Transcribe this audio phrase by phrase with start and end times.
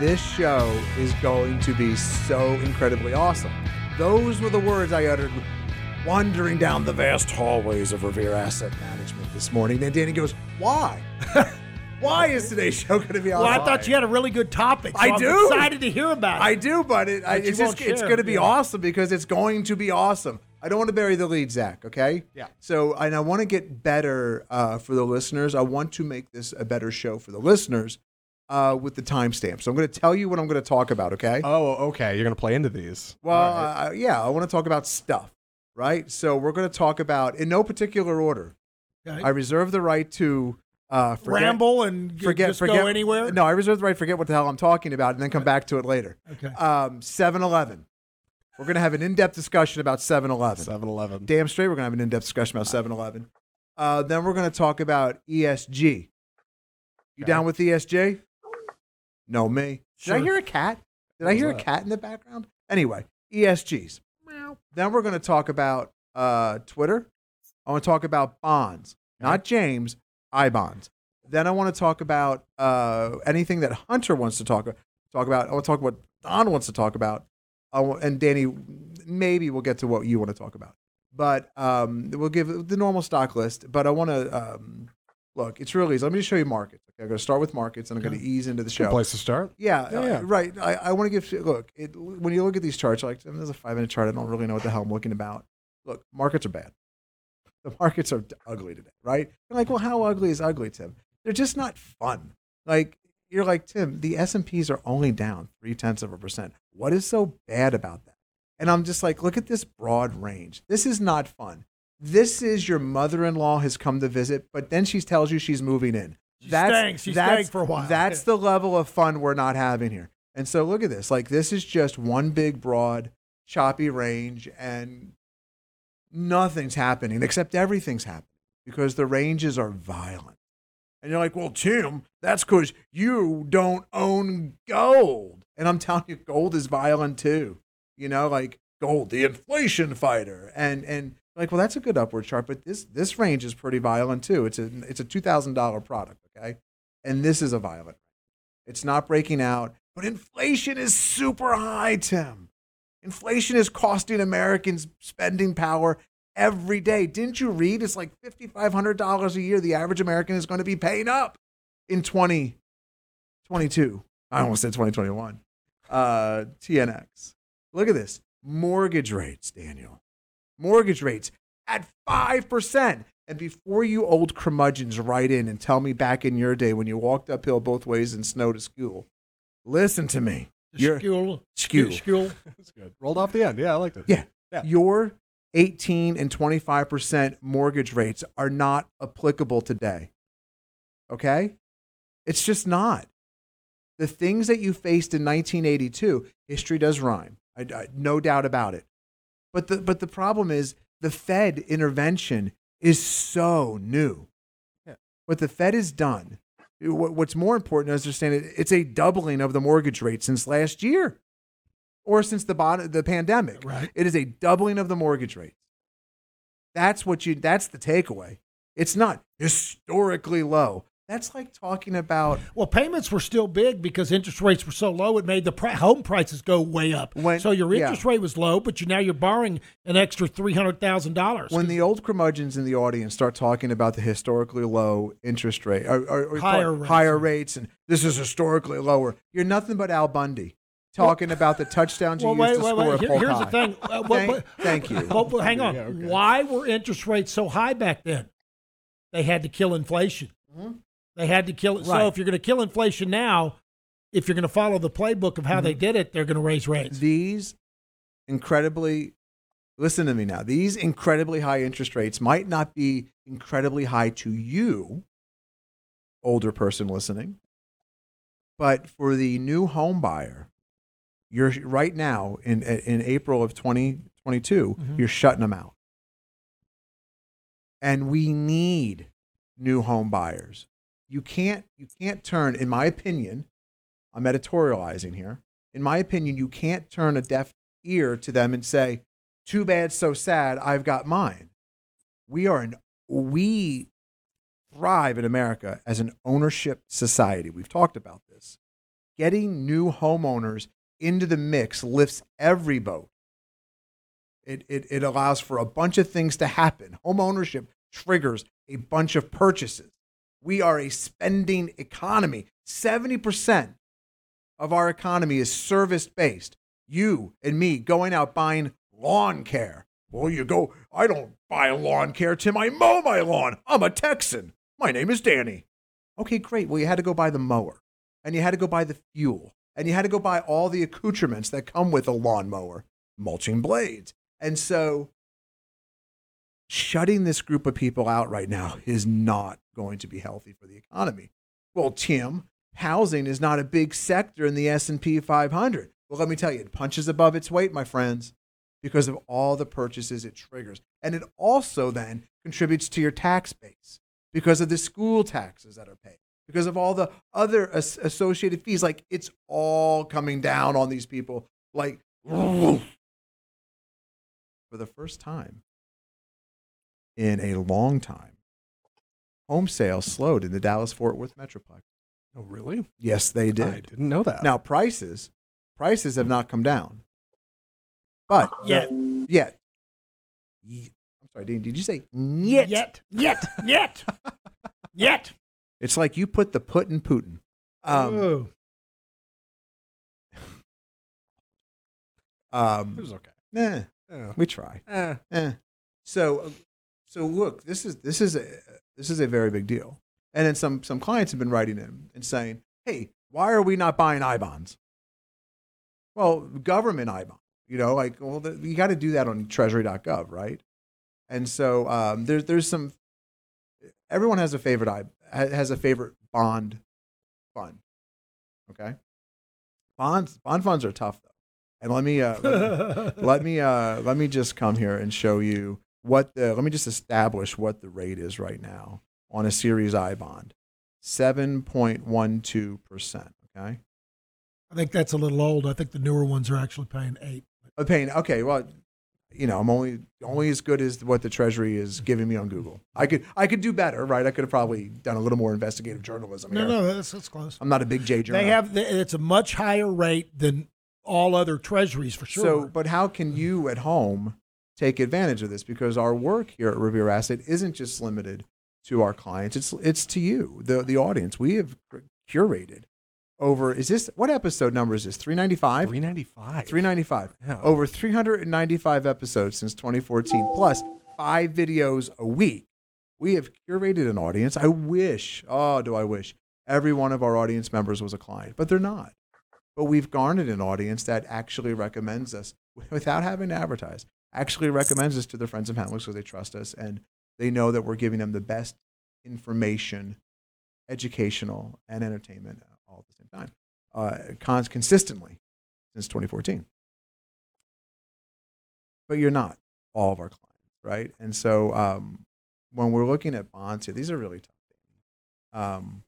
[0.00, 0.66] This show
[0.98, 3.52] is going to be so incredibly awesome.
[3.96, 5.30] Those were the words I uttered
[6.04, 9.82] wandering down the vast hallways of Revere Asset Management this morning.
[9.84, 11.00] And Danny goes, Why?
[12.00, 13.62] Why is today's show going to be well, awesome?
[13.62, 14.96] I thought you had a really good topic.
[14.96, 15.46] so I I'm do.
[15.46, 16.44] excited to hear about it.
[16.44, 18.40] I do, but it, I, it's just it's going to be yeah.
[18.40, 20.40] awesome because it's going to be awesome.
[20.60, 21.84] I don't want to bury the lead, Zach.
[21.84, 22.24] Okay.
[22.34, 22.48] Yeah.
[22.58, 25.54] So, and I want to get better uh, for the listeners.
[25.54, 27.98] I want to make this a better show for the listeners
[28.48, 29.62] uh, with the timestamp.
[29.62, 31.12] So I'm going to tell you what I'm going to talk about.
[31.14, 31.40] Okay.
[31.44, 32.14] Oh, okay.
[32.16, 33.16] You're gonna play into these.
[33.22, 33.88] well, All right.
[33.88, 35.30] uh, yeah, I want to talk about stuff.
[35.76, 36.10] Right.
[36.10, 38.54] So we're going to talk about in no particular order.
[39.06, 39.22] Okay.
[39.22, 40.56] I reserve the right to
[40.88, 43.32] uh, forget, Ramble and forget, just forget go anywhere.
[43.32, 45.30] No, I reserve the right to forget what the hell I'm talking about and then
[45.30, 46.16] come back to it later.
[46.32, 46.46] Okay.
[46.54, 47.86] Um, 7-Eleven.
[48.58, 50.64] We're going to have an in-depth discussion about 7-Eleven.
[50.64, 51.24] 7-Eleven.
[51.24, 53.26] Damn straight, we're going to have an in-depth discussion about 7-Eleven.
[53.76, 56.08] Uh, then we're going to talk about ESG.
[57.16, 57.26] You Okay.
[57.26, 58.20] down with ESG?
[59.28, 59.82] No, me.
[60.04, 60.80] Did I hear a cat?
[61.18, 62.46] Did I was hear a cat in the background?
[62.68, 64.00] Anyway, ESGs.
[64.74, 67.06] Then we're going to talk about uh, Twitter.
[67.66, 69.96] I want to talk about bonds, not James,
[70.32, 70.90] I bonds.
[71.28, 74.66] Then I want to talk about uh, anything that Hunter wants to talk
[75.12, 75.48] talk about.
[75.48, 77.24] I want to talk about Don wants to talk about,
[77.72, 78.46] I and Danny.
[79.06, 80.74] Maybe we'll get to what you want to talk about,
[81.14, 83.70] but um, we'll give the normal stock list.
[83.70, 84.90] But I want to um,
[85.36, 85.60] look.
[85.60, 86.04] It's really easy.
[86.04, 86.84] Let me just show you markets.
[86.90, 88.84] Okay, I'm going to start with markets, and I'm going to ease into the show.
[88.84, 89.52] Good place to start.
[89.58, 90.20] Yeah, Yeah, uh, yeah.
[90.24, 90.52] right.
[90.58, 91.70] I, I want to give look.
[91.76, 94.08] It, when you look at these charts, like Tim, there's a five minute chart.
[94.08, 95.44] I don't really know what the hell I'm looking about.
[95.84, 96.72] Look, markets are bad.
[97.64, 99.30] The markets are ugly today, right?
[99.48, 100.96] You're like, well, how ugly is ugly, Tim?
[101.24, 102.34] They're just not fun.
[102.66, 102.98] Like
[103.30, 104.00] you're like Tim.
[104.00, 106.52] The S and P's are only down three tenths of a percent.
[106.72, 108.14] What is so bad about that?
[108.58, 110.62] And I'm just like, look at this broad range.
[110.68, 111.64] This is not fun.
[112.00, 115.94] This is your mother-in-law has come to visit, but then she tells you she's moving
[115.94, 116.16] in.
[116.40, 116.96] She's staying.
[116.98, 117.88] She's staying for a while.
[117.88, 120.10] That's the level of fun we're not having here.
[120.34, 121.10] And so look at this.
[121.10, 123.10] Like this is just one big broad
[123.46, 125.12] choppy range and
[126.12, 128.28] nothing's happening except everything's happening
[128.64, 130.38] because the ranges are violent.
[131.02, 136.16] And you're like, "Well, Tim, that's cuz you don't own gold." And I'm telling you
[136.16, 137.60] gold is violent too.
[137.96, 140.52] You know, like gold, the inflation fighter.
[140.56, 143.78] And and like, well, that's a good upward chart, but this this range is pretty
[143.78, 144.46] violent too.
[144.46, 146.58] It's a it's a $2,000 product, okay?
[147.02, 147.96] And this is a violent.
[148.66, 152.48] It's not breaking out, but inflation is super high, Tim.
[153.02, 155.98] Inflation is costing Americans spending power
[156.36, 157.06] every day.
[157.06, 157.82] Didn't you read?
[157.82, 161.36] It's like $5,500 a year the average American is going to be paying up
[161.88, 164.02] in 2022.
[164.30, 165.40] I almost said 2021.
[165.90, 167.34] Uh, TNX.
[167.72, 168.20] Look at this.
[168.42, 170.00] Mortgage rates, Daniel.
[170.58, 171.30] Mortgage rates
[171.66, 173.04] at 5%.
[173.26, 176.86] And before you old curmudgeons write in and tell me back in your day when
[176.86, 179.06] you walked uphill both ways in snow to school,
[179.64, 180.50] listen to me.
[180.74, 181.40] You're- Skule.
[181.56, 181.88] Skew.
[181.88, 182.32] Skule.
[182.58, 182.92] That's good.
[183.00, 183.58] Rolled off the end.
[183.58, 184.04] Yeah, I liked it.
[184.08, 184.24] Yeah.
[184.52, 184.62] Yeah.
[184.64, 185.12] Your
[185.54, 190.10] 18 and 25% mortgage rates are not applicable today.
[191.10, 191.54] Okay?
[192.26, 193.06] It's just not.
[193.98, 197.36] The things that you faced in 1982, history does rhyme.
[197.56, 198.84] I, I- no doubt about it.
[199.54, 204.26] But the, but the problem is the Fed intervention is so new.
[204.86, 204.96] Yeah.
[205.26, 206.38] What the Fed has done,
[206.80, 210.46] what, what's more important to understand, it, it's a doubling of the mortgage rate since
[210.46, 211.18] last year
[212.04, 213.64] or since the, bottom, the pandemic.
[213.64, 213.90] Right.
[213.94, 215.56] It is a doubling of the mortgage rates.
[216.74, 217.36] That's what you.
[217.36, 218.38] That's the takeaway.
[218.74, 220.84] It's not historically low.
[221.06, 225.18] That's like talking about Well, payments were still big because interest rates were so low.
[225.18, 227.14] It made the pri- home prices go way up.
[227.14, 227.82] When- so your yeah.
[227.82, 231.50] interest rate was low, but you now you're borrowing an extra three hundred thousand dollars.
[231.50, 235.84] when the old curmudgeons in the audience start talking about the historically low interest rate
[235.84, 236.88] or, or, or Higher talk- rates.
[236.88, 239.14] higher rates, and this is historically lower.
[239.34, 240.56] You're nothing but Al Bundy
[240.96, 242.94] talking about the touchdowns you well, used wait, to wait, score wait.
[242.94, 243.76] at Here- Polk here's the thing.
[243.82, 245.06] Uh, what- Thank, what- thank you.
[245.10, 245.74] Well, but hang on.
[245.74, 246.06] Yeah, okay.
[246.06, 248.30] Why were interest rates so high back then?
[249.12, 250.30] They had to kill inflation.
[251.16, 251.86] They had to kill it.
[251.86, 253.56] So if you're going to kill inflation now,
[254.12, 255.64] if you're going to follow the playbook of how Mm-hmm.
[255.64, 256.98] they did it, they're going to raise rates.
[256.98, 257.54] These
[258.28, 259.14] incredibly,
[259.78, 260.42] listen to me now.
[260.42, 265.04] These incredibly high interest rates might not be incredibly high to you,
[266.22, 267.38] older person listening,
[268.58, 270.48] but for the new home buyer,
[271.30, 274.98] you're right now in in April of 2022, Mhm.
[274.98, 275.74] you're shutting them out.
[277.82, 279.08] And we need
[279.58, 280.66] new home buyers.
[281.08, 283.46] You can't you can't turn in my opinion,
[284.12, 285.42] I'm editorializing here.
[285.72, 287.54] In my opinion, you can't turn a deaf
[287.84, 289.02] ear to them and say,
[289.46, 290.58] "Too bad, so sad.
[290.58, 291.50] I've got mine."
[292.26, 292.76] We are an
[293.08, 293.88] we
[294.72, 297.50] thrive in America as an ownership society.
[297.50, 298.58] We've talked about this.
[299.16, 300.68] Getting new homeowners
[300.98, 303.08] into the mix lifts every boat.
[304.44, 306.98] It, it, it allows for a bunch of things to happen.
[307.04, 309.90] Home ownership triggers a bunch of purchases.
[310.44, 312.48] We are a spending economy.
[312.66, 313.76] 70%
[314.58, 316.58] of our economy is service based.
[316.86, 319.86] You and me going out buying lawn care.
[320.10, 322.58] Well, you go, I don't buy lawn care, Tim.
[322.58, 323.56] I mow my lawn.
[323.66, 324.52] I'm a Texan.
[324.78, 325.64] My name is Danny.
[326.18, 326.68] Okay, great.
[326.68, 327.80] Well, you had to go buy the mower
[328.22, 330.68] and you had to go buy the fuel and you had to go buy all
[330.68, 332.84] the accoutrements that come with a lawnmower,
[333.16, 334.12] mulching blades.
[334.42, 335.08] And so
[336.74, 340.66] shutting this group of people out right now is not going to be healthy for
[340.66, 341.30] the economy.
[341.74, 345.92] Well, Tim, housing is not a big sector in the S&P 500.
[346.08, 348.34] Well, let me tell you, it punches above its weight, my friends,
[348.82, 350.80] because of all the purchases it triggers.
[351.00, 354.00] And it also then contributes to your tax base
[354.32, 358.62] because of the school taxes that are paid, because of all the other as- associated
[358.62, 358.82] fees.
[358.82, 361.46] Like it's all coming down on these people.
[361.72, 362.80] Like for
[364.72, 365.62] the first time
[367.16, 368.36] in a long time,
[369.48, 371.82] home sales slowed in the Dallas Fort Worth Metroplex.
[372.36, 372.84] Oh, really?
[372.98, 373.66] Yes, they did.
[373.66, 373.86] I did.
[373.86, 374.42] didn't know that.
[374.42, 375.30] Now prices,
[375.76, 377.02] prices have not come down,
[378.28, 378.88] but Yet.
[379.28, 379.58] yet.
[380.64, 380.90] Ye-
[381.22, 381.62] I'm sorry, Dean.
[381.62, 382.68] Did you say yet?
[382.68, 383.00] Yet.
[383.10, 383.44] Yet.
[383.64, 384.04] Yet.
[384.94, 385.32] Yet.
[385.80, 387.38] It's like you put the put in Putin.
[387.84, 388.48] Um, Ooh.
[392.52, 393.30] it um, was okay.
[393.56, 394.32] eh, Yeah.
[394.36, 394.80] we try.
[394.88, 395.14] Eh.
[395.30, 395.52] Eh.
[396.04, 396.50] So, uh,
[397.14, 398.44] so look, this is this is a
[398.96, 400.00] this is a very big deal.
[400.32, 403.76] And then some some clients have been writing in and saying, "Hey, why are we
[403.76, 404.78] not buying I bonds?"
[406.16, 407.38] Well, government I bond.
[407.68, 410.60] You know, like well, the, you got to do that on Treasury.gov, right?
[411.28, 412.92] And so um, there's there's some.
[414.10, 416.80] Everyone has a favorite I has a favorite bond
[417.54, 417.78] fund.
[418.72, 418.96] Okay.
[419.96, 421.30] Bonds bond funds are tough though,
[421.80, 425.14] and let me uh, let me, let me uh let me just come here and
[425.14, 429.46] show you what the let me just establish what the rate is right now on
[429.46, 430.52] a series I bond.
[431.02, 433.78] 7.12%, okay?
[434.70, 435.66] I think that's a little old.
[435.66, 437.44] I think the newer ones are actually paying eight.
[437.76, 438.66] A paying okay, well,
[439.32, 442.04] you know, I'm only only as good as what the treasury is mm-hmm.
[442.04, 442.80] giving me on Google.
[442.94, 444.26] I could I could do better, right?
[444.26, 446.68] I could have probably done a little more investigative journalism No, here.
[446.68, 447.58] no, that's, that's close.
[447.60, 448.40] I'm not a big J journal.
[448.40, 450.68] They have the, it's a much higher rate than
[451.02, 452.44] all other treasuries for sure.
[452.44, 453.38] So, but how can mm-hmm.
[453.38, 454.36] you at home
[454.76, 455.64] take advantage of this?
[455.64, 458.44] Because our work here at Revere Asset isn't just limited
[458.86, 461.38] to our clients; it's it's to you, the the audience.
[461.38, 461.76] We have
[462.30, 462.84] curated
[463.38, 463.72] over.
[463.72, 465.16] Is this what episode number is this?
[465.16, 465.88] Three ninety five.
[465.88, 466.66] 395.
[466.66, 467.36] 395.
[467.46, 467.60] Yeah.
[467.62, 470.82] Over 395 episodes since 2014, plus
[471.16, 472.66] five videos a week.
[473.18, 474.56] We have curated an audience.
[474.56, 476.34] I wish, oh, do I wish
[476.66, 479.12] every one of our audience members was a client, but they're not.
[479.76, 482.54] But we've garnered an audience that actually recommends us
[482.90, 486.54] without having to advertise, actually recommends us to their friends and family because they trust
[486.54, 487.00] us and
[487.38, 488.76] they know that we're giving them the best
[489.24, 490.16] information,
[490.88, 493.50] educational, and entertainment all at the same time,
[493.94, 495.38] uh, cons- consistently
[495.94, 496.64] since 2014.
[499.08, 499.58] But you're not
[499.94, 501.12] all of our clients, right?
[501.20, 502.24] And so um,
[502.72, 504.50] when we're looking at bonds here, these are really tough.
[505.52, 506.02] Um,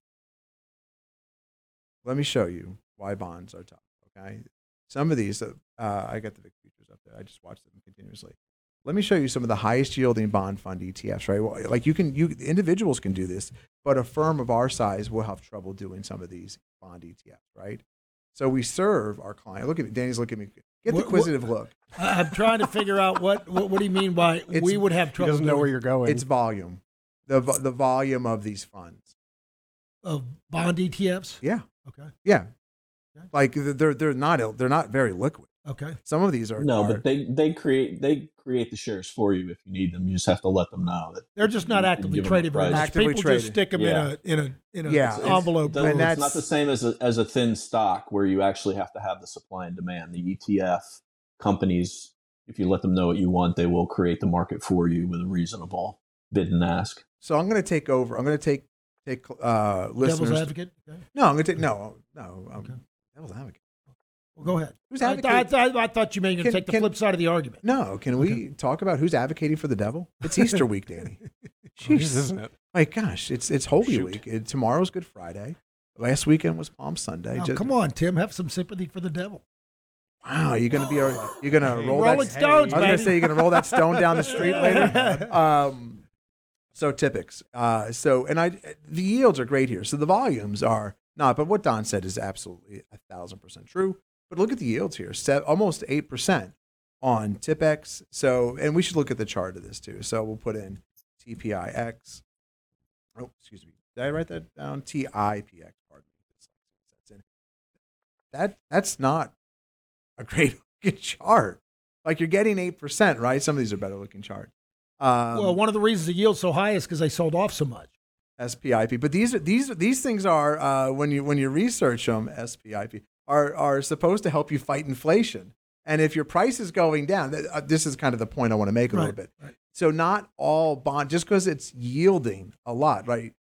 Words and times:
let 2.04 2.16
me 2.16 2.22
show 2.22 2.46
you 2.46 2.78
why 2.96 3.14
bonds 3.14 3.54
are 3.54 3.62
tough. 3.62 3.78
Okay, 4.16 4.40
some 4.88 5.10
of 5.10 5.16
these, 5.16 5.42
uh, 5.42 5.52
I 5.78 6.20
got 6.20 6.34
the 6.34 6.40
big 6.40 6.52
features 6.86 6.92
up 6.94 7.00
there. 7.04 7.18
I 7.18 7.22
just 7.22 7.42
watch 7.42 7.62
them 7.64 7.80
continuously. 7.84 8.32
let 8.84 8.94
me 8.94 9.02
show 9.02 9.16
you 9.16 9.28
some 9.28 9.42
of 9.42 9.48
the 9.48 9.56
highest 9.56 9.96
yielding 9.96 10.28
bond 10.28 10.60
fund 10.60 10.80
ETFs, 10.80 11.28
right? 11.28 11.40
Well, 11.42 11.58
like 11.70 11.86
you 11.86 11.94
can, 11.94 12.14
you 12.14 12.28
individuals 12.40 13.00
can 13.00 13.12
do 13.12 13.26
this, 13.26 13.50
but 13.84 13.98
a 13.98 14.04
firm 14.04 14.38
of 14.40 14.48
our 14.50 14.68
size 14.68 15.10
will 15.10 15.22
have 15.22 15.40
trouble 15.40 15.72
doing 15.72 16.02
some 16.02 16.22
of 16.22 16.30
these 16.30 16.58
bond 16.80 17.02
ETFs, 17.02 17.36
right? 17.56 17.80
So 18.34 18.48
we 18.48 18.62
serve 18.62 19.18
our 19.20 19.34
client. 19.34 19.66
Look 19.66 19.78
at 19.80 19.86
me, 19.86 19.90
Danny's 19.90 20.18
looking 20.18 20.40
at 20.40 20.46
me. 20.48 20.52
Get 20.84 20.90
the 20.92 20.92
What- 20.92 20.94
what- 21.06 21.06
inquisitive 21.06 21.48
look. 21.48 21.70
I- 21.98 22.20
I'm 22.20 22.30
trying 22.30 22.58
to 22.60 22.66
figure 22.66 23.00
out 23.00 23.20
what, 23.20 23.48
what 23.48 23.70
what 23.70 23.78
do 23.78 23.84
you 23.84 23.90
mean 23.90 24.12
by 24.12 24.36
It's- 24.36 24.62
we 24.62 24.76
would 24.76 24.92
have 24.92 25.08
He 25.08 25.14
trouble 25.14 25.32
doesn't 25.32 25.46
know 25.46 25.52
doing 25.52 25.60
where 25.60 25.68
you're 25.68 25.80
going. 25.80 26.10
It's 26.10 26.22
volume, 26.22 26.82
the 27.26 27.40
the 27.40 27.70
volume 27.72 28.26
of 28.26 28.42
these 28.44 28.62
funds. 28.64 29.16
of 30.04 30.24
bond 30.50 30.78
ETFs. 30.78 31.38
Yeah, 31.42 31.60
Okay. 31.88 32.08
yeah. 32.24 32.46
Okay. 33.16 33.26
Like 33.32 33.52
they're 33.54 33.94
they're 33.94 34.12
not 34.14 34.58
they're 34.58 34.68
not 34.68 34.90
very 34.90 35.12
liquid. 35.12 35.48
Okay. 35.68 35.96
Some 36.04 36.22
of 36.22 36.30
these 36.32 36.52
are 36.52 36.62
No, 36.62 36.82
are- 36.84 36.88
but 36.94 37.02
they 37.04 37.24
they 37.24 37.52
create 37.52 38.00
they 38.00 38.30
create 38.38 38.70
the 38.70 38.76
shares 38.76 39.10
for 39.10 39.32
you 39.34 39.50
if 39.50 39.58
you 39.66 39.72
need 39.72 39.92
them. 39.92 40.06
You 40.06 40.14
just 40.14 40.26
have 40.26 40.40
to 40.42 40.48
let 40.48 40.70
them 40.70 40.84
know 40.84 41.10
that 41.14 41.24
They're 41.34 41.48
just 41.48 41.68
not 41.68 41.82
you- 41.82 41.86
you 41.88 41.92
actively 41.92 42.14
give 42.16 42.24
them 42.24 42.32
a 42.32 42.34
traded 42.36 42.52
very 42.52 42.62
price. 42.66 42.72
much. 42.72 42.80
Actively 42.88 43.08
People 43.08 43.22
traded. 43.22 43.40
just 43.42 43.52
stick 43.52 43.70
them 43.72 43.80
Yeah. 43.80 44.14
in 44.24 44.38
a 44.38 44.42
in 44.44 44.46
a 44.46 44.78
in 44.78 44.86
a 44.86 44.90
Yeah, 44.90 45.18
envelope. 45.36 45.70
It 45.72 45.74
doesn't- 45.74 45.90
And 45.92 46.00
it's 46.00 46.20
not 46.20 46.32
the 46.34 46.42
same 46.42 46.68
as 46.68 46.84
a, 46.84 46.94
as 47.00 47.18
a 47.18 47.24
thin 47.24 47.56
stock 47.56 48.12
where 48.12 48.26
you 48.26 48.42
actually 48.42 48.76
have 48.76 48.92
to 48.92 49.00
have 49.00 49.20
the 49.20 49.26
supply 49.26 49.66
and 49.66 49.74
demand. 49.74 50.12
The 50.14 50.22
ETF 50.22 50.82
companies, 51.40 52.12
if 52.46 52.58
you 52.58 52.68
let 52.68 52.82
them 52.82 52.94
know 52.94 53.06
what 53.08 53.16
you 53.16 53.30
want, 53.30 53.56
they 53.56 53.66
will 53.66 53.86
create 53.86 54.20
the 54.20 54.26
market 54.26 54.62
for 54.62 54.86
you 54.88 55.08
with 55.08 55.20
a 55.20 55.26
reasonable 55.26 56.00
bid 56.32 56.48
and 56.52 56.62
ask. 56.62 57.04
so 57.18 57.36
I'm 57.38 57.48
going 57.48 57.60
to 57.60 57.68
take 57.68 57.88
over. 57.88 58.16
I'm 58.16 58.24
going 58.24 58.38
to 58.38 58.42
take 58.42 58.68
take 59.04 59.24
uh, 59.42 59.88
listeners. 59.92 60.28
Devil's 60.30 60.40
advocate. 60.42 60.70
Okay. 60.88 60.98
No, 61.14 61.24
I'm 61.26 61.34
going 61.34 61.44
to 61.44 61.52
take 61.52 61.60
no 61.60 61.96
no. 62.14 62.48
Um, 62.52 62.58
Okay. 62.60 62.74
Devil's 63.14 63.32
advocate. 63.32 63.62
Well, 64.36 64.44
go 64.44 64.58
ahead. 64.58 64.74
Who's 64.90 65.00
I, 65.02 65.08
I, 65.08 65.12
advocating? 65.14 65.76
I, 65.76 65.84
I 65.84 65.86
thought 65.86 66.14
you 66.14 66.22
may 66.22 66.36
Can- 66.36 66.52
take 66.52 66.66
the 66.66 66.72
can- 66.72 66.80
flip 66.82 66.94
side 66.94 67.14
of 67.14 67.18
the 67.18 67.26
argument. 67.26 67.64
No, 67.64 67.98
can 67.98 68.18
we 68.18 68.48
talk 68.50 68.82
about 68.82 68.98
who's 68.98 69.14
advocating 69.14 69.56
for 69.56 69.66
the 69.68 69.76
devil? 69.76 70.10
It's 70.22 70.38
Easter 70.38 70.66
week, 70.66 70.86
Danny. 70.86 71.18
Jeez, 71.80 71.96
Jeez. 71.98 72.00
isn't 72.16 72.38
it? 72.38 72.52
My 72.74 72.84
gosh, 72.84 73.30
it's 73.30 73.50
it's 73.50 73.66
Holy 73.66 73.94
Shoot. 73.94 74.04
Week. 74.04 74.26
It- 74.26 74.46
tomorrow's 74.46 74.90
Good 74.90 75.06
Friday. 75.06 75.56
Last 75.98 76.26
weekend 76.26 76.58
was 76.58 76.68
Palm 76.68 76.96
Sunday. 76.96 77.38
Now, 77.38 77.44
Just- 77.44 77.56
come 77.58 77.72
on, 77.72 77.90
Tim. 77.90 78.16
Have 78.16 78.32
some 78.32 78.48
sympathy 78.50 78.86
for 78.86 79.00
the 79.00 79.10
devil. 79.10 79.42
Wow, 80.28 80.54
you're 80.54 80.68
gonna 80.70 80.88
be 80.88 80.98
a, 80.98 81.28
you're 81.42 81.52
gonna 81.52 81.80
roll 81.86 82.02
that. 82.02 82.20
Stones, 82.28 82.72
I 82.74 82.78
was 82.78 82.84
gonna 82.86 82.98
say 82.98 83.12
you're 83.12 83.20
gonna 83.28 83.40
roll 83.40 83.50
that 83.50 83.64
stone 83.64 84.00
down 84.00 84.16
the 84.16 84.24
street 84.24 84.54
later. 84.54 85.28
Um, 85.32 86.02
so 86.74 86.92
typics. 86.92 87.42
Uh, 87.54 87.92
so 87.92 88.26
and 88.26 88.38
I 88.40 88.50
the 88.86 89.02
yields 89.02 89.38
are 89.40 89.44
great 89.44 89.68
here. 89.68 89.84
So 89.84 89.96
the 89.96 90.04
volumes 90.06 90.62
are 90.62 90.96
not, 91.16 91.36
but 91.36 91.46
what 91.46 91.62
Don 91.62 91.84
said 91.84 92.04
is 92.04 92.18
absolutely 92.18 92.82
a 92.92 92.98
thousand 93.08 93.38
percent 93.38 93.66
true. 93.66 93.96
But 94.28 94.38
look 94.38 94.52
at 94.52 94.58
the 94.58 94.66
yields 94.66 94.96
here, 94.96 95.12
Se- 95.12 95.38
almost 95.46 95.84
eight 95.88 96.08
percent 96.08 96.52
on 97.02 97.36
Tipex. 97.36 98.02
So 98.10 98.56
and 98.60 98.74
we 98.74 98.82
should 98.82 98.96
look 98.96 99.10
at 99.10 99.18
the 99.18 99.24
chart 99.24 99.56
of 99.56 99.62
this 99.62 99.80
too. 99.80 100.02
So 100.02 100.22
we'll 100.24 100.36
put 100.36 100.56
in 100.56 100.82
TPIX. 101.26 102.22
Oh, 103.18 103.30
excuse 103.38 103.64
me. 103.64 103.72
Did 103.94 104.04
I 104.04 104.10
write 104.10 104.28
that 104.28 104.54
down? 104.54 104.82
TIPX. 104.82 105.72
Pardon 105.88 106.04
me. 107.10 107.16
That 108.32 108.58
that's 108.70 109.00
not 109.00 109.32
a 110.18 110.24
great 110.24 110.58
looking 110.84 111.00
chart. 111.00 111.60
Like 112.04 112.20
you're 112.20 112.26
getting 112.28 112.58
eight 112.58 112.78
percent, 112.78 113.18
right? 113.18 113.42
Some 113.42 113.56
of 113.56 113.58
these 113.58 113.72
are 113.72 113.76
better 113.78 113.96
looking 113.96 114.22
charts. 114.22 114.52
Um, 114.98 115.38
well, 115.38 115.54
one 115.54 115.68
of 115.68 115.74
the 115.74 115.80
reasons 115.80 116.06
the 116.06 116.12
yield's 116.14 116.40
so 116.40 116.52
high 116.52 116.72
is 116.72 116.84
because 116.84 116.98
they 116.98 117.08
sold 117.08 117.34
off 117.34 117.52
so 117.52 117.64
much. 117.64 117.88
SPIP. 118.38 119.00
But 119.00 119.12
these 119.12 119.34
are 119.34 119.38
these 119.38 119.68
these 119.76 120.02
things 120.02 120.26
are 120.26 120.58
uh, 120.58 120.92
when 120.92 121.10
you 121.10 121.24
when 121.24 121.38
you 121.38 121.48
research 121.48 122.06
them, 122.06 122.30
SPIP 122.46 123.02
are 123.28 123.54
are 123.54 123.82
supposed 123.82 124.22
to 124.24 124.30
help 124.30 124.50
you 124.50 124.58
fight 124.58 124.86
inflation. 124.86 125.54
And 125.84 126.00
if 126.00 126.16
your 126.16 126.24
price 126.24 126.58
is 126.58 126.72
going 126.72 127.06
down, 127.06 127.30
th- 127.30 127.44
uh, 127.52 127.60
this 127.60 127.86
is 127.86 127.94
kind 127.94 128.12
of 128.12 128.18
the 128.18 128.26
point 128.26 128.52
I 128.52 128.56
want 128.56 128.68
to 128.68 128.72
make 128.72 128.92
a 128.92 128.96
little 128.96 129.12
bit. 129.12 129.30
right. 129.40 129.54
So 129.72 129.90
not 129.90 130.30
all 130.36 130.74
bond, 130.74 131.10
just 131.10 131.26
because 131.26 131.46
it's 131.46 131.72
yielding 131.74 132.54
a 132.64 132.72
lot, 132.72 133.06
right? 133.06 133.34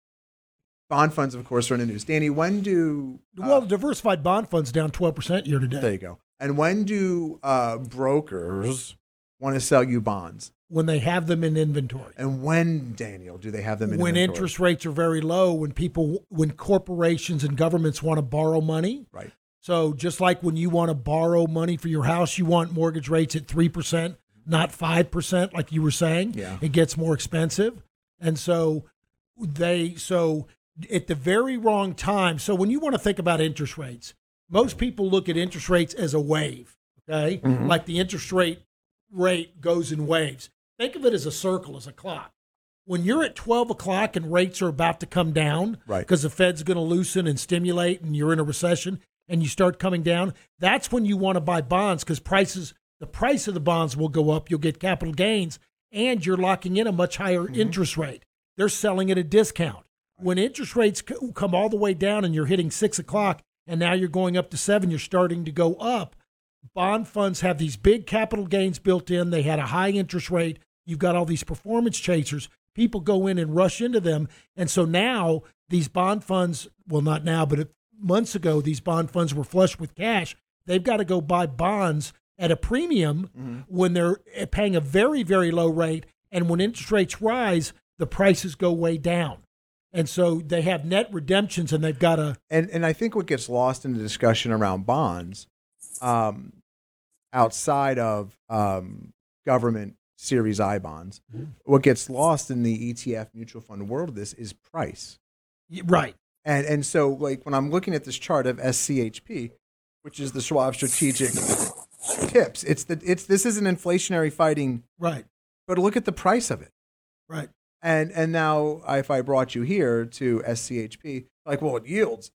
Bond 0.90 1.14
funds, 1.14 1.36
of 1.36 1.46
course, 1.46 1.72
are 1.72 1.76
in 1.76 1.80
the 1.80 1.86
news. 1.86 2.04
Danny, 2.04 2.30
when 2.30 2.62
do 2.62 3.20
uh, 3.42 3.46
well, 3.48 3.62
diversified 3.62 4.24
bond 4.24 4.50
funds 4.50 4.72
down 4.72 4.92
12% 4.92 5.48
year 5.48 5.60
to 5.60 5.68
date? 5.68 5.82
there 5.82 5.92
you 5.92 5.98
go. 5.98 6.20
And 6.40 6.58
when 6.58 6.84
do 6.84 7.40
uh, 7.44 7.78
brokers 7.78 8.96
want 9.40 9.56
to 9.56 9.62
sell 9.62 9.84
you 9.84 10.02
bonds? 10.02 10.52
When 10.68 10.88
they 10.88 11.00
have 11.00 11.28
them 11.28 11.44
in 11.44 11.56
inventory. 11.56 12.14
And 12.18 12.44
when, 12.44 12.94
Daniel, 12.96 13.38
do 13.38 13.52
they 13.52 13.62
have 13.62 13.80
them 13.80 13.90
in 13.90 13.94
inventory? 13.94 14.12
When 14.12 14.16
inventory? 14.18 14.36
interest 14.36 14.60
rates 14.60 14.86
are 14.86 14.92
very 14.92 15.22
low, 15.22 15.54
when 15.54 15.72
people, 15.72 16.26
when 16.30 16.52
corporations 16.52 17.44
and 17.44 17.56
governments 17.56 18.02
want 18.02 18.18
to 18.18 18.24
borrow 18.24 18.60
money. 18.60 19.06
Right. 19.12 19.32
So 19.64 19.94
just 19.94 20.20
like 20.20 20.44
when 20.44 20.58
you 20.58 20.70
want 20.70 20.90
to 20.90 20.94
borrow 20.94 21.48
money 21.48 21.78
for 21.78 21.88
your 21.88 22.04
house, 22.04 22.38
you 22.38 22.44
want 22.44 22.74
mortgage 22.74 23.08
rates 23.08 23.34
at 23.34 23.48
3%, 23.48 24.18
not 24.46 24.74
5%, 24.74 25.54
like 25.54 25.72
you 25.72 25.82
were 25.82 25.90
saying. 25.90 26.34
Yeah. 26.34 26.58
It 26.60 26.74
gets 26.74 26.98
more 26.98 27.14
expensive. 27.14 27.82
And 28.20 28.38
so 28.38 28.84
they, 29.40 29.96
so 29.96 30.48
at 30.92 31.08
the 31.08 31.16
very 31.16 31.56
wrong 31.56 31.94
time. 31.94 32.40
So 32.40 32.54
when 32.56 32.72
you 32.72 32.82
want 32.82 32.94
to 32.96 33.00
think 33.00 33.20
about 33.20 33.40
interest 33.40 33.78
rates, 33.78 34.14
most 34.50 34.78
people 34.78 35.10
look 35.10 35.30
at 35.30 35.38
interest 35.38 35.70
rates 35.70 35.94
as 35.94 36.14
a 36.14 36.20
wave, 36.20 36.76
okay? 37.10 37.38
Mm-hmm. 37.38 37.68
Like 37.68 37.86
the 37.86 38.00
interest 38.00 38.34
rate 38.34 38.64
rate 39.14 39.62
goes 39.62 39.94
in 39.94 40.08
waves. 40.08 40.50
Think 40.78 40.98
of 40.98 41.06
it 41.06 41.14
as 41.14 41.26
a 41.26 41.32
circle, 41.32 41.78
as 41.78 41.88
a 41.88 41.94
clock. 41.94 42.34
When 42.84 43.06
you're 43.06 43.24
at 43.24 43.38
12 43.38 43.70
o'clock 43.70 44.18
and 44.18 44.34
rates 44.34 44.62
are 44.62 44.68
about 44.68 45.00
to 45.00 45.06
come 45.06 45.32
down, 45.32 45.78
Right. 45.88 46.00
because 46.00 46.24
the 46.24 46.30
Fed's 46.30 46.64
going 46.64 46.76
to 46.76 46.84
loosen 46.84 47.28
and 47.28 47.40
stimulate 47.40 48.02
and 48.02 48.14
you're 48.14 48.34
in 48.34 48.40
a 48.40 48.44
recession 48.44 49.00
and 49.28 49.42
you 49.42 49.50
start 49.50 49.80
coming 49.80 50.04
down, 50.04 50.34
that's 50.60 50.92
when 50.92 51.06
you 51.06 51.18
want 51.18 51.36
to 51.36 51.42
buy 51.42 51.62
bonds 51.62 52.04
because 52.04 52.20
prices, 52.20 52.74
the 53.00 53.08
price 53.08 53.48
of 53.48 53.54
the 53.54 53.60
bonds 53.60 53.96
will 53.96 54.10
go 54.10 54.32
up. 54.32 54.50
You'll 54.50 54.60
get 54.60 54.80
capital 54.80 55.14
gains 55.14 55.60
and 55.92 56.26
you're 56.26 56.38
locking 56.38 56.78
in 56.78 56.88
a 56.88 56.92
much 56.92 57.18
higher 57.18 57.44
mm-hmm. 57.44 57.56
interest 57.56 57.98
rate. 57.98 58.26
They're 58.58 58.70
selling 58.70 59.12
at 59.12 59.18
a 59.18 59.24
discount. 59.24 59.86
When 60.18 60.38
interest 60.38 60.76
rates 60.76 61.02
come 61.34 61.56
all 61.56 61.70
the 61.70 61.78
way 61.78 61.94
down 61.94 62.24
and 62.24 62.36
you're 62.36 62.46
hitting 62.46 62.72
six 62.72 63.00
o'clock 63.00 63.42
and 63.66 63.80
now 63.80 63.94
you're 63.94 64.10
going 64.10 64.38
up 64.38 64.50
to 64.52 64.58
seven, 64.58 64.90
you're 64.90 65.00
starting 65.00 65.46
to 65.46 65.52
go 65.52 65.76
up. 65.76 66.16
Bond 66.74 67.08
funds 67.08 67.42
have 67.42 67.58
these 67.58 67.76
big 67.76 68.08
capital 68.08 68.46
gains 68.46 68.80
built 68.80 69.12
in. 69.12 69.30
They 69.32 69.42
had 69.42 69.60
a 69.60 69.68
high 69.68 69.90
interest 69.90 70.30
rate. 70.30 70.60
You've 70.86 71.00
got 71.00 71.16
all 71.16 71.26
these 71.26 71.44
performance 71.44 72.00
chasers. 72.00 72.48
People 72.76 73.02
go 73.02 73.28
in 73.28 73.38
and 73.38 73.56
rush 73.56 73.82
into 73.82 74.00
them. 74.00 74.28
And 74.56 74.70
so 74.70 74.86
now 74.86 75.44
these 75.70 75.88
bond 75.88 76.24
funds, 76.24 76.68
well, 76.88 77.02
not 77.02 77.24
now, 77.24 77.46
but 77.46 77.70
months 78.04 78.36
ago, 78.36 78.62
these 78.62 78.80
bond 78.80 79.12
funds 79.12 79.34
were 79.34 79.44
flush 79.44 79.80
with 79.80 79.96
cash. 79.96 80.36
They've 80.66 80.84
got 80.84 80.98
to 80.98 81.06
go 81.06 81.22
buy 81.22 81.48
bonds 81.48 82.14
at 82.38 82.52
a 82.52 82.56
premium 82.56 83.30
when 83.68 83.94
they're 83.94 84.18
eh, 84.34 84.46
paying 84.46 84.76
a 84.76 84.82
very, 84.82 85.24
very 85.24 85.52
low 85.52 85.68
rate. 85.68 86.06
And 86.32 86.50
when 86.50 86.60
interest 86.60 86.92
rates 86.92 87.22
rise, 87.22 87.74
the 88.00 88.08
prices 88.08 88.56
go 88.56 88.72
way 88.72 88.98
down. 88.98 89.40
And 89.92 90.10
so 90.10 90.36
they 90.36 90.64
have 90.64 90.86
net 90.86 91.08
redemptions 91.12 91.72
and 91.72 91.84
they've 91.84 91.98
got 91.98 92.16
to, 92.16 92.36
and 92.50 92.68
and 92.72 92.84
I 92.84 92.94
think 92.94 93.16
what 93.16 93.28
gets 93.28 93.48
lost 93.48 93.86
in 93.86 93.94
the 93.94 94.00
discussion 94.00 94.52
around 94.52 94.88
bonds, 94.88 95.46
um, 96.02 96.54
outside 97.32 98.00
of 98.00 98.36
um, 98.50 99.14
government 99.46 99.96
Series 100.18 100.60
I 100.60 100.80
bonds, 100.80 101.22
what 101.66 101.84
gets 101.84 102.10
lost 102.10 102.50
in 102.50 102.64
the 102.64 102.94
ETF 102.94 103.28
mutual 103.36 103.62
fund 103.62 103.88
world 103.88 104.10
of 104.10 104.16
this 104.16 104.34
is 104.34 104.54
price. 104.54 105.20
right. 105.86 106.16
And 106.46 106.66
and 106.66 106.86
so 106.86 107.10
like 107.10 107.46
when 107.46 107.54
I'm 107.54 107.70
looking 107.72 107.94
at 107.96 108.04
this 108.04 108.18
chart 108.18 108.46
of 108.48 108.58
SCHP, 108.58 109.52
which 110.02 110.20
is 110.20 110.32
the 110.34 110.42
Schwab 110.42 110.76
Strategic 110.76 111.32
Tips, 112.28 112.64
it's 112.64 112.84
the 112.84 113.00
it's 113.04 113.26
this 113.26 113.46
is 113.46 113.58
an 113.58 113.66
inflationary 113.66 114.32
fighting, 114.32 114.84
Right. 115.00 115.26
but 115.68 115.78
look 115.78 115.96
at 115.96 116.06
the 116.06 116.12
price 116.12 116.52
of 116.52 116.62
it. 116.62 116.72
Right. 117.30 117.50
And 117.82 118.12
and 118.12 118.32
now 118.32 118.82
if 118.88 119.10
I 119.10 119.22
brought 119.22 119.56
you 119.56 119.62
here 119.62 120.06
to 120.06 120.40
SCHP, 120.46 121.26
like 121.46 121.62
well 121.62 121.78
it 121.78 121.86
yields 121.86 122.32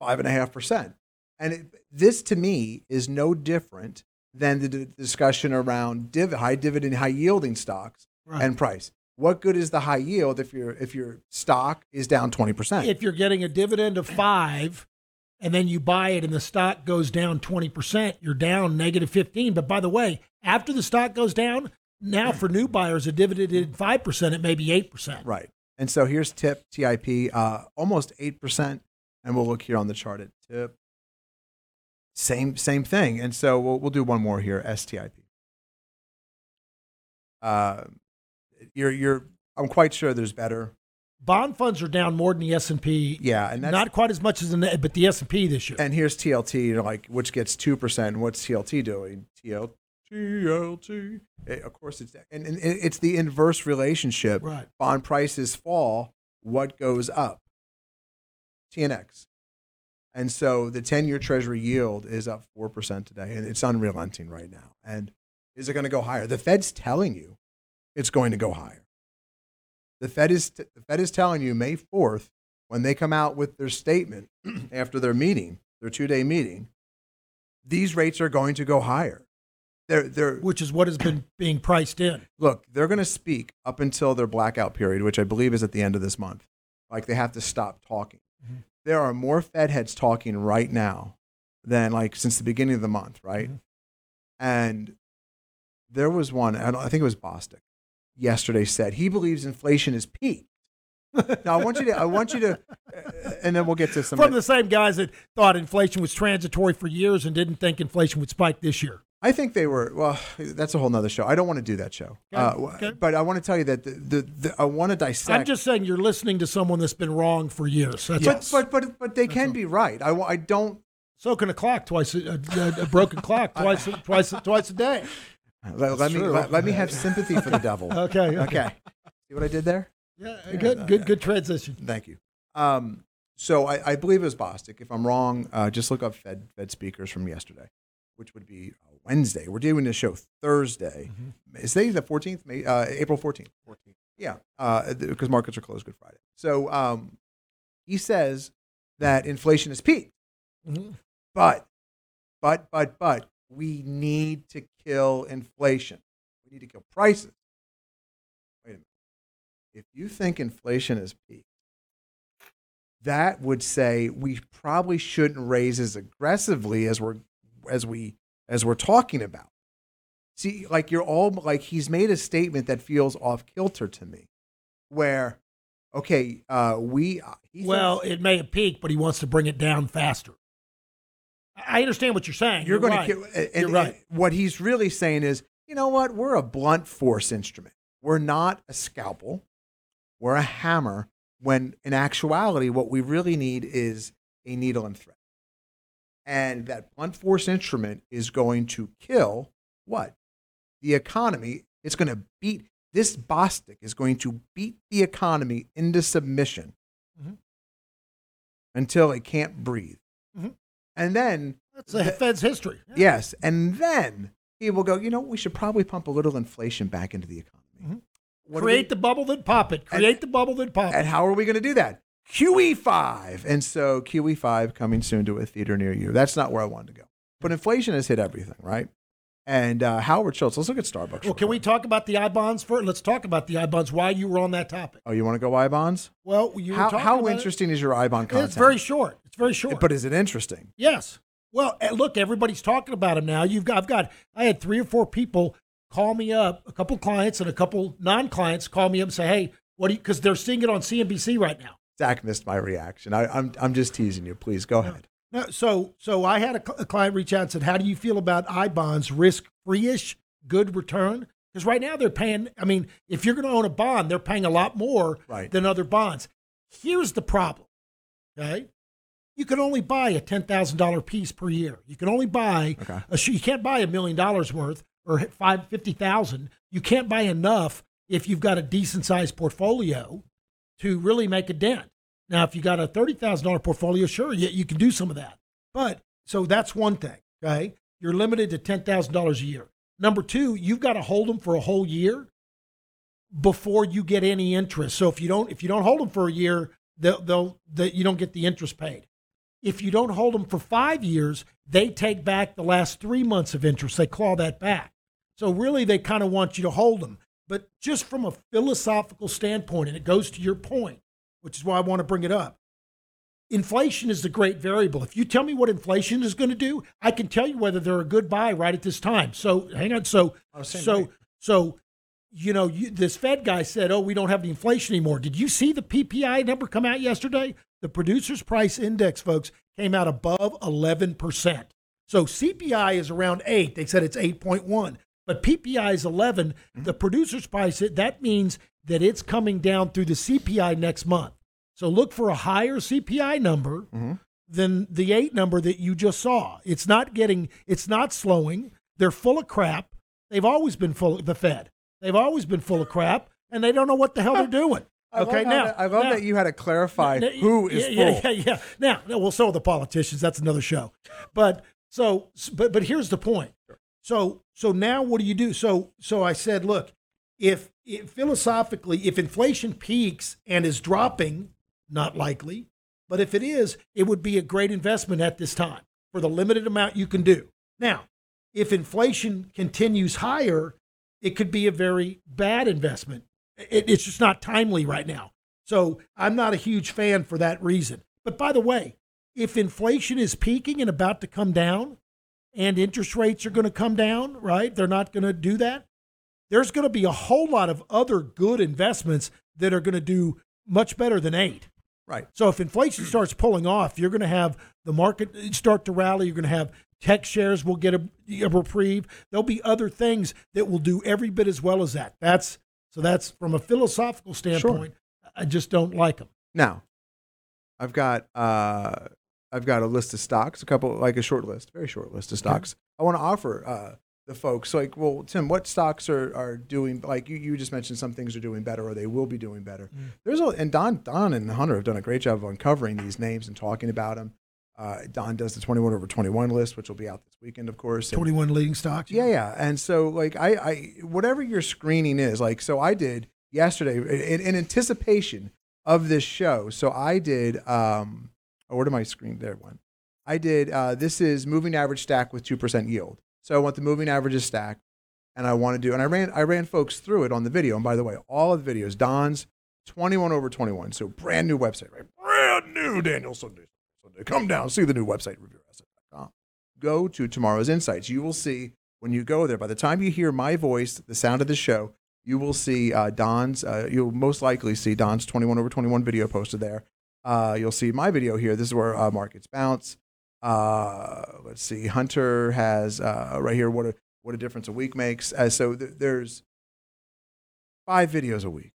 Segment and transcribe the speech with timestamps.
[0.00, 0.94] five and a half percent,
[1.38, 4.02] and it, this to me is no different
[4.34, 8.42] than the d- discussion around div- high dividend, high yielding stocks Right.
[8.42, 8.90] and price.
[9.16, 12.86] What good is the high yield if your if your stock is down twenty percent?
[12.86, 14.86] if you're getting a dividend of five
[15.40, 19.54] and then you buy it and the stock goes down 20%, you're down negative 15.
[19.54, 23.52] But by the way, after the stock goes down, now for new buyers, a dividend
[23.52, 25.22] at 5%, it may be 8%.
[25.24, 25.50] Right.
[25.78, 28.82] And so here's tip TIP, uh, almost eight percent,
[29.24, 30.76] and we'll look here on the chart at tip.
[32.14, 33.20] Same same thing.
[33.20, 34.62] And so we'll we'll do one more here.
[34.76, 35.12] STIP.
[37.40, 37.84] Uh,
[38.74, 39.26] you're you're.
[39.56, 40.72] I'm quite sure there's better.
[41.24, 43.18] Bond funds are down more than the S&P.
[43.20, 45.76] Yeah, and Not quite as much as the but the S&P this year.
[45.80, 46.64] and here's TLT.
[46.64, 48.16] You know, like which gets two percent.
[48.16, 49.26] What's TLT doing?
[49.44, 49.70] TLT
[50.12, 51.20] TLT.
[51.46, 54.42] Eh, of course, it's and, and it's the inverse relationship.
[54.42, 54.66] Right.
[54.78, 57.40] Bond prices fall, what goes up?
[58.76, 59.26] TNX.
[60.14, 64.50] And so the 10 year Treasury yield is up 4% today, and it's unrelenting right
[64.50, 64.72] now.
[64.84, 65.10] And
[65.56, 66.26] is it going to go higher?
[66.26, 67.38] The Fed's telling you
[67.94, 68.84] it's going to go higher.
[70.00, 72.30] The Fed is, the Fed is telling you May 4th,
[72.68, 74.28] when they come out with their statement
[74.72, 76.68] after their meeting, their two day meeting,
[77.64, 79.22] these rates are going to go higher.
[79.88, 82.26] They're, they're, which is what has been being priced in.
[82.38, 85.72] look, they're going to speak up until their blackout period, which I believe is at
[85.72, 86.46] the end of this month.
[86.90, 88.20] Like they have to stop talking.
[88.44, 88.64] Mhm.
[88.84, 91.16] There are more Fed heads talking right now
[91.64, 93.50] than like since the beginning of the month, right?
[93.50, 93.60] Mhm.
[94.40, 94.96] And
[95.90, 97.60] there was one, I, don't, I think it was Bostic,
[98.16, 100.48] yesterday said he believes inflation is peaked.
[101.44, 102.52] now I want you to, I want you to,
[102.96, 104.18] uh, and then we'll get to some.
[104.18, 108.18] From the same guys that thought inflation was transitory for years and didn't think inflation
[108.20, 109.02] would spike this year.
[109.24, 109.92] I think they were.
[109.94, 111.24] Well, that's a whole nother show.
[111.24, 112.16] I don't want to do that show.
[112.34, 112.90] Okay, Uh, okay.
[112.92, 115.38] But I want to tell you that the, the, the I want to dissect.
[115.38, 118.06] I'm just saying you're listening to someone that's been wrong for years.
[118.08, 118.62] That's all.
[118.62, 120.02] but, but but but they can be right.
[120.02, 120.80] I, I don't.
[121.18, 125.04] So can a clock twice a, a, a broken clock twice twice twice a day.
[125.74, 127.92] Let, let me let, let me have sympathy for the devil.
[127.92, 128.36] Okay.
[128.38, 128.68] Okay.
[129.28, 129.90] See what I did there?
[130.18, 130.38] Yeah.
[130.58, 130.86] Good.
[130.86, 131.06] Good.
[131.06, 131.76] Good transition.
[131.84, 132.18] Thank you.
[132.54, 133.04] Um,
[133.36, 134.80] so I, I believe it was Bostic.
[134.80, 137.68] If I'm wrong, uh, just look up Fed Fed speakers from yesterday,
[138.16, 139.48] which would be uh, Wednesday.
[139.48, 141.10] We're doing this show Thursday.
[141.54, 142.44] Is today the 14th?
[142.44, 143.48] May, uh, April 14th.
[143.68, 143.76] 14th.
[144.18, 146.18] Yeah, uh, because markets are closed Good Friday.
[146.36, 147.16] So um,
[147.86, 148.52] he says
[148.98, 150.12] that inflation is peaked,
[150.68, 150.94] Mhm.
[151.34, 151.66] but
[152.40, 155.98] but but but we need to kill inflation.
[156.44, 157.32] We need to kill prices.
[158.64, 158.86] Wait a minute.
[159.74, 161.46] If you think inflation is peaked,
[163.02, 167.16] that would say we probably shouldn't raise as aggressively as we're
[167.70, 168.14] as we
[168.48, 169.48] as we're talking about.
[170.36, 174.28] See, like you're all like he's made a statement that feels off kilter to me,
[174.88, 175.38] where
[175.94, 177.20] okay, uh, we
[177.52, 180.32] he Well, it may have peaked, but he wants to bring it down faster.
[181.66, 182.66] I understand what you're saying.
[182.66, 183.06] you're, going right.
[183.08, 183.24] to kill.
[183.24, 184.04] And, You're and right.
[184.08, 186.14] what he's really saying is, you know what?
[186.14, 187.74] We're a blunt force instrument.
[188.02, 189.42] We're not a scalpel.
[190.20, 191.08] We're a hammer.
[191.40, 194.12] When in actuality, what we really need is
[194.46, 195.16] a needle and thread.
[196.24, 199.50] And that blunt force instrument is going to kill
[199.84, 200.14] what?
[200.80, 201.64] The economy.
[201.82, 206.74] It's going to beat this Bostic is going to beat the economy into submission
[207.20, 207.38] Mhm.
[208.74, 209.98] until it can't breathe.
[210.38, 210.54] Mhm.
[210.96, 212.80] And then That's the Fed's history.
[212.88, 212.94] Yeah.
[212.96, 214.96] Yes, and then he will go.
[214.96, 217.64] You know, we should probably pump a little inflation back into the economy.
[217.82, 217.94] Mm-hmm.
[218.52, 219.86] What do we- Create the bubble, then pop it.
[219.86, 220.96] Create the bubble, then pop it.
[220.96, 222.02] and how are we going to do that?
[222.30, 226.12] QE5, and so QE5 coming soon to a theater near you.
[226.12, 227.06] That's not where I wanted to go,
[227.40, 228.88] but inflation has hit everything, right?
[229.46, 230.56] And uh, Howard Schultz.
[230.56, 231.24] Let's look at Starbucks.
[231.24, 232.84] Well, can we talk about the I bonds first?
[232.84, 233.90] Let's talk about the I bonds.
[233.90, 235.02] Why you were on that topic?
[235.04, 236.10] Oh, you want to go I bonds?
[236.22, 238.50] Well, you How, how interesting is your I bond content?
[238.50, 239.18] It's very short.
[239.24, 239.80] It's very short.
[239.80, 240.72] But is it interesting?
[240.76, 241.18] Yes.
[241.52, 243.42] Well, eh, look, everybody's talking about him now.
[243.42, 245.56] You've got, I've got, I had three or four people
[245.90, 249.26] call me up, a couple clients and a couple non-clients call me up and say,
[249.26, 251.76] "Hey, what do you?" Because they're seeing it on CNBC right now.
[251.98, 253.12] Zach missed my reaction.
[253.12, 254.34] I, I'm I'm just teasing you.
[254.34, 255.06] Please go ahead.
[255.32, 257.96] No, so, so I had a, a client reach out and said, "How do you
[257.96, 262.48] feel about I bonds, risk-free-ish, good return?" Because right now they're paying.
[262.58, 265.50] I mean, if you're going to own a bond, they're paying a lot more Right.
[265.50, 266.28] than other bonds.
[266.70, 267.66] Here's the problem.
[268.38, 268.66] Okay,
[269.36, 271.80] you can only buy a ten thousand dollar piece per year.
[271.86, 273.00] You can only buy Okay.
[273.10, 276.50] a you can't buy a million dollars worth or five fifty thousand.
[276.70, 280.22] You can't buy enough if you've got a decent sized portfolio
[280.80, 281.90] to really make a dent.
[282.32, 285.10] Now, if you got a thirty thousand dollar portfolio, sure, you, you can do some
[285.10, 285.38] of that.
[285.74, 287.18] But so that's one thing.
[287.44, 289.68] Okay, you're limited to ten thousand dollars a year.
[289.98, 292.28] Number two, you've got to hold them for a whole year
[293.38, 294.96] before you get any interest.
[294.96, 297.94] So if you don't if you don't hold them for a year, they'll, they'll that
[297.94, 299.06] you don't get the interest paid.
[299.62, 303.52] If you don't hold them for five years, they take back the last three months
[303.54, 303.98] of interest.
[303.98, 304.94] They claw that back.
[305.36, 307.18] So really, they kind of want you to hold them.
[307.46, 311.00] But just from a philosophical standpoint, and it goes to your point,
[311.42, 312.58] which is why I want to bring it up.
[313.50, 315.02] Inflation is the great variable.
[315.02, 317.78] If you tell me what inflation is going to do, I can tell you whether
[317.80, 319.34] they're a good buy right at this time.
[319.34, 320.06] So hang on.
[320.06, 321.08] So Oh, so rate.
[321.38, 321.78] so
[322.30, 325.38] you know you, this Fed guy said, "Oh, we don't have the inflation anymore." Did
[325.38, 327.54] you see the PPI number come out yesterday?
[327.82, 331.74] The Producers Price Index, folks, came out above eleven percent.
[332.08, 333.74] So CPI is around eight.
[333.74, 334.96] They said it's eight point one,
[335.32, 336.82] but PPI is 11 mm-hmm.
[336.84, 341.34] The Producers Price that means that it's coming down through the CPI next month.
[341.74, 344.14] So look for a higher CPI number mm-hmm.
[344.48, 346.58] than the eight number that you just saw.
[346.64, 348.72] It's not getting, it's not slowing.
[348.96, 349.94] They're full of crap.
[350.30, 351.70] They've always been full of the Fed.
[352.00, 354.84] They've always been full of crap, and they don't know what the hell they're doing.
[355.12, 357.68] I Okay, how now that- I love now- that you had to clarify now- who
[357.68, 358.20] is yeah, full.
[358.22, 358.58] Yeah, yeah, yeah.
[358.78, 360.20] Now, now, well, so are the politicians.
[360.20, 360.92] That's another show.
[361.34, 363.52] But so, but but here's the point.
[364.02, 365.52] So so now what do you do?
[365.52, 366.92] So so I said, look,
[367.42, 371.50] if, if philosophically, if inflation peaks and is dropping,
[371.90, 372.68] not likely,
[373.08, 376.28] but if it is, it would be a great investment at this time for the
[376.28, 377.48] limited amount you can do.
[377.80, 378.04] Now,
[378.54, 380.76] if inflation continues higher,
[381.20, 383.24] it could be a very bad investment.
[383.58, 385.32] It, it's just not timely right now.
[385.64, 388.02] So I'm not a huge fan for that reason.
[388.24, 388.98] But by the way,
[389.34, 391.96] if inflation is peaking and about to come down
[392.54, 394.74] and interest rates are going to come down, right?
[394.74, 395.86] They're not going to do that.
[396.50, 400.00] There's going to be a whole lot of other good investments that are going to
[400.00, 401.68] do much better than eight.
[402.06, 402.26] Right.
[402.34, 406.26] So if inflation starts pulling off, you're going to have the market start to rally.
[406.26, 408.02] You're going to have tech shares will get a,
[408.42, 409.06] a reprieve.
[409.30, 412.14] There'll be other things that will do every bit as well as that.
[412.20, 412.58] That's
[412.90, 414.92] so that's from a philosophical standpoint.
[414.92, 415.32] Sure.
[415.34, 416.28] I just don't like them.
[416.54, 416.82] Now,
[417.80, 419.08] I've got uh,
[419.52, 422.32] I've got a list of stocks, a couple like a short list, very short list
[422.32, 422.74] of stocks.
[422.98, 423.94] I want to offer uh,
[424.26, 427.98] the folks like, well, Tim, what stocks are, are doing like you, you just mentioned
[427.98, 429.90] some things are doing better or they will be doing better.
[430.24, 433.18] There's a and Don Don and Hunter have done a great job of uncovering these
[433.18, 434.32] names and talking about them.
[434.78, 437.76] Uh, Don does the 21 over 21 list, which will be out this weekend, of
[437.76, 438.10] course.
[438.10, 439.10] and- 21 leading stocks.
[439.10, 439.54] yeah, yeah.
[439.58, 444.40] And so, like, I, I, whatever your screening is, like, so I did yesterday in,
[444.40, 445.52] in anticipation
[445.84, 446.70] of this show.
[446.70, 448.30] So I did, um,
[448.72, 449.38] oh, where did my screen?
[449.38, 449.78] There one.
[450.26, 453.20] I did, uh, this is moving average stack with 2% yield.
[453.42, 454.78] So I want the moving averages stack
[455.34, 457.50] and I want to do, and I ran, I ran folks through it on the
[457.50, 457.74] video.
[457.74, 459.46] And by the way, all of the videos, Don's
[459.86, 460.92] 21 over 21.
[460.92, 462.04] So brand new website, right?
[462.22, 463.66] Brand new Daniel Sunday.
[464.02, 464.24] Sunday.
[464.24, 466.30] Come down, see the new website, revereasset.com
[466.82, 470.10] go to tomorrow's insights you will see when you go there by the time you
[470.10, 471.92] hear my voice the sound of the show
[472.24, 476.26] you will see uh, don's uh, you'll most likely see don's 21 over 21 video
[476.26, 476.84] posted there
[477.24, 478.56] uh, you'll see my video here.
[478.56, 479.96] This is where uh, markets bounce.
[480.42, 481.86] Uh, let's see.
[481.86, 485.32] Hunter has uh, right here what a, what a difference a week makes.
[485.32, 486.42] Uh, so th- there's
[487.86, 488.72] five videos a week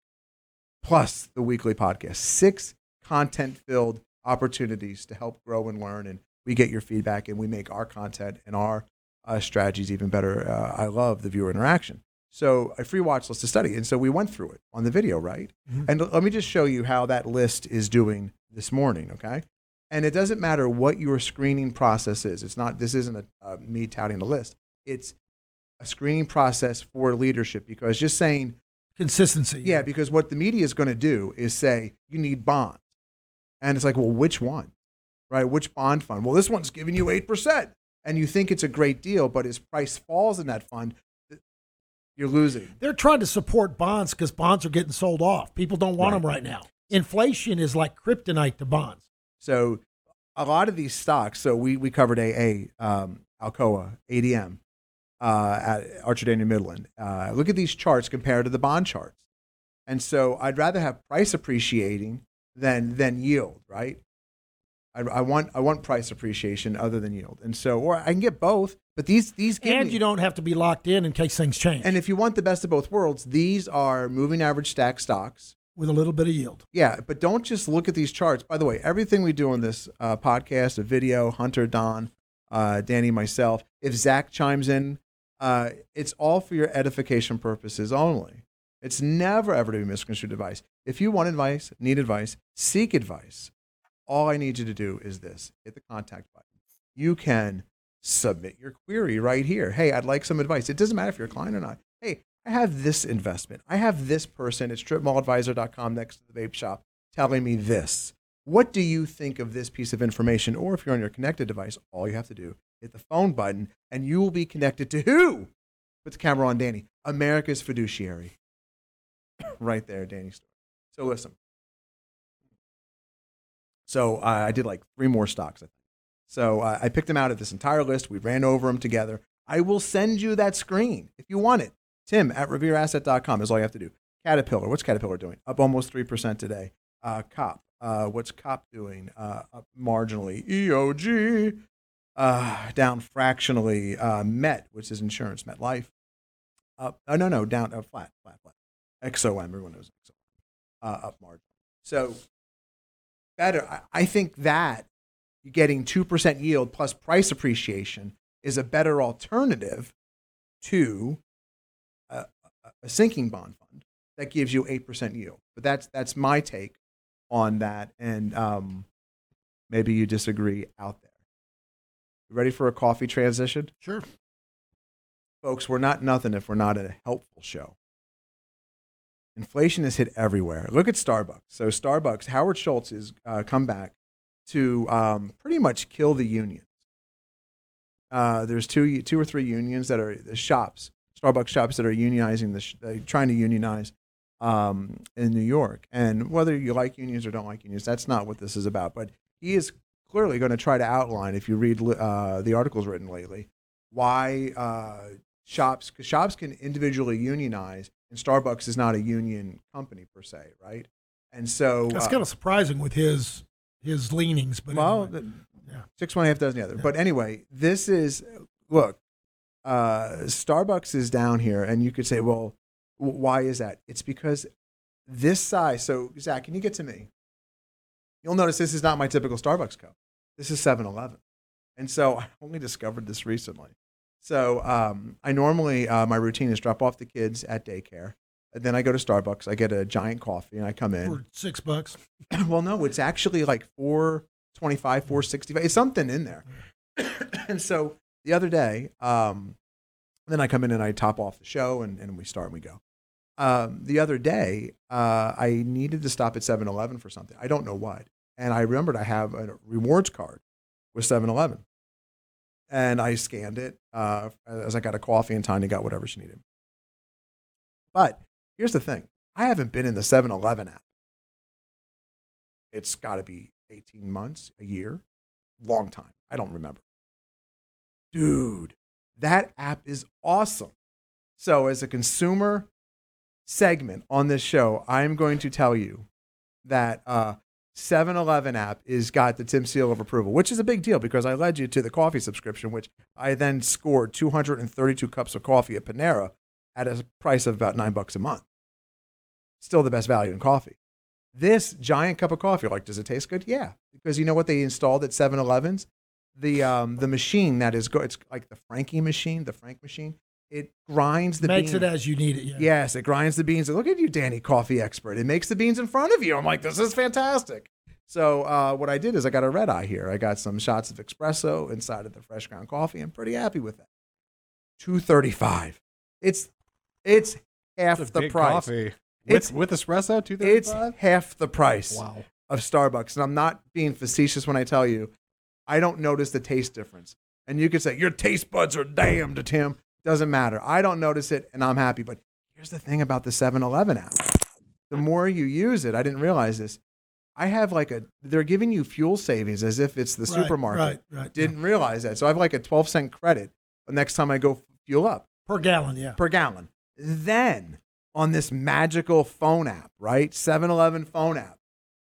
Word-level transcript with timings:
plus 0.84 1.30
the 1.36 1.42
weekly 1.42 1.74
podcast. 1.74 2.16
Six 2.16 2.74
content 3.04 3.58
filled 3.68 4.02
opportunities 4.24 5.06
to 5.06 5.16
help 5.16 5.44
grow 5.46 5.68
and 5.70 5.80
learn 5.80 6.08
and 6.08 6.20
we 6.46 6.56
get 6.56 6.70
your 6.70 6.82
feedback 6.82 7.28
and 7.28 7.38
we 7.38 7.48
make 7.48 7.70
our 7.70 7.86
content 7.86 8.40
and 8.46 8.56
our 8.56 8.86
uh, 9.26 9.40
strategies 9.40 9.92
even 9.92 10.08
better. 10.08 10.50
I 10.50 10.86
love 10.86 11.22
the 11.22 11.30
viewer 11.30 11.52
interaction. 11.52 12.04
So 12.30 12.74
a 12.78 12.84
free 12.84 13.00
watch 13.00 13.30
list 13.30 13.42
to 13.42 13.48
study. 13.48 13.76
And 13.76 13.86
so 13.88 13.98
we 13.98 14.10
went 14.10 14.30
through 14.30 14.52
it 14.52 14.62
on 14.74 14.84
the 14.84 14.92
video, 14.92 15.18
right? 15.18 15.52
And 15.88 16.00
let 16.12 16.24
me 16.24 16.30
just 16.30 16.48
show 16.48 16.66
you 16.66 16.84
how 16.84 17.06
that 17.08 17.26
list 17.26 17.66
is 17.68 17.90
doing 17.90 18.32
this 18.52 18.72
morning, 18.72 19.12
okay? 19.14 19.44
And 19.90 20.06
it 20.06 20.14
doesn't 20.14 20.40
matter 20.42 20.68
what 20.68 21.00
your 21.00 21.18
screening 21.20 21.72
process 21.72 22.26
is. 22.26 22.44
It's 22.44 22.58
not, 22.58 22.78
this 22.80 22.94
isn't 22.94 23.16
a, 23.16 23.26
uh, 23.42 23.58
me 23.60 23.88
touting 23.88 24.20
the 24.20 24.26
list. 24.26 24.56
It's 24.86 25.14
a 25.80 25.86
screening 25.86 26.26
process 26.26 26.82
for 26.82 27.16
leadership 27.16 27.66
because 27.66 27.98
just 28.00 28.18
saying, 28.18 28.56
Consistency. 28.98 29.62
yeah, 29.66 29.82
because 29.84 30.10
what 30.12 30.30
the 30.30 30.36
media 30.36 30.64
is 30.66 30.74
going 30.74 30.90
to 30.90 30.96
do 30.96 31.34
is 31.38 31.54
say 31.54 31.94
you 32.10 32.18
need 32.18 32.44
bonds, 32.46 32.80
and 33.62 33.76
it's 33.76 33.86
like, 33.86 33.96
well, 33.96 34.10
which 34.10 34.42
one, 34.42 34.72
right? 35.30 35.44
Which 35.44 35.74
bond 35.76 36.04
fund? 36.04 36.26
Well, 36.26 36.34
this 36.34 36.50
one's 36.50 36.72
giving 36.72 36.96
you 36.96 37.10
eight 37.12 37.28
percent, 37.28 37.70
and 38.04 38.18
you 38.18 38.26
think 38.26 38.50
it's 38.52 38.64
a 38.64 38.68
great 38.68 39.02
deal, 39.02 39.30
but 39.30 39.46
as 39.46 39.60
price 39.60 39.98
falls 39.98 40.40
in 40.40 40.48
that 40.48 40.68
fund, 40.68 40.96
you're 42.18 42.28
losing. 42.28 42.68
They're 42.80 42.94
trying 42.94 43.20
to 43.22 43.26
support 43.28 43.78
bonds 43.78 44.12
because 44.14 44.32
bonds 44.32 44.66
are 44.66 44.70
getting 44.70 44.92
sold 44.92 45.22
off. 45.22 45.54
People 45.56 45.78
don't 45.78 45.96
want 45.98 46.14
Right. 46.14 46.22
them 46.22 46.28
right 46.28 46.44
now. 46.44 46.62
Inflation 46.90 47.60
is 47.60 47.76
like 47.76 47.96
kryptonite 47.96 48.58
to 48.58 48.66
bonds. 48.66 49.06
So 49.40 49.80
a 50.36 50.46
lot 50.46 50.68
of 50.68 50.76
these 50.76 50.94
stocks. 50.94 51.40
So 51.40 51.56
we 51.56 51.78
we 51.78 51.92
covered 51.92 52.20
AA, 52.20 52.70
um, 52.80 53.22
Alcoa, 53.42 53.98
ADM, 54.10 54.60
uh, 55.22 55.60
at 55.62 55.84
Archer 56.04 56.26
Daniel 56.26 56.48
Midland. 56.48 56.88
Uh, 56.98 57.32
look 57.34 57.50
at 57.50 57.56
these 57.56 57.76
charts 57.76 58.10
compared 58.10 58.46
to 58.46 58.50
the 58.50 58.60
bond 58.60 58.88
charts, 58.88 59.26
and 59.86 60.02
so 60.02 60.38
I'd 60.42 60.58
rather 60.58 60.80
have 60.80 61.06
price 61.08 61.34
appreciating 61.34 62.22
than 62.56 62.96
than 62.98 63.20
yield, 63.22 63.62
right? 63.68 64.00
I, 64.98 65.02
I 65.02 65.22
want 65.22 65.50
I 65.54 65.60
want 65.60 65.84
price 65.84 66.10
appreciation 66.12 66.76
other 66.76 67.00
than 67.00 67.14
yield, 67.14 67.40
and 67.44 67.56
so 67.56 67.80
or 67.80 67.96
I 67.98 68.06
can 68.12 68.20
get 68.20 68.40
both. 68.40 68.76
But 68.96 69.06
these 69.06 69.32
these 69.34 69.60
give 69.60 69.74
And 69.76 69.88
me- 69.88 69.94
you 69.94 70.00
don't 70.00 70.18
have 70.20 70.34
to 70.36 70.42
be 70.42 70.54
locked 70.54 70.88
in 70.88 71.06
in 71.06 71.12
case 71.14 71.38
things 71.38 71.58
change 71.58 71.84
And 71.86 71.96
if 71.96 72.10
you 72.10 72.16
want 72.16 72.36
the 72.36 72.42
best 72.42 72.64
of 72.64 72.70
both 72.70 72.92
worlds, 72.92 73.26
these 73.26 73.68
are 73.68 74.10
moving 74.10 74.42
average 74.42 74.72
stack 74.72 75.00
stocks. 75.00 75.56
with 75.76 75.90
a 75.90 75.94
little 75.94 76.14
bit 76.14 76.28
of 76.28 76.34
yield. 76.34 76.66
Yeah, 76.74 77.02
but 77.06 77.20
don't 77.22 77.44
just 77.46 77.68
look 77.68 77.88
at 77.88 77.94
these 77.94 78.12
charts. 78.12 78.42
By 78.44 78.58
the 78.58 78.66
way, 78.66 78.80
everything 78.84 79.22
we 79.22 79.32
do 79.34 79.52
on 79.52 79.62
this 79.62 79.88
uh, 80.00 80.18
podcast, 80.18 80.80
a 80.80 80.84
video, 80.84 81.30
Hunter, 81.30 81.68
Don, 81.68 82.10
uh, 82.52 82.82
Danny, 82.82 83.12
myself, 83.12 83.64
if 83.80 83.94
Zach 83.94 84.32
chimes 84.32 84.68
in, 84.70 84.98
uh, 85.40 85.70
it's 85.94 86.14
all 86.18 86.42
for 86.42 86.56
your 86.56 86.72
edification 86.76 87.38
purposes 87.38 87.94
only. 87.94 88.42
It's 88.82 89.02
never 89.04 89.54
ever 89.54 89.72
to 89.72 89.78
be 89.78 89.86
misconstrued 89.86 90.32
advice. 90.32 90.64
If 90.84 91.00
you 91.02 91.12
want 91.12 91.30
advice, 91.30 91.72
need 91.80 92.00
advice, 92.00 92.38
seek 92.56 92.96
advice. 92.96 93.52
All 94.08 94.30
I 94.30 94.38
need 94.38 94.58
you 94.58 94.66
to 94.66 94.74
do 94.74 95.00
is 95.04 95.20
this: 95.20 95.52
hit 95.66 95.76
the 95.76 95.82
contact 95.82 96.28
button. 96.34 96.48
You 96.96 97.16
can 97.16 97.64
submit 98.02 98.58
your 98.60 98.72
query 98.72 99.20
right 99.20 99.46
here. 99.46 99.72
Hey, 99.72 99.92
I'd 99.92 100.06
like 100.06 100.26
some 100.26 100.40
advice. 100.40 100.70
It 100.70 100.78
doesn't 100.78 100.96
matter 100.96 101.10
if 101.10 101.18
you're 101.18 101.28
a 101.28 101.30
client 101.30 101.56
or 101.56 101.60
not. 101.60 101.78
Hey, 102.02 102.22
I 102.46 102.52
have 102.52 102.84
this 102.84 103.04
investment. 103.06 103.62
I 103.68 103.76
have 103.76 104.08
this 104.08 104.26
person 104.26 104.72
at 104.72 104.78
stripmalladvisor.com 104.78 105.94
next 105.94 106.18
to 106.18 106.22
the 106.34 106.40
vape 106.40 106.54
shop 106.54 106.84
telling 107.14 107.44
me 107.44 107.56
this. 107.56 108.14
What 108.46 108.72
do 108.72 108.80
you 108.80 109.06
think 109.06 109.40
of 109.40 109.54
this 109.54 109.70
piece 109.70 109.92
of 109.92 110.02
information? 110.02 110.56
Or 110.56 110.74
if 110.74 110.86
you're 110.86 110.96
on 110.96 111.02
your 111.02 111.10
connected 111.10 111.48
device, 111.48 111.78
all 111.92 112.08
you 112.08 112.16
have 112.16 112.30
to 112.30 112.34
do 112.34 112.52
is 112.52 112.56
hit 112.82 112.94
the 112.94 113.00
phone 113.00 113.34
button 113.34 113.70
and 113.92 114.08
you 114.08 114.22
will 114.22 114.32
be 114.32 114.46
connected 114.46 114.90
to 114.92 115.02
who? 115.02 115.48
Put 116.06 116.14
the 116.14 116.20
camera 116.20 116.48
on 116.48 116.58
Danny. 116.58 116.86
America's 117.04 117.62
fiduciary. 117.62 118.38
right 119.60 119.86
there, 119.86 120.06
Danny. 120.06 120.32
Story. 120.32 120.50
So 120.96 121.04
listen. 121.04 121.34
So 123.88 124.18
uh, 124.18 124.46
I 124.48 124.52
did 124.52 124.66
like 124.66 124.84
three 124.96 125.08
more 125.08 125.26
stocks. 125.26 125.64
I 125.64 125.66
think. 125.66 125.72
So 126.28 126.60
uh, 126.60 126.78
I 126.82 126.90
picked 126.90 127.08
them 127.08 127.18
out 127.18 127.32
of 127.32 127.40
this 127.40 127.52
entire 127.52 127.84
list. 127.84 128.10
We 128.10 128.20
ran 128.20 128.44
over 128.44 128.68
them 128.68 128.78
together. 128.78 129.22
I 129.48 129.62
will 129.62 129.80
send 129.80 130.22
you 130.22 130.36
that 130.36 130.56
screen 130.56 131.10
if 131.18 131.26
you 131.30 131.38
want 131.40 131.62
it. 131.62 131.72
Tim 132.06 132.32
at 132.32 132.50
revereasset.com 132.50 133.42
is 133.42 133.50
all 133.50 133.58
you 133.58 133.62
have 133.62 133.72
to 133.72 133.80
do. 133.80 133.92
Caterpillar, 134.26 134.68
what's 134.68 134.84
Caterpillar 134.84 135.18
doing? 135.18 135.38
Up 135.48 135.60
almost 135.60 135.94
3% 135.94 136.38
today. 136.38 136.74
Uh, 137.02 137.22
COP, 137.30 137.62
uh, 137.80 138.06
what's 138.06 138.32
COP 138.32 138.66
doing? 138.74 139.10
Uh, 139.16 139.44
up 139.54 139.66
marginally. 139.80 140.46
EOG, 140.48 141.60
uh, 142.18 142.72
down 142.74 143.00
fractionally. 143.00 143.96
Met, 144.26 144.68
which 144.74 144.92
is 144.92 145.00
insurance, 145.00 145.46
Met 145.46 145.62
Life. 145.62 145.90
Up, 146.78 147.00
oh, 147.08 147.16
no, 147.16 147.30
no, 147.30 147.46
down, 147.46 147.70
flat, 147.70 148.12
flat, 148.24 148.40
flat. 148.44 148.54
XOM, 149.04 149.46
everyone 149.46 149.72
knows 149.72 149.92
XOM. 150.06 151.06
Up 151.06 151.18
marginally. 151.24 151.40
So 151.84 152.16
better. 153.38 153.68
I, 153.68 153.82
I 153.94 154.06
think 154.06 154.36
that 154.38 154.88
getting 155.52 155.86
2% 155.86 156.42
yield 156.42 156.74
plus 156.74 156.94
price 156.94 157.32
appreciation 157.32 158.14
is 158.44 158.58
a 158.58 158.64
better 158.64 159.02
alternative 159.02 159.94
to 160.64 161.18
a 162.84 162.90
sinking 162.90 163.30
bond 163.30 163.56
fund 163.58 163.86
that 164.18 164.32
gives 164.32 164.54
you 164.54 164.64
8% 164.64 165.16
yield. 165.16 165.40
But 165.56 165.64
that's, 165.64 165.88
that's 165.88 166.16
my 166.16 166.42
take 166.42 166.76
on 167.30 167.60
that. 167.60 167.92
And 168.00 168.36
um, 168.36 168.86
maybe 169.70 169.94
you 169.94 170.06
disagree 170.06 170.66
out 170.80 171.02
there. 171.02 171.12
Ready 172.30 172.52
for 172.52 172.68
a 172.68 172.74
coffee 172.74 173.08
transition? 173.08 173.70
Sure. 173.80 174.04
Folks, 175.42 175.70
we're 175.70 175.78
not 175.78 176.04
nothing 176.04 176.34
if 176.34 176.50
we're 176.50 176.56
not 176.56 176.78
a 176.78 176.96
helpful 177.06 177.42
show. 177.42 177.77
Inflation 179.38 179.84
has 179.84 179.98
hit 179.98 180.12
everywhere. 180.16 180.68
Look 180.72 180.88
at 180.88 180.96
Starbucks. 180.96 181.42
So, 181.48 181.68
Starbucks, 181.68 182.26
Howard 182.26 182.58
Schultz 182.58 182.90
has 182.90 183.14
uh, 183.26 183.44
come 183.46 183.66
back 183.66 183.94
to 184.48 184.90
um, 184.90 185.32
pretty 185.40 185.60
much 185.60 185.90
kill 185.90 186.14
the 186.14 186.26
unions. 186.26 186.66
Uh, 188.10 188.46
there's 188.46 188.68
two, 188.68 189.02
two 189.02 189.20
or 189.20 189.26
three 189.26 189.44
unions 189.44 189.90
that 189.90 190.00
are 190.00 190.16
the 190.16 190.36
shops, 190.36 190.92
Starbucks 191.22 191.50
shops 191.50 191.78
that 191.78 191.86
are 191.86 191.94
unionizing, 191.94 192.54
the 192.54 192.62
sh- 192.62 192.76
uh, 192.84 192.94
trying 193.06 193.28
to 193.28 193.34
unionize 193.34 193.92
um, 194.42 195.04
in 195.16 195.32
New 195.32 195.42
York. 195.42 195.88
And 195.92 196.32
whether 196.32 196.56
you 196.56 196.74
like 196.74 196.98
unions 196.98 197.26
or 197.26 197.32
don't 197.32 197.46
like 197.46 197.64
unions, 197.64 197.86
that's 197.86 198.08
not 198.08 198.26
what 198.26 198.38
this 198.38 198.56
is 198.56 198.66
about. 198.66 198.96
But 198.96 199.12
he 199.42 199.56
is 199.56 199.72
clearly 200.10 200.40
going 200.40 200.52
to 200.52 200.58
try 200.58 200.78
to 200.78 200.84
outline, 200.84 201.36
if 201.36 201.50
you 201.50 201.58
read 201.58 201.82
uh, 201.82 202.42
the 202.42 202.54
articles 202.54 202.88
written 202.88 203.08
lately, 203.08 203.50
why 203.92 204.54
uh, 204.56 205.10
shops, 205.44 205.92
shops 206.02 206.36
can 206.36 206.54
individually 206.62 207.18
unionize, 207.18 207.92
and 208.10 208.18
Starbucks 208.20 208.68
is 208.68 208.78
not 208.78 208.96
a 208.96 209.02
union 209.02 209.60
company 209.74 210.06
per 210.16 210.22
se, 210.22 210.54
right? 210.64 210.88
And 211.32 211.50
so 211.50 211.88
That's 211.92 212.08
uh, 212.08 212.10
kind 212.10 212.22
of 212.22 212.28
surprising 212.28 212.80
with 212.80 212.94
his 212.94 213.44
his 213.82 214.12
leanings, 214.14 214.60
but 214.60 214.76
well, 214.76 215.04
anyway. 215.04 215.20
the- 215.22 215.32
Yeah. 215.74 215.82
six 216.00 216.16
one 216.16 216.26
half 216.26 216.40
dozen 216.40 216.60
the 216.60 216.66
other. 216.66 216.78
But 216.78 216.96
anyway, 216.96 217.46
this 217.52 217.90
is 217.90 218.24
look. 218.70 219.00
Uh, 219.66 220.20
Starbucks 220.24 220.96
is 220.96 221.10
down 221.10 221.40
here, 221.40 221.62
and 221.64 221.84
you 221.84 221.92
could 221.92 222.08
say, 222.08 222.22
well, 222.22 222.56
w- 223.00 223.18
why 223.20 223.42
is 223.42 223.58
that? 223.58 223.82
It's 223.88 224.02
because 224.02 224.46
this 225.06 225.42
size. 225.42 225.84
So 225.84 226.14
Zach, 226.18 226.46
can 226.46 226.54
you 226.56 226.62
get 226.62 226.74
to 226.76 226.84
me? 226.84 227.10
You'll 228.24 228.36
notice 228.36 228.58
this 228.58 228.74
is 228.74 228.82
not 228.84 228.98
my 228.98 229.08
typical 229.08 229.38
Starbucks 229.38 229.78
cup. 229.78 229.96
This 230.38 230.52
is 230.52 230.60
7-Eleven. 230.62 231.18
and 231.78 231.90
so 231.92 232.18
I 232.20 232.28
only 232.42 232.60
discovered 232.60 233.06
this 233.08 233.26
recently. 233.26 233.70
So 234.28 234.62
um, 234.66 235.16
I 235.24 235.32
normally 235.32 235.88
uh, 235.88 236.06
my 236.06 236.18
routine 236.18 236.52
is 236.52 236.60
drop 236.60 236.82
off 236.82 236.98
the 236.98 237.06
kids 237.06 237.46
at 237.46 237.66
daycare, 237.66 238.16
and 238.54 238.62
then 238.62 238.76
I 238.76 238.82
go 238.82 238.92
to 238.92 238.98
Starbucks. 238.98 239.48
I 239.48 239.56
get 239.56 239.72
a 239.72 239.86
giant 239.86 240.20
coffee, 240.20 240.58
and 240.58 240.66
I 240.66 240.74
come 240.74 240.94
in. 240.94 241.08
for 241.08 241.26
six 241.32 241.62
bucks. 241.62 241.96
well, 242.50 242.62
no, 242.62 242.84
it's 242.84 243.00
actually 243.00 243.46
like 243.46 243.66
four 243.78 244.26
twenty-five, 244.58 245.06
four 245.06 245.24
sixty-five. 245.24 245.64
It's 245.64 245.74
something 245.74 246.10
in 246.10 246.26
there. 246.26 246.44
and 247.48 247.62
so 247.62 247.96
the 248.26 248.34
other 248.34 248.50
day, 248.50 248.90
um, 249.00 249.56
then 250.28 250.42
I 250.42 250.48
come 250.48 250.66
in 250.66 250.72
and 250.72 250.84
I 250.84 250.92
top 250.92 251.22
off 251.22 251.40
the 251.40 251.46
show, 251.46 251.82
and, 251.82 251.98
and 251.98 252.18
we 252.18 252.26
start 252.26 252.48
and 252.48 252.54
we 252.54 252.60
go. 252.60 252.82
Um, 253.38 253.80
the 253.82 254.00
other 254.00 254.18
day, 254.18 254.72
uh, 254.90 255.36
I 255.38 255.64
needed 255.66 256.02
to 256.02 256.10
stop 256.10 256.36
at 256.36 256.42
7-Eleven 256.42 256.98
for 256.98 257.10
something. 257.10 257.38
I 257.42 257.48
don't 257.48 257.66
know 257.66 257.76
what, 257.76 258.08
and 258.38 258.54
I 258.54 258.60
remembered 258.62 258.98
I 258.98 259.04
have 259.04 259.34
a 259.34 259.58
rewards 259.66 260.10
card 260.10 260.42
with 260.94 261.06
7-Eleven, 261.06 261.64
and 262.70 263.02
I 263.02 263.16
scanned 263.16 263.58
it 263.58 263.78
uh, 263.94 264.30
as 264.46 264.76
I 264.76 264.80
got 264.80 264.96
a 264.96 265.00
coffee, 265.00 265.36
and 265.36 265.44
Tanya 265.44 265.68
got 265.68 265.84
whatever 265.84 266.08
she 266.08 266.20
needed. 266.20 266.40
But 267.94 268.20
here's 268.58 268.74
the 268.74 268.80
thing: 268.80 269.08
I 269.36 269.46
haven't 269.46 269.72
been 269.72 269.86
in 269.86 269.96
the 269.96 270.02
7-Eleven 270.02 270.68
app 270.68 270.82
it's 272.72 272.96
got 272.96 273.16
to 273.16 273.24
be 273.24 273.52
18 273.70 274.12
months, 274.12 274.52
a 274.60 274.66
year, 274.66 275.02
long 275.64 275.90
time. 275.90 276.14
I 276.30 276.38
don't 276.38 276.52
remember. 276.52 276.82
Dude, 278.14 278.76
that 279.18 279.52
app 279.58 279.82
is 279.86 280.06
awesome. 280.24 280.72
So, 281.38 281.68
as 281.68 281.84
a 281.84 281.88
consumer 281.88 282.68
segment 283.46 284.04
on 284.10 284.28
this 284.28 284.42
show, 284.42 284.84
I'm 284.88 285.16
going 285.16 285.40
to 285.40 285.50
tell 285.50 285.76
you 285.76 286.06
that 286.66 287.02
uh, 287.06 287.36
7-Eleven 287.78 288.56
app 288.56 288.82
is 288.86 289.12
got 289.12 289.38
the 289.38 289.46
Tim 289.46 289.66
seal 289.66 289.92
of 289.92 290.00
approval, 290.00 290.34
which 290.34 290.52
is 290.52 290.60
a 290.60 290.64
big 290.64 290.82
deal 290.82 291.00
because 291.00 291.26
I 291.26 291.36
led 291.36 291.60
you 291.60 291.68
to 291.68 291.82
the 291.82 291.90
coffee 291.90 292.20
subscription, 292.20 292.72
which 292.72 292.90
I 293.16 293.36
then 293.36 293.62
scored 293.62 294.14
232 294.14 295.08
cups 295.08 295.36
of 295.36 295.44
coffee 295.44 295.76
at 295.76 295.86
Panera 295.86 296.32
at 296.76 296.88
a 296.88 297.06
price 297.20 297.48
of 297.48 297.56
about 297.56 297.78
nine 297.78 297.94
bucks 297.94 298.16
a 298.16 298.20
month. 298.20 298.44
Still 299.62 299.84
the 299.84 299.92
best 299.92 300.08
value 300.08 300.34
in 300.34 300.40
coffee 300.40 300.78
this 301.38 301.74
giant 301.74 302.18
cup 302.18 302.32
of 302.32 302.40
coffee. 302.40 302.68
Like, 302.68 302.86
does 302.86 302.98
it 302.98 303.06
taste 303.06 303.30
good? 303.30 303.44
Yeah, 303.48 303.74
because 303.94 304.18
you 304.18 304.26
know 304.26 304.34
what 304.34 304.48
they 304.48 304.62
installed 304.62 305.04
at 305.04 305.12
7-Elevens? 305.12 305.88
The 306.40 306.62
um 306.62 306.98
the 306.98 307.08
machine 307.08 307.58
that 307.60 307.74
is 307.74 307.88
go. 307.88 308.00
It's 308.00 308.16
like 308.32 308.48
the 308.48 308.56
Frankie 308.56 309.02
machine, 309.02 309.46
the 309.46 309.54
Frank 309.54 309.82
machine. 309.82 310.20
It 310.50 310.72
grinds 310.90 311.40
the 311.42 311.48
Makes 311.50 311.72
beans. 311.72 311.84
it 311.84 311.86
as 311.86 312.08
you 312.08 312.16
need 312.16 312.38
it. 312.38 312.44
Yeah. 312.46 312.56
Yes, 312.60 312.96
it 312.96 313.02
grinds 313.04 313.36
the 313.36 313.44
beans. 313.44 313.70
Look 313.70 313.88
at 313.88 314.00
you, 314.00 314.08
Danny, 314.08 314.40
coffee 314.40 314.80
expert. 314.82 315.18
It 315.18 315.26
makes 315.26 315.50
the 315.50 315.56
beans 315.58 315.78
in 315.80 315.88
front 315.88 316.14
of 316.14 316.24
you. 316.24 316.38
I'm 316.38 316.46
like, 316.46 316.62
this 316.62 316.80
is 316.80 316.94
fantastic. 316.94 317.70
So 318.06 318.44
uh, 318.44 318.74
what 318.76 318.90
I 318.90 318.98
did 318.98 319.16
is 319.16 319.26
I 319.26 319.30
got 319.30 319.44
a 319.44 319.50
red 319.50 319.70
eye 319.70 319.86
here. 319.86 320.10
I 320.10 320.18
got 320.18 320.40
some 320.40 320.58
shots 320.60 320.90
of 320.90 320.98
espresso 320.98 321.70
inside 321.70 322.06
of 322.06 322.14
the 322.14 322.22
fresh 322.22 322.48
ground 322.48 322.70
coffee. 322.70 323.02
I'm 323.02 323.12
pretty 323.12 323.34
happy 323.34 323.60
with 323.60 323.78
that. 323.78 323.88
Two 324.80 325.00
thirty 325.00 325.32
five. 325.32 325.82
It's 326.22 326.50
it's 327.04 327.36
half 327.78 328.00
It's 328.00 328.10
a 328.10 328.14
the 328.14 328.20
big 328.22 328.32
price. 328.32 328.52
coffee. 328.54 328.94
It's- 329.26 329.52
with, 329.52 329.72
with 329.72 329.80
espresso, 329.82 330.24
two 330.24 330.38
It's 330.40 330.72
half 331.00 331.38
the 331.38 331.50
price 331.50 331.98
Wow. 331.98 332.24
of 332.50 332.60
Starbucks. 332.62 333.16
And 333.18 333.24
I'm 333.24 333.34
not 333.34 333.62
being 333.74 333.94
facetious 333.94 334.48
when 334.48 334.56
I 334.56 334.64
tell 334.64 334.88
you, 334.88 335.12
I 335.68 335.82
don't 335.82 336.00
notice 336.00 336.32
the 336.32 336.40
taste 336.40 336.74
difference. 336.74 337.18
And 337.46 337.60
you 337.60 337.70
could 337.70 337.82
say, 337.82 337.98
your 337.98 338.10
taste 338.10 338.50
buds 338.52 338.78
are 338.78 338.86
damned, 338.86 339.46
Tim. 339.46 339.76
Doesn't 340.08 340.32
matter. 340.32 340.62
I 340.64 340.82
don't 340.82 341.02
notice 341.02 341.34
it 341.34 341.50
and 341.54 341.62
I'm 341.62 341.76
happy. 341.76 342.02
But 342.02 342.20
here's 342.56 342.70
the 342.70 342.80
thing 342.80 343.02
about 343.02 343.26
the 343.26 343.32
7 343.34 343.62
Eleven 343.62 343.98
app 343.98 344.14
the 344.90 344.96
more 344.96 345.28
you 345.28 345.44
use 345.44 345.84
it, 345.84 345.96
I 345.96 346.02
didn't 346.02 346.22
realize 346.22 346.58
this. 346.60 346.80
I 347.36 347.48
have 347.48 347.74
like 347.74 347.92
a, 347.92 348.04
they're 348.22 348.44
giving 348.44 348.72
you 348.72 348.86
fuel 348.86 349.18
savings 349.18 349.64
as 349.64 349.80
if 349.80 349.98
it's 349.98 350.16
the 350.16 350.24
Right, 350.24 350.44
supermarket. 350.44 351.04
Right, 351.12 351.20
right. 351.24 351.34
Didn't 351.34 351.62
realize 351.62 352.04
that. 352.04 352.18
So 352.18 352.26
I 352.26 352.30
have 352.30 352.38
like 352.38 352.54
a 352.54 352.60
12 352.60 352.88
cent 352.88 353.12
credit 353.12 353.52
the 353.86 353.92
next 353.92 354.14
time 354.14 354.32
I 354.32 354.38
go 354.38 354.62
fuel 354.86 355.06
up 355.06 355.28
Per 355.46 355.60
gallon, 355.60 355.98
yeah. 355.98 356.14
per 356.14 356.30
gallon. 356.30 356.70
Then 356.96 357.80
on 358.16 358.32
this 358.32 358.50
magical 358.50 359.26
phone 359.26 359.68
app, 359.68 359.92
right? 360.00 360.34
7 360.34 360.72
Eleven 360.72 361.04
phone 361.04 361.38
app. 361.38 361.58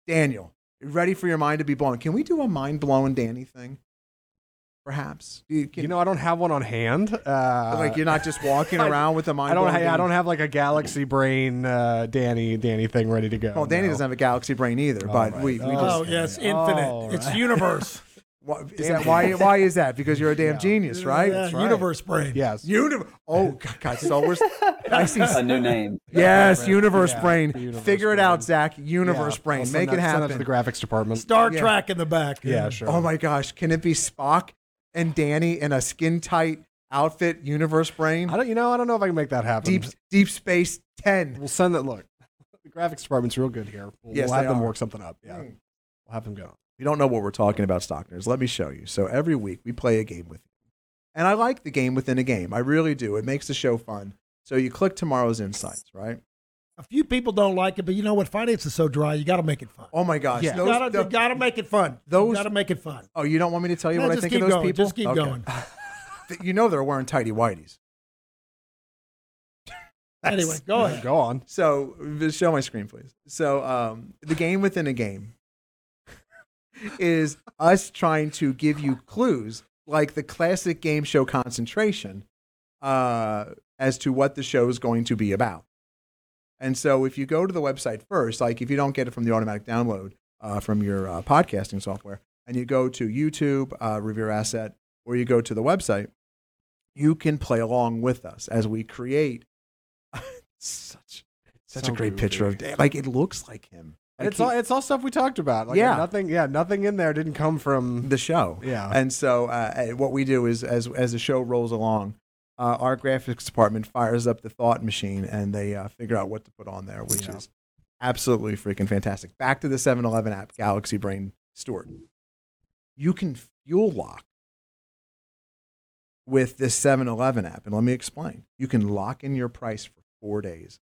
Daniel, 0.08 0.52
ready 0.82 1.14
for 1.14 1.28
your 1.28 1.38
mind 1.38 1.60
to 1.60 1.64
be 1.64 1.74
blown? 1.74 1.98
Can 1.98 2.12
we 2.12 2.24
do 2.24 2.42
a 2.42 2.48
mind 2.48 2.80
blowing 2.80 3.14
Danny 3.14 3.44
thing? 3.44 3.78
Perhaps. 4.84 5.44
You, 5.48 5.68
can, 5.68 5.82
You 5.84 5.88
know, 5.88 5.98
I 6.00 6.04
don't 6.04 6.16
have 6.16 6.38
one 6.38 6.50
on 6.50 6.60
hand. 6.62 7.16
Uh, 7.24 7.74
like 7.78 7.96
you're 7.96 8.04
not 8.04 8.24
just 8.24 8.42
walking 8.42 8.80
I- 8.80 8.88
around 8.88 9.14
with 9.14 9.28
a 9.28 9.34
mind 9.34 9.52
I 9.52 9.54
don't. 9.54 9.70
blowing 9.70 9.86
I, 9.86 9.94
I 9.94 9.96
don't 9.96 10.10
have 10.10 10.26
like 10.26 10.40
a 10.40 10.48
Galaxy 10.48 11.04
Brain 11.04 11.64
uh, 11.64 12.06
Danny 12.06 12.56
Danny 12.56 12.88
thing 12.88 13.08
ready 13.08 13.28
to 13.28 13.38
go. 13.38 13.52
Well, 13.54 13.66
Danny 13.66 13.86
no. 13.86 13.92
doesn't 13.92 14.04
have 14.04 14.10
a 14.12 14.16
galaxy 14.16 14.54
brain 14.54 14.80
either, 14.80 15.06
All 15.06 15.12
but 15.12 15.32
right. 15.34 15.42
we, 15.42 15.58
we 15.60 15.64
Oh, 15.66 16.04
just. 16.04 16.10
yes, 16.10 16.38
infinite. 16.38 16.88
All 16.88 17.12
It's 17.12 17.26
right. 17.26 17.36
universe. 17.36 18.02
Why, 18.44 18.62
is 18.76 18.88
that, 18.88 19.06
why, 19.06 19.30
why 19.34 19.58
is 19.58 19.74
that? 19.76 19.94
Because 19.94 20.18
you're 20.18 20.32
a 20.32 20.34
damn 20.34 20.54
Yeah. 20.54 20.58
genius, 20.58 21.04
right? 21.04 21.30
Yeah, 21.30 21.42
right. 21.44 21.62
universe 21.62 22.00
brain. 22.00 22.32
Yes. 22.34 22.64
Universe. 22.64 23.08
Oh, 23.28 23.52
God, 23.80 24.00
God 24.02 24.26
we're. 24.26 24.36
I 24.90 25.04
see. 25.04 25.20
a 25.20 25.44
new 25.44 25.60
name. 25.60 26.00
Yes, 26.10 26.66
universe 26.66 27.12
Yeah, 27.12 27.20
brain. 27.20 27.52
universe 27.56 27.84
Figure 27.84 28.12
it 28.12 28.18
out. 28.18 28.42
Zach. 28.42 28.74
Universe 28.78 29.36
Yeah, 29.36 29.42
brain. 29.44 29.66
I'll 29.68 29.72
Make 29.72 29.90
that- 29.90 29.98
it 29.98 30.02
Send 30.02 30.14
that 30.14 30.20
happen. 30.22 30.28
to 30.30 30.38
the 30.38 30.44
graphics 30.44 30.80
department. 30.80 31.20
Star 31.20 31.52
Yeah. 31.52 31.60
Trek 31.60 31.88
in 31.90 31.98
the 31.98 32.04
back. 32.04 32.38
yeah, 32.42 32.68
sure. 32.68 32.90
Oh 32.90 33.00
my 33.00 33.16
gosh, 33.16 33.52
can 33.52 33.70
it 33.70 33.80
be 33.80 33.92
Spock 33.94 34.48
and 34.94 35.14
Danny 35.14 35.60
in 35.60 35.72
a 35.72 35.80
skin 35.80 36.20
tight 36.20 36.60
outfit, 36.90 37.40
universe 37.42 37.90
brain? 37.90 38.30
I 38.30 38.36
don't. 38.36 38.48
You 38.48 38.54
know, 38.54 38.70
I 38.72 38.76
don't 38.76 38.86
know 38.86 38.96
if 38.96 39.02
I 39.02 39.06
can 39.06 39.14
make 39.14 39.30
that 39.30 39.44
happen. 39.44 39.70
Deep 39.70 39.84
Deep 40.10 40.28
Space 40.28 40.80
10. 40.98 41.36
We'll 41.38 41.48
send 41.48 41.74
that. 41.74 41.82
Look, 41.82 42.04
the 42.64 42.70
graphics 42.70 43.02
department's 43.02 43.36
real 43.38 43.48
good 43.48 43.68
here. 43.68 43.90
We'll, 44.02 44.16
Yes, 44.16 44.28
we'll 44.28 44.38
have 44.38 44.48
them 44.48 44.58
are. 44.60 44.66
work 44.66 44.76
something 44.76 45.00
up. 45.02 45.16
Yeah, 45.24 45.36
Mm. 45.38 45.54
we'll 46.06 46.12
have 46.14 46.24
them 46.24 46.34
go. 46.34 46.54
You 46.78 46.84
don't 46.84 46.98
know 46.98 47.06
what 47.06 47.22
we're 47.22 47.30
talking 47.30 47.64
about, 47.64 47.82
Stockners, 47.82 48.26
let 48.26 48.40
me 48.40 48.46
show 48.46 48.70
you. 48.70 48.86
So 48.86 49.06
every 49.06 49.36
week 49.36 49.60
we 49.64 49.72
play 49.72 50.00
a 50.00 50.04
game 50.04 50.26
with 50.28 50.40
you. 50.44 50.50
And 51.14 51.26
I 51.28 51.34
like 51.34 51.62
the 51.62 51.70
game 51.70 51.94
within 51.94 52.18
a 52.18 52.22
game. 52.22 52.52
I 52.54 52.58
really 52.58 52.94
do. 52.94 53.16
It 53.16 53.24
makes 53.24 53.46
the 53.46 53.54
show 53.54 53.76
fun. 53.76 54.14
So 54.44 54.56
you 54.56 54.70
click 54.70 54.96
tomorrow's 54.96 55.38
insights, 55.40 55.84
right? 55.94 56.18
A 56.78 56.82
few 56.82 57.04
people 57.04 57.32
don't 57.32 57.54
like 57.54 57.78
it, 57.78 57.84
but 57.84 57.94
you 57.94 58.02
know 58.02 58.14
what? 58.14 58.28
Finance 58.28 58.64
is 58.66 58.74
so 58.74 58.88
dry. 58.88 59.14
You 59.14 59.24
got 59.24 59.36
to 59.36 59.42
make 59.42 59.60
it 59.62 59.70
fun. 59.70 59.86
Oh 59.92 60.04
my 60.04 60.18
gosh. 60.18 60.42
Yeah. 60.42 60.52
You 60.52 60.56
Those- 60.58 60.68
gotta, 60.68 60.98
you 60.98 61.04
gotta 61.10 61.34
make 61.36 61.58
it 61.58 61.66
fun. 61.66 61.98
those- 62.06 62.34
gotta 62.34 62.50
make 62.50 62.70
it 62.70 62.78
fun. 62.80 63.06
oh, 63.14 63.22
you 63.24 63.38
don't 63.38 63.52
want 63.52 63.62
me 63.62 63.68
to 63.68 63.76
tell 63.76 63.92
you 63.92 63.98
No, 63.98 64.08
what 64.08 64.16
I 64.16 64.20
think 64.20 64.32
of 64.34 64.40
those 64.40 64.50
going. 64.50 64.66
people? 64.68 64.84
Just 64.84 64.96
keep 64.96 65.06
Okay. 65.08 65.16
going. 65.22 65.44
you 66.42 66.52
know 66.54 66.68
they're 66.68 66.82
wearing 66.82 67.06
tidy 67.06 67.30
whities. 67.30 67.78
Anyway, 70.24 70.56
go 70.68 70.84
ahead. 70.84 71.02
Go 71.02 71.16
on. 71.16 71.42
So 71.46 71.96
show 72.30 72.52
my 72.52 72.60
screen, 72.60 72.86
please. 72.86 73.12
So 73.26 73.62
um, 73.64 74.14
the 74.20 74.36
game 74.36 74.60
within 74.60 74.86
a 74.86 74.92
game 74.92 75.34
is 77.00 77.38
us 77.58 77.90
trying 77.90 78.30
to 78.32 78.54
give 78.54 78.78
you 78.78 78.96
clues 79.06 79.64
like 79.84 80.14
the 80.14 80.22
classic 80.22 80.80
game 80.80 81.02
show 81.02 81.24
concentration 81.24 82.22
uh, 82.82 83.46
as 83.80 83.98
to 83.98 84.12
what 84.12 84.36
the 84.36 84.44
show 84.44 84.68
is 84.68 84.78
going 84.78 85.02
to 85.06 85.16
be 85.16 85.32
about. 85.32 85.64
And 86.62 86.78
so 86.78 87.04
if 87.04 87.18
you 87.18 87.26
go 87.26 87.44
to 87.46 87.52
the 87.52 87.60
website 87.60 88.02
first, 88.08 88.40
like 88.40 88.62
if 88.62 88.70
you 88.70 88.76
don't 88.76 88.92
get 88.92 89.08
it 89.08 89.10
from 89.10 89.24
the 89.24 89.32
automatic 89.32 89.64
download 89.64 90.12
uh, 90.40 90.60
from 90.60 90.82
your 90.82 91.08
uh, 91.08 91.20
podcasting 91.22 91.82
software, 91.82 92.20
and 92.46 92.56
you 92.56 92.64
go 92.64 92.88
to 92.88 93.08
YouTube, 93.08 93.72
uh, 93.80 94.00
Revere 94.00 94.30
Asset, 94.30 94.74
or 95.04 95.16
you 95.16 95.24
go 95.24 95.40
to 95.40 95.54
the 95.54 95.62
website, 95.62 96.08
you 96.94 97.14
can 97.14 97.36
play 97.38 97.58
along 97.58 98.00
with 98.00 98.24
us 98.24 98.46
as 98.48 98.66
we 98.68 98.84
create 98.84 99.44
Such 100.60 101.22
So 101.66 101.92
a 101.92 101.96
great 101.96 102.16
picture 102.16 102.46
of 102.46 102.58
goofy. 102.58 102.70
Dan. 102.70 102.76
Like 102.78 102.94
it 102.94 103.06
looks 103.06 103.48
like 103.48 103.68
him. 103.70 103.96
And 104.18 104.26
Like 104.26 104.32
it's 104.32 104.40
all 104.40 104.50
it's 104.50 104.70
all 104.70 104.82
stuff 104.82 105.02
we 105.02 105.10
talked 105.10 105.38
about. 105.38 105.68
Like, 105.68 105.78
Yeah. 105.78 105.96
nothing. 105.96 106.28
Yeah, 106.28 106.46
nothing 106.46 106.84
in 106.84 106.96
there 106.96 107.12
didn't 107.12 107.32
come 107.34 107.58
from. 107.58 108.08
the 108.08 108.18
show. 108.18 108.60
Yeah. 108.62 108.90
And 108.92 109.12
so 109.12 109.46
uh, 109.46 109.86
what 109.92 110.12
we 110.12 110.24
do 110.24 110.46
is, 110.46 110.62
as 110.62 110.86
as 110.86 111.12
the 111.12 111.18
show 111.18 111.40
rolls 111.40 111.72
along, 111.72 112.14
uh, 112.58 112.76
our 112.78 112.96
graphics 112.96 113.44
department 113.44 113.86
fires 113.86 114.26
up 114.26 114.40
the 114.42 114.50
thought 114.50 114.84
machine 114.84 115.24
and 115.24 115.54
they 115.54 115.74
uh, 115.74 115.88
figure 115.88 116.16
out 116.16 116.28
what 116.28 116.44
to 116.44 116.50
put 116.52 116.68
on 116.68 116.86
there, 116.86 117.02
which 117.04 117.26
Yeah. 117.26 117.36
is 117.36 117.48
absolutely 118.00 118.54
freaking 118.54 118.88
fantastic. 118.88 119.36
Back 119.38 119.60
to 119.62 119.68
the 119.68 119.76
7-Eleven 119.76 120.32
app, 120.32 120.52
Galaxy 120.56 120.96
Brain 120.96 121.32
Stewart. 121.54 121.88
You 122.96 123.12
can 123.14 123.36
fuel 123.64 123.90
lock 123.90 124.24
with 126.26 126.56
this 126.58 126.78
7-Eleven 126.78 127.44
app, 127.46 127.66
and 127.66 127.74
let 127.74 127.84
me 127.84 127.92
explain. 127.92 128.44
You 128.58 128.68
can 128.68 128.88
lock 128.88 129.24
in 129.24 129.34
your 129.34 129.48
price 129.48 129.84
for 129.84 130.00
four 130.20 130.40
days. 130.40 130.78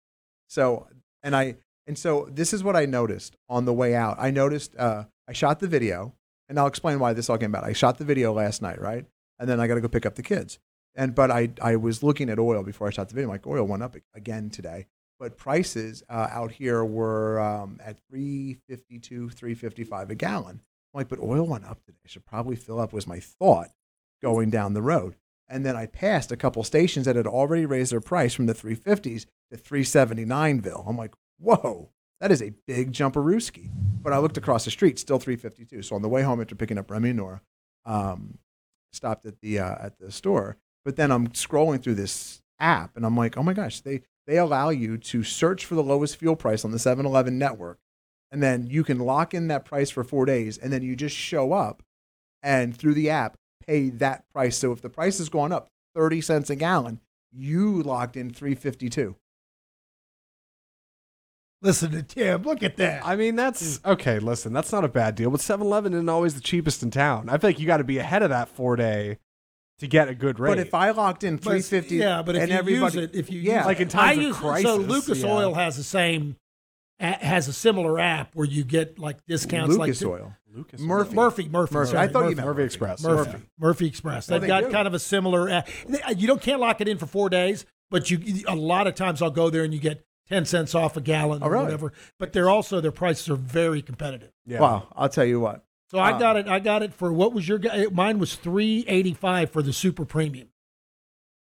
So, 0.47 0.87
and 1.23 1.35
I 1.35 1.55
and 1.87 1.97
so 1.97 2.27
this 2.31 2.53
is 2.53 2.63
what 2.63 2.75
I 2.75 2.85
noticed 2.85 3.35
on 3.49 3.65
the 3.65 3.73
way 3.73 3.95
out. 3.95 4.17
I 4.19 4.29
noticed 4.29 4.75
uh, 4.77 5.05
I 5.27 5.33
shot 5.33 5.59
the 5.59 5.67
video, 5.67 6.13
and 6.47 6.59
I'll 6.59 6.67
explain 6.67 6.99
why 6.99 7.13
this 7.13 7.29
all 7.29 7.37
came 7.37 7.51
about. 7.51 7.63
I 7.63 7.73
shot 7.73 7.97
the 7.97 8.03
video 8.05 8.33
last 8.33 8.61
night, 8.61 8.79
right? 8.79 9.05
And 9.39 9.49
then 9.49 9.59
I 9.59 9.67
got 9.67 9.75
to 9.75 9.81
go 9.81 9.87
pick 9.87 10.05
up 10.05 10.15
the 10.15 10.21
kids. 10.23 10.59
And 10.95 11.15
but 11.15 11.31
I 11.31 11.49
I 11.61 11.75
was 11.75 12.03
looking 12.03 12.29
at 12.29 12.39
oil 12.39 12.63
before 12.63 12.87
I 12.87 12.91
shot 12.91 13.09
the 13.09 13.15
video. 13.15 13.29
I'm 13.29 13.33
like 13.33 13.47
oil 13.47 13.65
went 13.65 13.83
up 13.83 13.95
again 14.13 14.49
today, 14.49 14.87
but 15.19 15.37
prices 15.37 16.03
uh, 16.09 16.27
out 16.29 16.51
here 16.51 16.83
were 16.83 17.39
um, 17.39 17.79
at 17.83 17.99
352, 18.09 19.29
355 19.29 20.09
a 20.09 20.15
gallon. 20.15 20.61
I'm 20.93 20.99
like, 20.99 21.07
but 21.07 21.19
oil 21.19 21.47
went 21.47 21.65
up 21.65 21.83
today. 21.85 21.97
I 22.05 22.09
should 22.09 22.25
probably 22.25 22.55
fill 22.55 22.79
up. 22.79 22.91
Was 22.91 23.07
my 23.07 23.19
thought 23.19 23.69
going 24.21 24.49
down 24.49 24.73
the 24.73 24.81
road. 24.81 25.15
And 25.49 25.65
then 25.65 25.75
I 25.75 25.85
passed 25.85 26.31
a 26.31 26.37
couple 26.37 26.63
stations 26.63 27.05
that 27.05 27.17
had 27.17 27.27
already 27.27 27.65
raised 27.65 27.91
their 27.91 27.99
price 27.99 28.33
from 28.33 28.45
the 28.45 28.53
350s 28.53 29.25
to 29.51 29.57
379ville. 29.57 30.87
I'm 30.87 30.97
like, 30.97 31.13
whoa, 31.39 31.89
that 32.21 32.31
is 32.31 32.41
a 32.41 32.53
big 32.65 32.93
jumperooski. 32.93 33.69
But 34.01 34.13
I 34.13 34.19
looked 34.19 34.37
across 34.37 34.63
the 34.63 34.71
street, 34.71 34.97
still 34.97 35.19
352. 35.19 35.81
So 35.81 35.95
on 35.95 36.01
the 36.01 36.09
way 36.09 36.21
home 36.21 36.39
after 36.39 36.55
picking 36.55 36.77
up 36.77 36.89
Remy 36.89 37.09
and 37.09 37.17
Nora, 37.17 37.41
um, 37.85 38.37
stopped 38.93 39.25
at 39.25 39.41
the 39.41 39.59
uh, 39.59 39.75
at 39.81 39.99
the 39.99 40.11
store. 40.11 40.57
But 40.83 40.95
then 40.95 41.11
I'm 41.11 41.27
scrolling 41.29 41.81
through 41.81 41.95
this 41.95 42.41
app, 42.59 42.95
and 42.95 43.05
I'm 43.05 43.17
like, 43.17 43.37
oh 43.37 43.43
my 43.43 43.53
gosh, 43.53 43.81
they 43.81 44.01
they 44.27 44.37
allow 44.37 44.69
you 44.69 44.97
to 44.97 45.23
search 45.23 45.65
for 45.65 45.75
the 45.75 45.83
lowest 45.83 46.17
fuel 46.17 46.35
price 46.35 46.63
on 46.63 46.71
the 46.71 46.77
7-Eleven 46.77 47.37
network, 47.37 47.79
and 48.31 48.41
then 48.41 48.67
you 48.67 48.83
can 48.83 48.99
lock 48.99 49.33
in 49.33 49.47
that 49.47 49.65
price 49.65 49.89
for 49.89 50.03
four 50.03 50.25
days, 50.25 50.57
and 50.57 50.71
then 50.71 50.83
you 50.83 50.95
just 50.95 51.15
show 51.15 51.53
up, 51.53 51.83
and 52.41 52.75
through 52.75 52.93
the 52.93 53.09
app 53.09 53.35
pay 53.65 53.89
that 53.89 54.25
price. 54.31 54.57
So 54.57 54.71
if 54.71 54.81
the 54.81 54.89
price 54.89 55.17
has 55.17 55.29
gone 55.29 55.51
up 55.51 55.69
30 55.95 56.21
cents 56.21 56.49
a 56.49 56.55
gallon, 56.55 56.99
you 57.31 57.81
locked 57.81 58.15
in 58.15 58.31
352. 58.31 59.15
Listen 61.63 61.91
to 61.91 62.01
Tim. 62.01 62.41
Look 62.41 62.63
at 62.63 62.77
that. 62.77 63.05
I 63.05 63.15
mean, 63.15 63.35
that's 63.35 63.79
okay. 63.85 64.17
Listen, 64.17 64.51
that's 64.51 64.71
not 64.71 64.83
a 64.83 64.89
bad 64.89 65.13
deal. 65.13 65.29
But 65.29 65.41
7-Eleven 65.41 65.93
isn't 65.93 66.09
always 66.09 66.33
the 66.33 66.41
cheapest 66.41 66.81
in 66.81 66.89
town. 66.89 67.29
I 67.29 67.37
feel 67.37 67.49
like 67.49 67.59
you 67.59 67.67
got 67.67 67.77
to 67.77 67.83
be 67.83 67.99
ahead 67.99 68.23
of 68.23 68.31
that 68.31 68.49
four 68.49 68.75
day 68.75 69.19
to 69.81 69.87
get 69.87 70.07
a 70.07 70.15
good 70.15 70.39
rate. 70.39 70.49
But 70.49 70.59
if 70.59 70.73
I 70.73 70.91
locked 70.91 71.23
in 71.23 71.37
350, 71.37 71.95
Yeah, 71.97 72.21
but 72.21 72.35
if 72.35 72.43
and 72.43 72.51
you 72.51 72.57
everybody, 72.57 72.99
use 72.99 73.09
it, 73.09 73.15
if 73.15 73.29
you 73.31 73.41
yeah, 73.41 73.57
use 73.57 73.65
Like 73.65 73.79
in 73.81 73.87
it- 73.87 73.91
times 73.91 74.09
I 74.17 74.21
of 74.21 74.27
use, 74.27 74.37
crisis, 74.37 74.63
So 74.63 74.75
Lucas 74.77 75.21
yeah. 75.23 75.29
Oil 75.31 75.53
has 75.53 75.75
the 75.77 75.83
same, 75.83 76.37
has 76.99 77.47
a 77.47 77.53
similar 77.53 77.99
app 77.99 78.33
where 78.35 78.47
you 78.47 78.63
get 78.63 78.97
like 78.99 79.17
discounts. 79.27 79.75
Lucas 79.75 80.01
like 80.01 80.11
Oil, 80.11 80.33
Lucas 80.53 80.79
Murphy. 80.81 81.15
Murphy, 81.15 81.49
Murphy, 81.49 81.73
Murphy. 81.73 81.91
sorry, 81.91 81.99
I 81.99 82.07
thought 82.07 82.19
you 82.19 82.23
Murphy. 82.25 82.35
meant 82.35 82.47
Murphy 82.47 82.63
Express. 82.63 83.03
Murphy, 83.03 83.31
Yeah. 83.31 83.37
Murphy 83.59 83.87
Express. 83.87 84.27
They've 84.27 84.39
they 84.41 84.47
got 84.47 84.63
do. 84.65 84.69
kind 84.71 84.87
of 84.87 84.93
a 84.93 84.99
similar. 84.99 85.49
app. 85.49 85.69
Uh, 86.07 86.13
you 86.15 86.27
don't 86.27 86.41
can't 86.41 86.59
lock 86.59 86.79
it 86.81 86.87
in 86.87 86.97
for 86.97 87.07
four 87.07 87.29
days, 87.29 87.65
but 87.89 88.11
you 88.11 88.43
a 88.47 88.55
lot 88.55 88.85
of 88.87 88.95
times 88.95 89.21
I'll 89.21 89.31
go 89.31 89.49
there 89.49 89.63
and 89.63 89.73
you 89.73 89.79
get 89.79 90.05
ten 90.29 90.45
cents 90.45 90.75
off 90.75 90.95
a 90.95 91.01
gallon 91.01 91.41
Oh, 91.41 91.47
or 91.47 91.51
really? 91.53 91.63
whatever. 91.65 91.91
But 92.19 92.33
they're 92.33 92.49
also 92.49 92.79
their 92.81 92.91
prices 92.91 93.29
are 93.29 93.35
very 93.35 93.81
competitive. 93.81 94.31
Yeah. 94.45 94.59
Wow, 94.59 94.87
I'll 94.95 95.09
tell 95.09 95.25
you 95.25 95.39
what. 95.39 95.63
So 95.91 95.99
I 95.99 96.11
Ah. 96.13 96.17
got 96.17 96.37
it. 96.37 96.47
I 96.47 96.59
got 96.59 96.83
it 96.83 96.93
for 96.93 97.11
what 97.11 97.33
was 97.33 97.45
your 97.49 97.57
guy? 97.57 97.85
Mine 97.91 98.17
was 98.17 98.35
three 98.35 98.85
eighty 98.87 99.13
five 99.13 99.51
for 99.51 99.61
the 99.61 99.73
super 99.73 100.05
premium. 100.05 100.47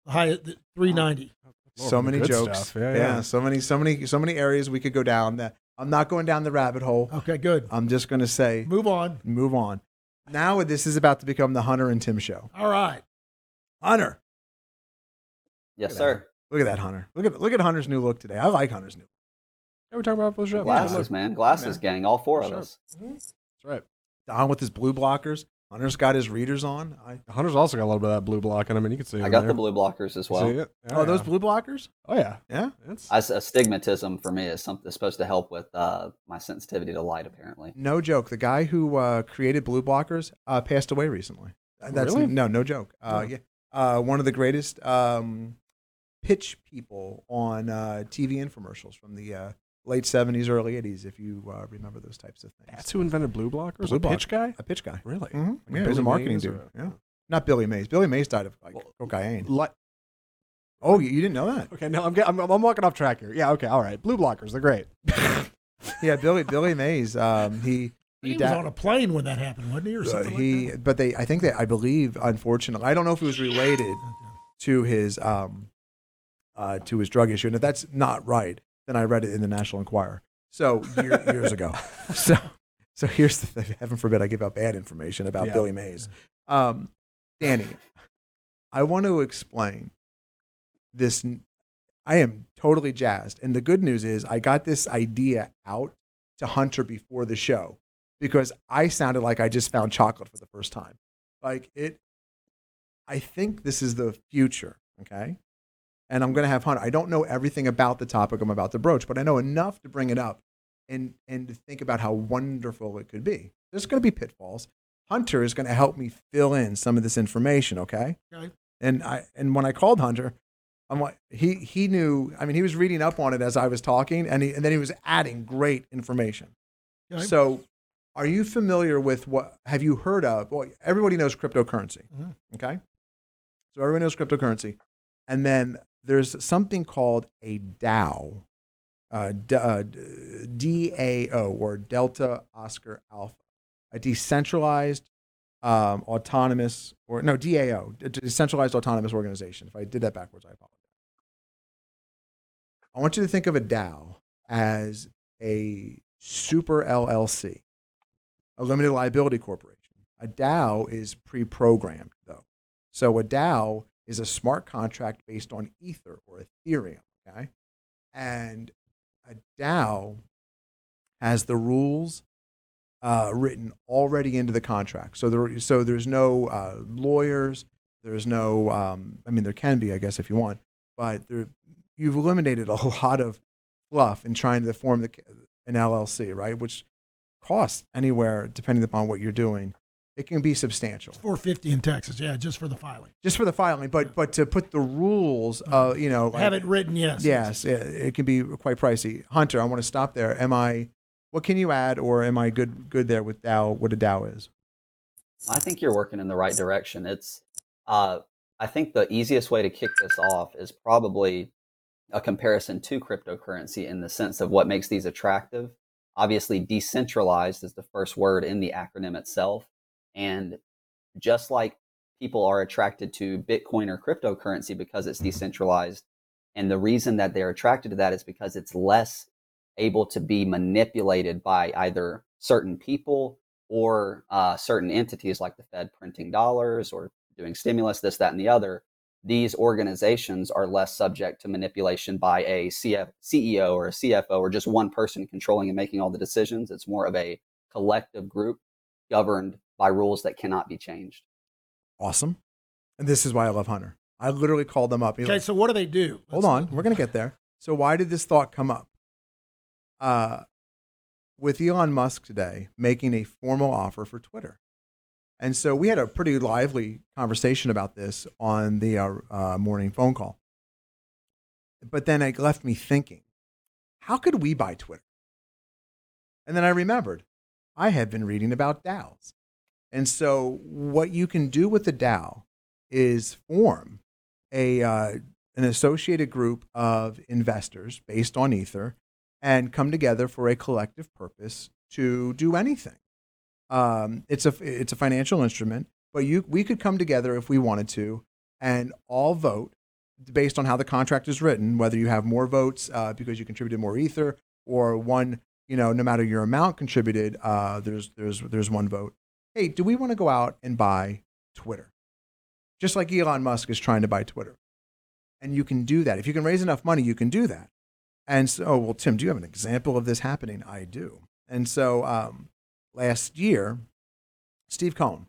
The 0.05 0.11
high 0.11 0.37
three 0.75 0.91
ninety. 0.91 1.33
So 1.77 2.01
many 2.01 2.19
jokes. 2.19 2.67
stuff. 2.67 2.81
Yeah, 2.81 2.95
yeah. 2.95 3.21
so 3.21 3.39
many, 3.39 3.61
so 3.61 3.77
many, 3.77 4.05
so 4.05 4.19
many 4.19 4.35
areas 4.35 4.69
we 4.69 4.81
could 4.81 4.91
go 4.91 5.03
down. 5.03 5.37
That 5.37 5.55
I'm 5.77 5.89
not 5.89 6.09
going 6.09 6.25
down 6.25 6.43
the 6.43 6.51
rabbit 6.51 6.83
hole. 6.83 7.09
Okay, 7.13 7.37
good. 7.37 7.65
I'm 7.71 7.87
just 7.87 8.09
going 8.09 8.19
to 8.19 8.27
say, 8.27 8.65
Move 8.67 8.87
on. 8.87 9.19
move 9.23 9.55
on. 9.55 9.79
Now 10.29 10.61
this 10.63 10.85
is 10.85 10.97
about 10.97 11.21
to 11.21 11.25
become 11.25 11.53
the 11.53 11.61
Hunter 11.61 11.89
and 11.89 12.01
Tim 12.01 12.19
show. 12.19 12.49
All 12.57 12.69
right. 12.69 13.03
Hunter, 13.81 14.19
Yes, 15.77 15.91
Look 15.91 15.95
at 15.95 15.97
sir. 15.97 16.27
look 16.51 16.59
at 16.61 16.65
that 16.65 16.79
Hunter. 16.79 17.07
Look 17.15 17.25
at 17.25 17.39
look 17.39 17.53
at 17.53 17.61
Hunter's 17.61 17.87
new 17.87 18.01
look 18.01 18.19
today. 18.19 18.37
I 18.37 18.47
like 18.47 18.69
Hunter's 18.71 18.97
new. 18.97 19.03
look. 19.03 19.09
Yeah, 19.91 19.97
we're 19.97 20.01
talking 20.03 20.19
about 20.19 20.35
Bush 20.35 20.53
Up. 20.53 20.63
Glasses, 20.65 21.09
man. 21.09 21.33
Glasses, 21.35 21.77
Yeah. 21.81 21.91
gang. 21.93 22.05
All 22.05 22.17
four 22.17 22.41
of 22.41 22.47
Sure. 22.49 22.57
us. 22.57 22.79
That's 22.99 23.33
right. 23.63 23.83
Don 24.27 24.49
with 24.49 24.59
his 24.59 24.69
blue 24.69 24.93
blockers. 24.93 25.45
Hunter's 25.71 25.95
got 25.95 26.13
his 26.15 26.29
readers 26.29 26.63
on. 26.63 26.95
I, 27.05 27.19
Hunter's 27.29 27.55
also 27.55 27.75
got 27.75 27.83
a 27.83 27.87
little 27.87 27.99
bit 27.99 28.09
of 28.11 28.15
that 28.17 28.21
blue 28.21 28.39
block 28.39 28.69
in 28.69 28.77
him, 28.77 28.85
and 28.85 28.93
you 28.93 28.97
can 28.97 29.05
see. 29.05 29.21
I 29.21 29.29
got 29.29 29.41
there. 29.41 29.47
the 29.49 29.53
blue 29.55 29.73
blockers 29.73 30.15
as 30.15 30.29
well. 30.29 30.47
see 30.47 30.57
it? 30.59 30.71
Yeah, 30.87 30.97
oh, 30.97 31.05
those 31.05 31.21
blue 31.23 31.39
blockers. 31.39 31.89
Oh 32.07 32.15
yeah. 32.15 32.37
Yeah. 32.49 32.69
It's, 32.87 33.11
As 33.11 33.29
astigmatism 33.31 34.19
for 34.19 34.31
me 34.31 34.45
is 34.45 34.61
something 34.63 34.89
supposed 34.91 35.17
to 35.17 35.25
help 35.25 35.51
with 35.51 35.65
uh, 35.73 36.11
my 36.27 36.37
sensitivity 36.37 36.93
to 36.93 37.01
light. 37.01 37.25
Apparently, 37.25 37.73
No 37.75 37.99
joke. 37.99 38.29
The 38.29 38.37
guy 38.37 38.65
who 38.65 38.95
uh, 38.95 39.23
created 39.23 39.63
blue 39.63 39.81
blockers 39.81 40.31
uh, 40.45 40.61
passed 40.61 40.91
away 40.91 41.09
recently. 41.09 41.51
Uh, 41.81 41.91
That's 41.91 42.13
Really? 42.13 42.27
no, 42.27 42.47
no 42.47 42.63
joke. 42.63 42.93
Uh, 43.01 43.21
Oh. 43.23 43.27
Yeah, 43.27 43.37
uh, 43.73 43.99
one 44.01 44.19
of 44.19 44.25
the 44.25 44.31
greatest 44.31 44.83
um, 44.85 45.55
pitch 46.23 46.57
people 46.63 47.25
on 47.27 47.69
uh, 47.69 48.03
TV 48.07 48.33
infomercials 48.37 48.95
from 48.95 49.15
the 49.15 49.33
uh, 49.33 49.51
late 49.85 50.03
'70s, 50.03 50.49
early 50.49 50.73
'80s. 50.81 51.05
If 51.05 51.19
you 51.19 51.43
uh, 51.53 51.65
remember 51.69 51.99
those 51.99 52.17
types 52.17 52.43
of 52.43 52.51
things. 52.53 52.69
that's 52.77 52.91
who 52.91 53.01
invented 53.01 53.33
blue 53.33 53.49
blockers. 53.49 53.87
Blue 53.89 53.97
a 53.97 53.99
pitch 53.99 54.27
guy. 54.27 54.53
a 54.57 54.63
pitch 54.63 54.83
guy. 54.83 55.01
Really? 55.03 55.29
Mhm. 55.29 55.47
Like 55.49 55.59
Yeah, 55.71 55.81
he 55.83 55.87
was 55.87 55.97
a 55.97 56.01
marketing 56.03 56.33
Mays 56.33 56.41
dude. 56.43 56.53
or- 56.55 56.69
Yeah, 56.75 56.89
not 57.29 57.45
Billy 57.45 57.65
Mays. 57.65 57.87
Billy 57.87 58.07
Mays 58.07 58.27
died 58.27 58.45
of 58.45 58.57
like 58.63 58.75
Well, 58.75 58.83
cocaine. 58.99 59.45
Li- 59.47 59.67
Oh, 60.81 60.99
you, 60.99 61.09
you 61.09 61.21
didn't 61.21 61.33
know 61.33 61.53
that? 61.55 61.71
okay, 61.73 61.87
no, 61.89 62.03
I'm, 62.03 62.15
I'm 62.19 62.39
I'm 62.51 62.61
walking 62.61 62.83
off 62.83 62.93
track 62.93 63.19
here. 63.19 63.33
Yeah. 63.33 63.51
Okay. 63.51 63.65
All 63.67 63.81
right. 63.81 63.99
Blue 64.01 64.17
blockers. 64.17 64.51
They're 64.51 64.61
great. 64.61 64.85
Yeah, 66.01 66.15
Billy 66.15 66.41
Billy 66.43 66.73
Mays. 66.73 67.15
Um, 67.15 67.61
he 67.61 67.91
He, 68.23 68.31
was 68.31 68.37
died- 68.39 68.57
on 68.57 68.65
a 68.65 68.71
plane 68.71 69.13
when 69.13 69.25
that 69.25 69.37
happened, 69.37 69.69
wasn't 69.69 69.87
he, 69.87 69.95
or 69.97 70.01
Uh, 70.01 70.05
something 70.05 70.35
he, 70.35 70.63
like 70.65 70.71
that? 70.73 70.83
but 70.83 70.97
they, 70.97 71.15
I 71.15 71.25
think 71.25 71.43
that 71.43 71.59
I 71.59 71.65
believe, 71.65 72.17
unfortunately, 72.19 72.87
I 72.87 72.95
don't 72.95 73.05
know 73.05 73.11
if 73.11 73.21
it 73.21 73.25
was 73.25 73.39
related 73.39 73.95
to 74.61 74.81
his, 74.83 75.19
um, 75.19 75.69
uh, 76.55 76.79
to 76.85 76.97
his 76.99 77.09
drug 77.09 77.29
issue, 77.29 77.47
and 77.47 77.55
if 77.55 77.61
that's 77.61 77.85
not 77.93 78.25
right, 78.27 78.61
then 78.87 78.95
I 78.95 79.03
read 79.03 79.23
it 79.25 79.33
in 79.33 79.41
the 79.41 79.47
National 79.47 79.79
Enquirer. 79.79 80.21
So 80.51 80.81
year, 80.97 81.21
years 81.33 81.51
ago. 81.51 81.73
So, 82.13 82.35
so 82.95 83.07
here's 83.07 83.39
the 83.39 83.47
thing. 83.47 83.75
Heaven 83.79 83.97
forbid 83.97 84.21
I 84.21 84.27
give 84.27 84.41
out 84.41 84.55
bad 84.55 84.75
information 84.75 85.27
about 85.27 85.47
Yeah. 85.47 85.53
Billy 85.53 85.71
Mays. 85.71 86.07
Um, 86.47 86.89
Danny, 87.39 87.67
I 88.71 88.83
want 88.83 89.05
to 89.05 89.21
explain 89.21 89.91
this. 90.93 91.25
I 92.05 92.17
am 92.17 92.45
totally 92.55 92.93
jazzed, 92.93 93.39
and 93.41 93.55
the 93.55 93.61
good 93.61 93.83
news 93.83 94.03
is 94.03 94.23
I 94.25 94.39
got 94.39 94.63
this 94.63 94.87
idea 94.87 95.51
out 95.65 95.93
to 96.37 96.45
Hunter 96.45 96.83
before 96.83 97.25
the 97.25 97.35
show 97.35 97.77
because 98.21 98.51
I 98.69 98.87
sounded 98.87 99.21
like 99.21 99.39
I 99.39 99.49
just 99.49 99.71
found 99.71 99.91
chocolate 99.91 100.29
for 100.29 100.37
the 100.37 100.45
first 100.45 100.71
time. 100.71 100.97
Like 101.41 101.69
it, 101.75 101.97
I 103.07 103.19
think 103.19 103.63
this 103.63 103.81
is 103.81 103.95
the 103.95 104.15
future. 104.31 104.77
Okay. 105.01 105.37
And 106.09 106.23
I'm 106.23 106.33
going 106.33 106.43
to 106.43 106.49
have 106.49 106.63
Hunter. 106.63 106.81
I 106.83 106.89
don't 106.89 107.09
know 107.09 107.23
everything 107.23 107.67
about 107.67 107.99
the 107.99 108.05
topic 108.05 108.41
I'm 108.41 108.49
about 108.49 108.71
to 108.73 108.79
broach, 108.79 109.07
but 109.07 109.17
I 109.17 109.23
know 109.23 109.37
enough 109.37 109.81
to 109.81 109.89
bring 109.89 110.09
it 110.09 110.17
up 110.19 110.41
and, 110.87 111.15
and 111.27 111.47
to 111.47 111.53
think 111.53 111.81
about 111.81 111.99
how 111.99 112.13
wonderful 112.13 112.97
it 112.99 113.07
could 113.09 113.23
be. 113.23 113.51
There's 113.71 113.85
going 113.85 114.01
to 114.01 114.05
be 114.05 114.11
pitfalls. 114.11 114.67
Hunter 115.09 115.43
is 115.43 115.53
going 115.53 115.67
to 115.67 115.73
help 115.73 115.97
me 115.97 116.11
fill 116.33 116.53
in 116.53 116.75
some 116.75 116.97
of 116.97 117.03
this 117.03 117.17
information. 117.17 117.79
Okay. 117.79 118.17
Okay. 118.33 118.51
And 118.81 119.03
I, 119.03 119.25
and 119.35 119.55
when 119.55 119.65
I 119.65 119.71
called 119.71 119.99
Hunter, 119.99 120.33
I'm 120.89 120.99
like, 120.99 121.17
he, 121.31 121.55
he 121.55 121.87
knew, 121.87 122.33
I 122.39 122.45
mean, 122.45 122.55
he 122.55 122.61
was 122.61 122.75
reading 122.75 123.01
up 123.01 123.19
on 123.19 123.33
it 123.33 123.41
as 123.41 123.57
I 123.57 123.67
was 123.67 123.81
talking 123.81 124.27
and 124.27 124.43
he, 124.43 124.53
and 124.53 124.63
then 124.63 124.71
he 124.71 124.77
was 124.77 124.91
adding 125.03 125.43
great 125.45 125.85
information. 125.91 126.49
Okay. 127.11 127.23
So, 127.23 127.61
are 128.15 128.25
you 128.25 128.43
familiar 128.45 128.99
with 128.99 129.27
what? 129.27 129.57
Have 129.65 129.83
you 129.83 129.97
heard 129.97 130.23
of? 130.23 130.49
Well, 130.51 130.67
everybody 130.83 131.17
knows 131.17 131.35
cryptocurrency. 131.35 132.03
Mhm. 132.17 132.33
Okay, 132.53 132.79
so 133.73 133.81
everyone 133.81 134.01
knows 134.01 134.15
cryptocurrency, 134.15 134.77
and 135.27 135.45
then 135.45 135.77
there's 136.05 136.43
something 136.43 136.85
called 136.85 137.27
a 137.41 137.59
DAO, 137.59 138.43
uh, 139.11 139.31
D- 139.31 139.55
uh, 139.55 139.83
DAO 139.83 141.49
or 141.59 141.77
Delta 141.77 142.43
Oscar 142.53 143.01
Alpha, 143.11 143.35
a 143.91 143.99
decentralized, 143.99 145.09
um, 145.63 146.03
autonomous 146.03 146.93
or 147.07 147.21
no 147.21 147.37
DAO, 147.37 147.97
decentralized 148.11 148.75
autonomous 148.75 149.13
organization. 149.13 149.67
If 149.67 149.75
I 149.75 149.83
did 149.83 150.01
that 150.01 150.13
backwards, 150.13 150.45
I 150.45 150.51
apologize. 150.51 150.71
I 152.95 153.01
want 153.01 153.17
you 153.17 153.23
to 153.23 153.29
think 153.29 153.47
of 153.47 153.55
a 153.55 153.61
DAO 153.61 154.15
as 154.47 155.09
a 155.41 156.01
super 156.19 156.83
LLC, 156.83 157.61
a 158.57 158.63
limited 158.63 158.91
liability 158.91 159.37
corporation. 159.37 159.75
A 160.19 160.27
DAO 160.27 160.89
is 160.89 161.15
pre 161.15 161.43
programmed, 161.43 162.13
though. 162.25 162.45
So 162.91 163.19
a 163.19 163.23
DAO 163.23 163.85
is 164.07 164.19
a 164.19 164.25
smart 164.25 164.65
contract 164.65 165.21
based 165.27 165.51
on 165.51 165.71
Ether 165.79 166.19
or 166.27 166.45
Ethereum, 166.67 166.99
okay? 167.27 167.49
And 168.13 168.71
a 169.29 169.35
DAO 169.61 170.17
has 171.21 171.45
the 171.45 171.55
rules 171.55 172.23
uh, 173.01 173.31
written 173.33 173.73
already 173.87 174.37
into 174.37 174.53
the 174.53 174.61
contract. 174.61 175.17
So 175.17 175.29
there, 175.29 175.59
so 175.59 175.83
there's 175.83 176.07
no 176.07 176.47
uh, 176.47 176.77
lawyers. 176.87 177.65
There's 178.03 178.27
no. 178.27 178.69
Um, 178.69 179.19
I 179.27 179.31
mean, 179.31 179.43
there 179.43 179.53
can 179.53 179.79
be, 179.79 179.91
I 179.93 179.97
guess, 179.97 180.19
if 180.19 180.29
you 180.29 180.35
want, 180.35 180.59
but 180.97 181.27
there, 181.27 181.47
you've 181.97 182.15
eliminated 182.15 182.67
a 182.67 182.75
lot 183.03 183.19
of 183.19 183.39
fluff 183.91 184.25
in 184.25 184.33
trying 184.33 184.65
to 184.65 184.73
form 184.73 185.01
the, 185.01 185.09
an 185.67 185.75
LLC, 185.75 186.35
right? 186.35 186.57
Which 186.57 186.85
costs 187.41 187.83
anywhere, 187.93 188.47
depending 188.47 188.83
upon 188.83 189.07
what 189.07 189.19
you're 189.19 189.31
doing, 189.31 189.73
it 190.17 190.27
can 190.27 190.41
be 190.41 190.53
substantial 190.53 191.13
Four 191.13 191.35
fifty 191.37 191.71
in 191.71 191.81
Texas, 191.81 192.19
yeah, 192.19 192.37
just 192.37 192.57
for 192.57 192.67
the 192.67 192.75
filing. 192.77 193.11
just 193.23 193.35
for 193.37 193.45
the 193.45 193.53
filing. 193.53 193.89
But 193.89 194.15
but 194.15 194.33
to 194.33 194.45
put 194.45 194.71
the 194.71 194.79
rules, 194.79 195.61
uh, 195.67 195.93
you 195.97 196.09
know, 196.09 196.31
Have 196.31 196.53
like- 196.53 196.61
it 196.63 196.67
written, 196.67 196.95
yes. 196.95 197.23
Yes, 197.25 197.65
it, 197.65 197.81
it 198.07 198.13
can 198.13 198.25
be 198.25 198.43
quite 198.43 198.77
pricey. 198.77 199.25
Hunter, 199.31 199.59
I 199.61 199.65
want 199.65 199.79
to 199.79 199.87
stop 199.87 200.13
there. 200.13 200.39
Am 200.41 200.53
I? 200.53 200.89
What 201.31 201.43
can 201.43 201.57
you 201.57 201.71
add, 201.71 201.99
or 201.99 202.23
am 202.23 202.37
I 202.37 202.49
good 202.49 202.89
good 202.89 203.07
there 203.09 203.21
with 203.23 203.41
DAO? 203.41 203.77
What 203.77 203.91
a 203.91 203.97
DAO 203.97 204.35
is? 204.35 204.49
I 205.49 205.59
think 205.59 205.81
you're 205.81 205.93
working 205.93 206.19
in 206.19 206.27
the 206.29 206.35
right 206.35 206.55
direction. 206.55 207.05
It's, 207.05 207.41
uh, 207.87 208.19
I 208.59 208.67
think 208.67 208.93
the 208.93 209.05
easiest 209.13 209.51
way 209.51 209.61
to 209.61 209.69
kick 209.69 209.91
this 210.01 210.17
off 210.17 210.55
is 210.55 210.71
probably 210.71 211.51
a 212.11 212.21
comparison 212.21 212.79
to 212.81 212.99
cryptocurrency 213.01 213.85
in 213.87 213.99
the 213.99 214.07
sense 214.09 214.39
of 214.39 214.49
what 214.49 214.65
makes 214.67 214.87
these 214.87 215.05
attractive. 215.05 215.71
Obviously, 216.15 216.59
decentralized 216.61 217.63
is 217.65 217.73
the 217.73 217.83
first 217.83 218.15
word 218.15 218.45
in 218.45 218.61
the 218.61 218.71
acronym 218.73 219.17
itself. 219.17 219.65
And 220.15 220.57
just 221.19 221.51
like 221.51 221.77
people 222.19 222.45
are 222.45 222.61
attracted 222.61 223.13
to 223.13 223.39
Bitcoin 223.39 223.89
or 223.89 223.97
cryptocurrency 223.97 224.77
because 224.77 225.07
it's 225.07 225.19
decentralized, 225.19 226.03
and 226.55 226.71
the 226.71 226.77
reason 226.77 227.17
that 227.17 227.33
they're 227.33 227.49
attracted 227.49 227.89
to 227.89 227.95
that 227.97 228.13
is 228.13 228.23
because 228.23 228.55
it's 228.55 228.73
less 228.73 229.27
able 229.77 230.05
to 230.05 230.19
be 230.19 230.45
manipulated 230.45 231.43
by 231.43 231.71
either 231.75 232.23
certain 232.39 232.77
people 232.77 233.39
or 233.67 234.23
uh, 234.29 234.55
certain 234.55 234.89
entities 234.89 235.41
like 235.41 235.57
the 235.57 235.63
Fed 235.63 235.89
printing 235.97 236.31
dollars 236.31 236.93
or 236.93 237.11
doing 237.37 237.55
stimulus, 237.55 237.99
this, 237.99 238.17
that, 238.17 238.31
and 238.31 238.39
the 238.39 238.47
other, 238.47 238.83
these 239.23 239.55
organizations 239.55 240.51
are 240.51 240.67
less 240.67 240.95
subject 240.95 241.41
to 241.41 241.47
manipulation 241.47 242.17
by 242.17 242.43
a 242.45 242.67
CF, 242.67 243.09
CEO 243.21 243.73
or 243.73 243.87
a 243.87 243.91
CFO 243.91 244.39
or 244.39 244.49
just 244.49 244.67
one 244.67 244.89
person 244.89 245.27
controlling 245.27 245.67
and 245.67 245.75
making 245.75 245.99
all 245.99 246.11
the 246.11 246.17
decisions. 246.17 246.69
It's 246.69 246.87
more 246.87 247.07
of 247.07 247.15
a 247.15 247.39
collective 247.71 248.29
group 248.29 248.59
governed 249.09 249.57
by 249.77 249.87
rules 249.87 250.23
that 250.23 250.37
cannot 250.37 250.67
be 250.69 250.77
changed. 250.77 251.23
Awesome. 251.99 252.37
And 252.97 253.07
this 253.07 253.25
is 253.25 253.33
why 253.33 253.45
I 253.45 253.49
love 253.49 253.67
Hunter. 253.67 253.97
I 254.19 254.29
literally 254.29 254.63
called 254.65 254.89
them 254.89 255.03
up. 255.03 255.17
He's 255.17 255.25
Okay, 255.25 255.33
like, 255.33 255.41
so 255.41 255.53
what 255.53 255.67
do 255.67 255.73
they 255.73 255.85
do? 255.85 256.21
Hold 256.29 256.45
on, 256.45 256.69
we're 256.71 256.83
gonna 256.83 256.95
get 256.95 257.13
there. 257.13 257.37
So 257.59 257.73
why 257.73 257.97
did 257.97 258.09
this 258.09 258.25
thought 258.25 258.51
come 258.51 258.71
up? 258.71 258.87
Uh, 259.99 260.41
with 261.37 261.59
Elon 261.59 261.91
Musk 261.91 262.25
today 262.25 262.69
making 262.77 263.13
a 263.13 263.23
formal 263.23 263.71
offer 263.73 264.05
for 264.05 264.19
Twitter, 264.19 264.59
and 265.39 265.55
so 265.55 265.75
we 265.75 265.89
had 265.89 265.99
a 265.99 266.07
pretty 266.07 266.39
lively 266.39 267.01
conversation 267.17 267.69
about 267.71 267.95
this 267.95 268.25
on 268.39 268.79
the 268.79 268.97
uh, 268.97 269.15
uh, 269.29 269.57
morning 269.57 269.91
phone 269.91 270.13
call. 270.13 270.39
But 271.89 272.05
then 272.05 272.21
it 272.21 272.39
left 272.39 272.63
me 272.63 272.73
thinking, 272.73 273.21
how 273.99 274.17
could 274.17 274.41
we 274.41 274.53
buy 274.53 274.75
Twitter? 274.75 275.03
And 276.47 276.55
then 276.55 276.63
I 276.63 276.69
remembered, 276.69 277.23
I 277.75 277.89
had 277.89 278.09
been 278.09 278.23
reading 278.23 278.51
about 278.53 278.83
DAOs, 278.83 279.33
and 279.95 280.09
so 280.09 280.59
what 280.65 281.11
you 281.11 281.25
can 281.25 281.47
do 281.47 281.69
with 281.69 281.85
the 281.85 281.93
DAO 281.93 282.43
is 282.91 283.37
form 283.47 283.99
a 284.51 284.83
uh, 284.83 285.11
an 285.55 285.63
associated 285.63 286.29
group 286.29 286.65
of 286.75 287.21
investors 287.29 288.01
based 288.05 288.35
on 288.35 288.51
Ether 288.51 288.97
and 289.41 289.71
come 289.71 289.91
together 289.91 290.27
for 290.27 290.49
a 290.49 290.55
collective 290.55 291.13
purpose 291.15 291.69
to 291.91 292.33
do 292.33 292.57
anything. 292.57 292.97
Um, 293.69 294.25
it's 294.27 294.45
a 294.45 294.53
it's 294.59 294.91
a 294.91 294.97
financial 294.97 295.41
instrument, 295.41 295.87
but 296.13 296.25
you 296.25 296.43
we 296.45 296.65
could 296.65 296.81
come 296.81 296.97
together 296.97 297.37
if 297.37 297.47
we 297.47 297.57
wanted 297.57 297.87
to 297.89 298.25
and 298.59 298.91
all 299.07 299.33
vote 299.33 299.71
based 300.29 300.59
on 300.59 300.65
how 300.65 300.75
the 300.75 300.83
contract 300.83 301.29
is 301.29 301.41
written, 301.41 301.77
whether 301.77 301.97
you 301.97 302.07
have 302.07 302.25
more 302.25 302.47
votes 302.47 302.89
uh, 302.93 303.13
because 303.13 303.39
you 303.39 303.45
contributed 303.45 303.79
more 303.79 303.97
Ether 303.97 304.35
or 304.65 304.97
one, 304.97 305.39
you 305.69 305.77
know, 305.77 305.93
no 305.93 306.03
matter 306.03 306.23
your 306.23 306.43
amount 306.43 306.75
contributed, 306.75 307.37
uh, 307.41 307.79
there's 307.79 308.11
there's 308.17 308.41
there's 308.41 308.69
one 308.69 308.89
vote. 308.89 309.13
Hey, 309.55 309.69
do 309.69 309.85
we 309.85 309.95
want 309.95 310.11
to 310.11 310.17
go 310.17 310.27
out 310.27 310.57
and 310.61 310.75
buy 310.77 311.21
Twitter? 311.55 311.93
Just 312.81 312.97
like 312.97 313.09
Elon 313.09 313.41
Musk 313.41 313.69
is 313.69 313.79
trying 313.79 314.01
to 314.01 314.07
buy 314.07 314.23
Twitter. 314.23 314.57
And 315.41 315.55
you 315.55 315.63
can 315.63 315.85
do 315.85 316.03
that. 316.03 316.19
If 316.19 316.27
you 316.27 316.33
can 316.33 316.43
raise 316.43 316.61
enough 316.61 316.83
money, 316.83 317.01
you 317.01 317.15
can 317.15 317.29
do 317.29 317.47
that. 317.47 317.69
And 318.27 318.49
so, 318.49 318.65
oh, 318.65 318.77
well, 318.77 318.93
Tim, 318.93 319.15
do 319.15 319.23
you 319.23 319.29
have 319.29 319.37
an 319.37 319.45
example 319.45 319.95
of 319.95 320.03
this 320.03 320.19
happening? 320.19 320.61
I 320.67 320.83
do. 320.83 321.21
And 321.47 321.69
so 321.69 322.03
um, 322.03 322.49
last 322.93 323.37
year, 323.37 323.77
Steve 324.67 324.93
Cohen, 324.93 325.27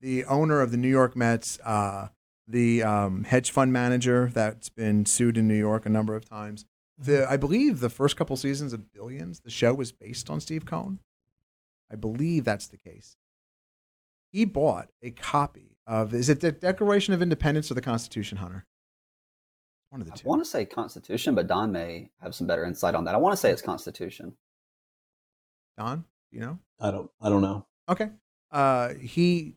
the 0.00 0.24
owner 0.24 0.62
of 0.62 0.70
the 0.70 0.78
New 0.78 0.88
York 0.88 1.14
Mets, 1.14 1.58
uh, 1.62 2.08
the 2.48 2.82
um, 2.82 3.24
hedge 3.24 3.50
fund 3.50 3.74
manager 3.74 4.30
that's 4.32 4.70
been 4.70 5.04
sued 5.04 5.36
in 5.36 5.46
New 5.46 5.54
York 5.54 5.84
a 5.84 5.90
number 5.90 6.16
of 6.16 6.24
times, 6.24 6.64
the, 6.96 7.30
I 7.30 7.36
believe 7.36 7.80
the 7.80 7.90
first 7.90 8.16
couple 8.16 8.36
seasons 8.36 8.72
of 8.72 8.90
Billions, 8.94 9.40
the 9.40 9.50
show 9.50 9.74
was 9.74 9.92
based 9.92 10.30
on 10.30 10.40
Steve 10.40 10.64
Cohen. 10.64 11.00
I 11.92 11.96
believe 11.96 12.44
that's 12.44 12.68
the 12.68 12.78
case. 12.78 13.18
He 14.32 14.44
bought 14.44 14.88
a 15.02 15.10
copy 15.10 15.76
of, 15.86 16.12
is 16.14 16.28
it 16.28 16.40
the 16.40 16.52
Declaration 16.52 17.14
of 17.14 17.22
Independence 17.22 17.70
or 17.70 17.74
the 17.74 17.80
Constitution, 17.80 18.38
Hunter? 18.38 18.66
One 19.90 20.00
of 20.00 20.06
the 20.06 20.12
I 20.12 20.16
two. 20.16 20.28
want 20.28 20.42
to 20.42 20.50
say 20.50 20.64
Constitution, 20.64 21.34
but 21.34 21.46
Don 21.46 21.72
may 21.72 22.10
have 22.20 22.34
some 22.34 22.46
better 22.46 22.64
insight 22.64 22.94
on 22.94 23.04
that. 23.04 23.14
I 23.14 23.18
want 23.18 23.32
to 23.32 23.36
say 23.36 23.50
it's 23.50 23.62
Constitution. 23.62 24.34
Don, 25.78 26.04
you 26.32 26.40
know? 26.40 26.58
I 26.80 26.90
don't. 26.90 27.10
I 27.20 27.28
don't 27.28 27.42
know. 27.42 27.66
Okay. 27.88 28.10
Uh, 28.50 28.94
he 28.94 29.54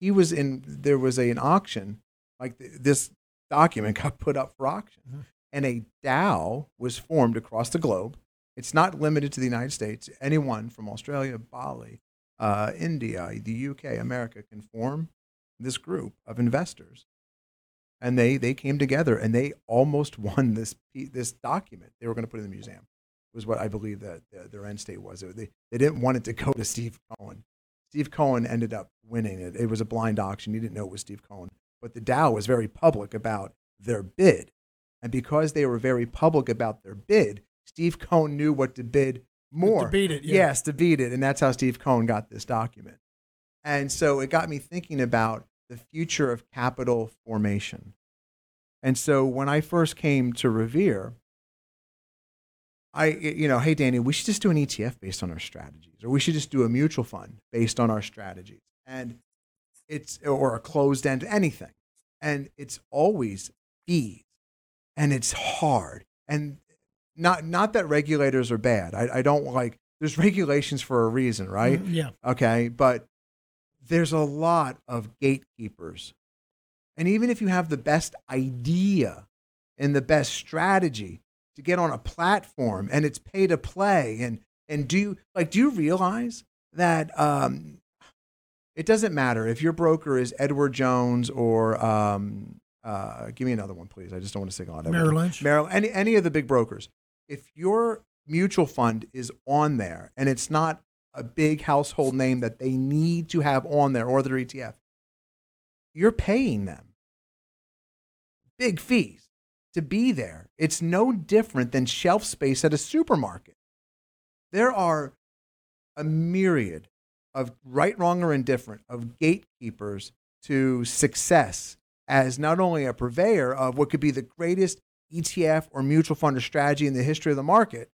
he 0.00 0.10
was 0.10 0.32
in. 0.32 0.62
There 0.66 0.98
was 0.98 1.18
a, 1.18 1.30
an 1.30 1.38
auction. 1.38 2.00
Like 2.40 2.58
th- 2.58 2.72
this 2.80 3.10
document 3.50 3.98
got 4.02 4.18
put 4.18 4.36
up 4.36 4.52
for 4.56 4.66
auction, 4.66 5.02
Mhm. 5.10 5.24
and 5.52 5.64
a 5.66 5.84
DAO 6.04 6.66
was 6.78 6.98
formed 6.98 7.36
across 7.36 7.68
the 7.70 7.78
globe. 7.78 8.16
It's 8.56 8.74
not 8.74 9.00
limited 9.00 9.32
to 9.34 9.40
the 9.40 9.46
United 9.46 9.72
States. 9.72 10.08
Anyone 10.20 10.68
from 10.68 10.88
Australia, 10.88 11.38
Bali, 11.38 12.00
uh, 12.38 12.72
India, 12.76 13.30
the 13.42 13.68
UK, 13.68 13.98
America 13.98 14.42
can 14.42 14.60
form 14.60 15.08
this 15.58 15.78
group 15.78 16.14
of 16.26 16.38
investors, 16.38 17.06
and 18.00 18.18
they 18.18 18.36
they 18.36 18.54
came 18.54 18.78
together 18.78 19.16
and 19.16 19.34
they 19.34 19.52
almost 19.66 20.18
won 20.18 20.54
this 20.54 20.74
this 20.94 21.32
document. 21.32 21.92
They 22.00 22.06
were 22.06 22.14
going 22.14 22.24
to 22.24 22.30
put 22.30 22.38
in 22.38 22.44
the 22.44 22.50
museum. 22.50 22.86
Was 23.32 23.46
what 23.46 23.58
I 23.58 23.66
believe 23.66 23.98
that 24.00 24.22
their, 24.52 24.64
end 24.64 24.78
state 24.78 25.02
was. 25.02 25.20
They 25.20 25.48
they 25.72 25.78
didn't 25.78 26.00
want 26.00 26.16
it 26.16 26.24
to 26.24 26.32
go 26.32 26.52
to 26.52 26.64
Steve 26.64 27.00
Cohen. 27.18 27.42
Steve 27.90 28.10
Cohen 28.10 28.46
ended 28.46 28.72
up 28.72 28.90
winning 29.04 29.40
it. 29.40 29.56
It 29.56 29.66
was 29.66 29.80
a 29.80 29.84
blind 29.84 30.18
auction. 30.20 30.54
You 30.54 30.60
didn't 30.60 30.74
know 30.74 30.84
it 30.84 30.90
was 30.90 31.00
Steve 31.00 31.22
Cohen. 31.28 31.50
But 31.82 31.94
the 31.94 32.00
DAO 32.00 32.32
was 32.32 32.46
very 32.46 32.68
public 32.68 33.12
about 33.12 33.54
their 33.78 34.02
bid. 34.02 34.52
And 35.02 35.12
because 35.12 35.52
they 35.52 35.66
were 35.66 35.78
very 35.78 36.06
public 36.06 36.48
about 36.48 36.82
their 36.82 36.94
bid, 36.94 37.42
Steve 37.66 37.98
Cohen 37.98 38.36
knew 38.36 38.52
what 38.52 38.74
to 38.76 38.84
bid 38.84 39.22
more. 39.54 39.84
To 39.84 39.88
beat 39.88 40.10
it, 40.10 40.24
yeah. 40.24 40.34
Yes, 40.34 40.62
to 40.62 40.72
beat 40.72 41.00
it. 41.00 41.12
And 41.12 41.22
that's 41.22 41.40
how 41.40 41.52
Steve 41.52 41.78
Cohen 41.78 42.06
got 42.06 42.28
this 42.28 42.44
document. 42.44 42.98
And 43.62 43.90
so 43.90 44.20
it 44.20 44.28
got 44.28 44.48
me 44.48 44.58
thinking 44.58 45.00
about 45.00 45.46
the 45.70 45.76
future 45.76 46.30
of 46.30 46.50
capital 46.50 47.10
formation. 47.24 47.94
And 48.82 48.98
so 48.98 49.24
when 49.24 49.48
I 49.48 49.62
first 49.62 49.96
came 49.96 50.34
to 50.34 50.50
Revere, 50.50 51.14
I, 52.92 53.06
you 53.06 53.48
know, 53.48 53.58
hey, 53.58 53.74
Danny, 53.74 53.98
we 53.98 54.12
should 54.12 54.26
just 54.26 54.42
do 54.42 54.50
an 54.50 54.56
ETF 54.56 55.00
based 55.00 55.22
on 55.22 55.30
our 55.30 55.38
strategies, 55.38 56.04
or 56.04 56.10
we 56.10 56.20
should 56.20 56.34
just 56.34 56.50
do 56.50 56.64
a 56.64 56.68
mutual 56.68 57.04
fund 57.04 57.38
based 57.50 57.80
on 57.80 57.90
our 57.90 58.02
strategies. 58.02 58.60
And 58.86 59.18
it's, 59.88 60.18
or 60.24 60.54
a 60.54 60.60
closed 60.60 61.06
end, 61.06 61.24
anything. 61.24 61.72
And 62.20 62.50
it's 62.56 62.80
always 62.90 63.50
fees 63.86 64.22
and 64.96 65.12
it's 65.12 65.32
hard. 65.32 66.04
And 66.28 66.58
not, 67.16 67.44
not 67.44 67.72
that 67.74 67.88
regulators 67.88 68.50
are 68.50 68.58
bad. 68.58 68.94
I, 68.94 69.08
I 69.18 69.22
don't 69.22 69.44
like, 69.44 69.78
there's 70.00 70.18
regulations 70.18 70.82
for 70.82 71.04
a 71.04 71.08
reason, 71.08 71.48
right? 71.48 71.82
Mhm, 71.82 71.94
Yeah. 71.94 72.10
Okay. 72.24 72.68
But 72.68 73.06
there's 73.86 74.12
a 74.12 74.18
lot 74.18 74.78
of 74.88 75.10
gatekeepers. 75.20 76.14
And 76.96 77.08
even 77.08 77.28
if 77.30 77.40
you 77.40 77.48
have 77.48 77.68
the 77.68 77.76
best 77.76 78.14
idea 78.30 79.26
and 79.78 79.94
the 79.94 80.02
best 80.02 80.32
strategy 80.32 81.20
to 81.56 81.62
get 81.62 81.78
on 81.78 81.90
a 81.90 81.98
platform 81.98 82.88
and 82.92 83.04
it's 83.04 83.18
pay 83.18 83.46
to 83.46 83.56
play 83.58 84.18
and 84.20 84.40
and 84.68 84.88
do 84.88 84.96
you 84.98 85.16
like 85.34 85.50
do 85.50 85.58
you 85.58 85.70
realize 85.70 86.44
that 86.72 87.16
um 87.18 87.78
it 88.76 88.86
doesn't 88.86 89.14
matter 89.14 89.46
if 89.46 89.62
your 89.62 89.72
broker 89.72 90.18
is 90.18 90.34
Edward 90.38 90.72
Jones 90.72 91.30
or 91.30 91.84
um 91.84 92.60
uh 92.84 93.30
give 93.34 93.46
me 93.46 93.52
another 93.52 93.74
one 93.74 93.86
please. 93.88 94.12
I 94.12 94.18
just 94.20 94.32
don't 94.34 94.42
want 94.42 94.50
to 94.50 94.56
single 94.56 94.76
out 94.76 94.84
Merrill 94.86 95.14
Lynch. 95.14 95.42
Merrill, 95.42 95.68
any 95.68 95.90
any 95.90 96.14
of 96.16 96.24
the 96.24 96.30
big 96.30 96.46
brokers. 96.46 96.88
If 97.28 97.48
your 97.54 98.04
mutual 98.26 98.66
fund 98.66 99.06
is 99.12 99.30
on 99.46 99.76
there 99.76 100.12
and 100.16 100.28
it's 100.28 100.50
not 100.50 100.82
a 101.12 101.22
big 101.22 101.62
household 101.62 102.14
name 102.14 102.40
that 102.40 102.58
they 102.58 102.76
need 102.76 103.28
to 103.30 103.40
have 103.40 103.64
on 103.66 103.92
there 103.92 104.06
or 104.06 104.22
their 104.22 104.36
ETF, 104.36 104.74
you're 105.94 106.12
paying 106.12 106.64
them 106.64 106.94
big 108.58 108.80
fees 108.80 109.28
to 109.74 109.82
be 109.82 110.12
there. 110.12 110.48
It's 110.58 110.80
no 110.80 111.12
different 111.12 111.72
than 111.72 111.86
shelf 111.86 112.24
space 112.24 112.64
at 112.64 112.74
a 112.74 112.78
supermarket. 112.78 113.56
There 114.52 114.72
are 114.72 115.14
a 115.96 116.04
myriad 116.04 116.88
of 117.34 117.52
right, 117.64 117.98
wrong, 117.98 118.22
or 118.22 118.32
indifferent 118.32 118.82
of 118.88 119.18
gatekeepers 119.18 120.12
to 120.44 120.84
success 120.84 121.76
as 122.06 122.38
not 122.38 122.60
only 122.60 122.84
a 122.84 122.92
purveyor 122.92 123.52
of 123.52 123.76
what 123.76 123.90
could 123.90 124.00
be 124.00 124.10
the 124.10 124.22
greatest 124.22 124.80
ETF 125.14 125.68
or 125.70 125.82
mutual 125.82 126.16
fund 126.16 126.36
or 126.36 126.40
strategy 126.40 126.86
in 126.86 126.94
the 126.94 127.02
history 127.02 127.32
of 127.32 127.36
the 127.36 127.42
market, 127.42 127.90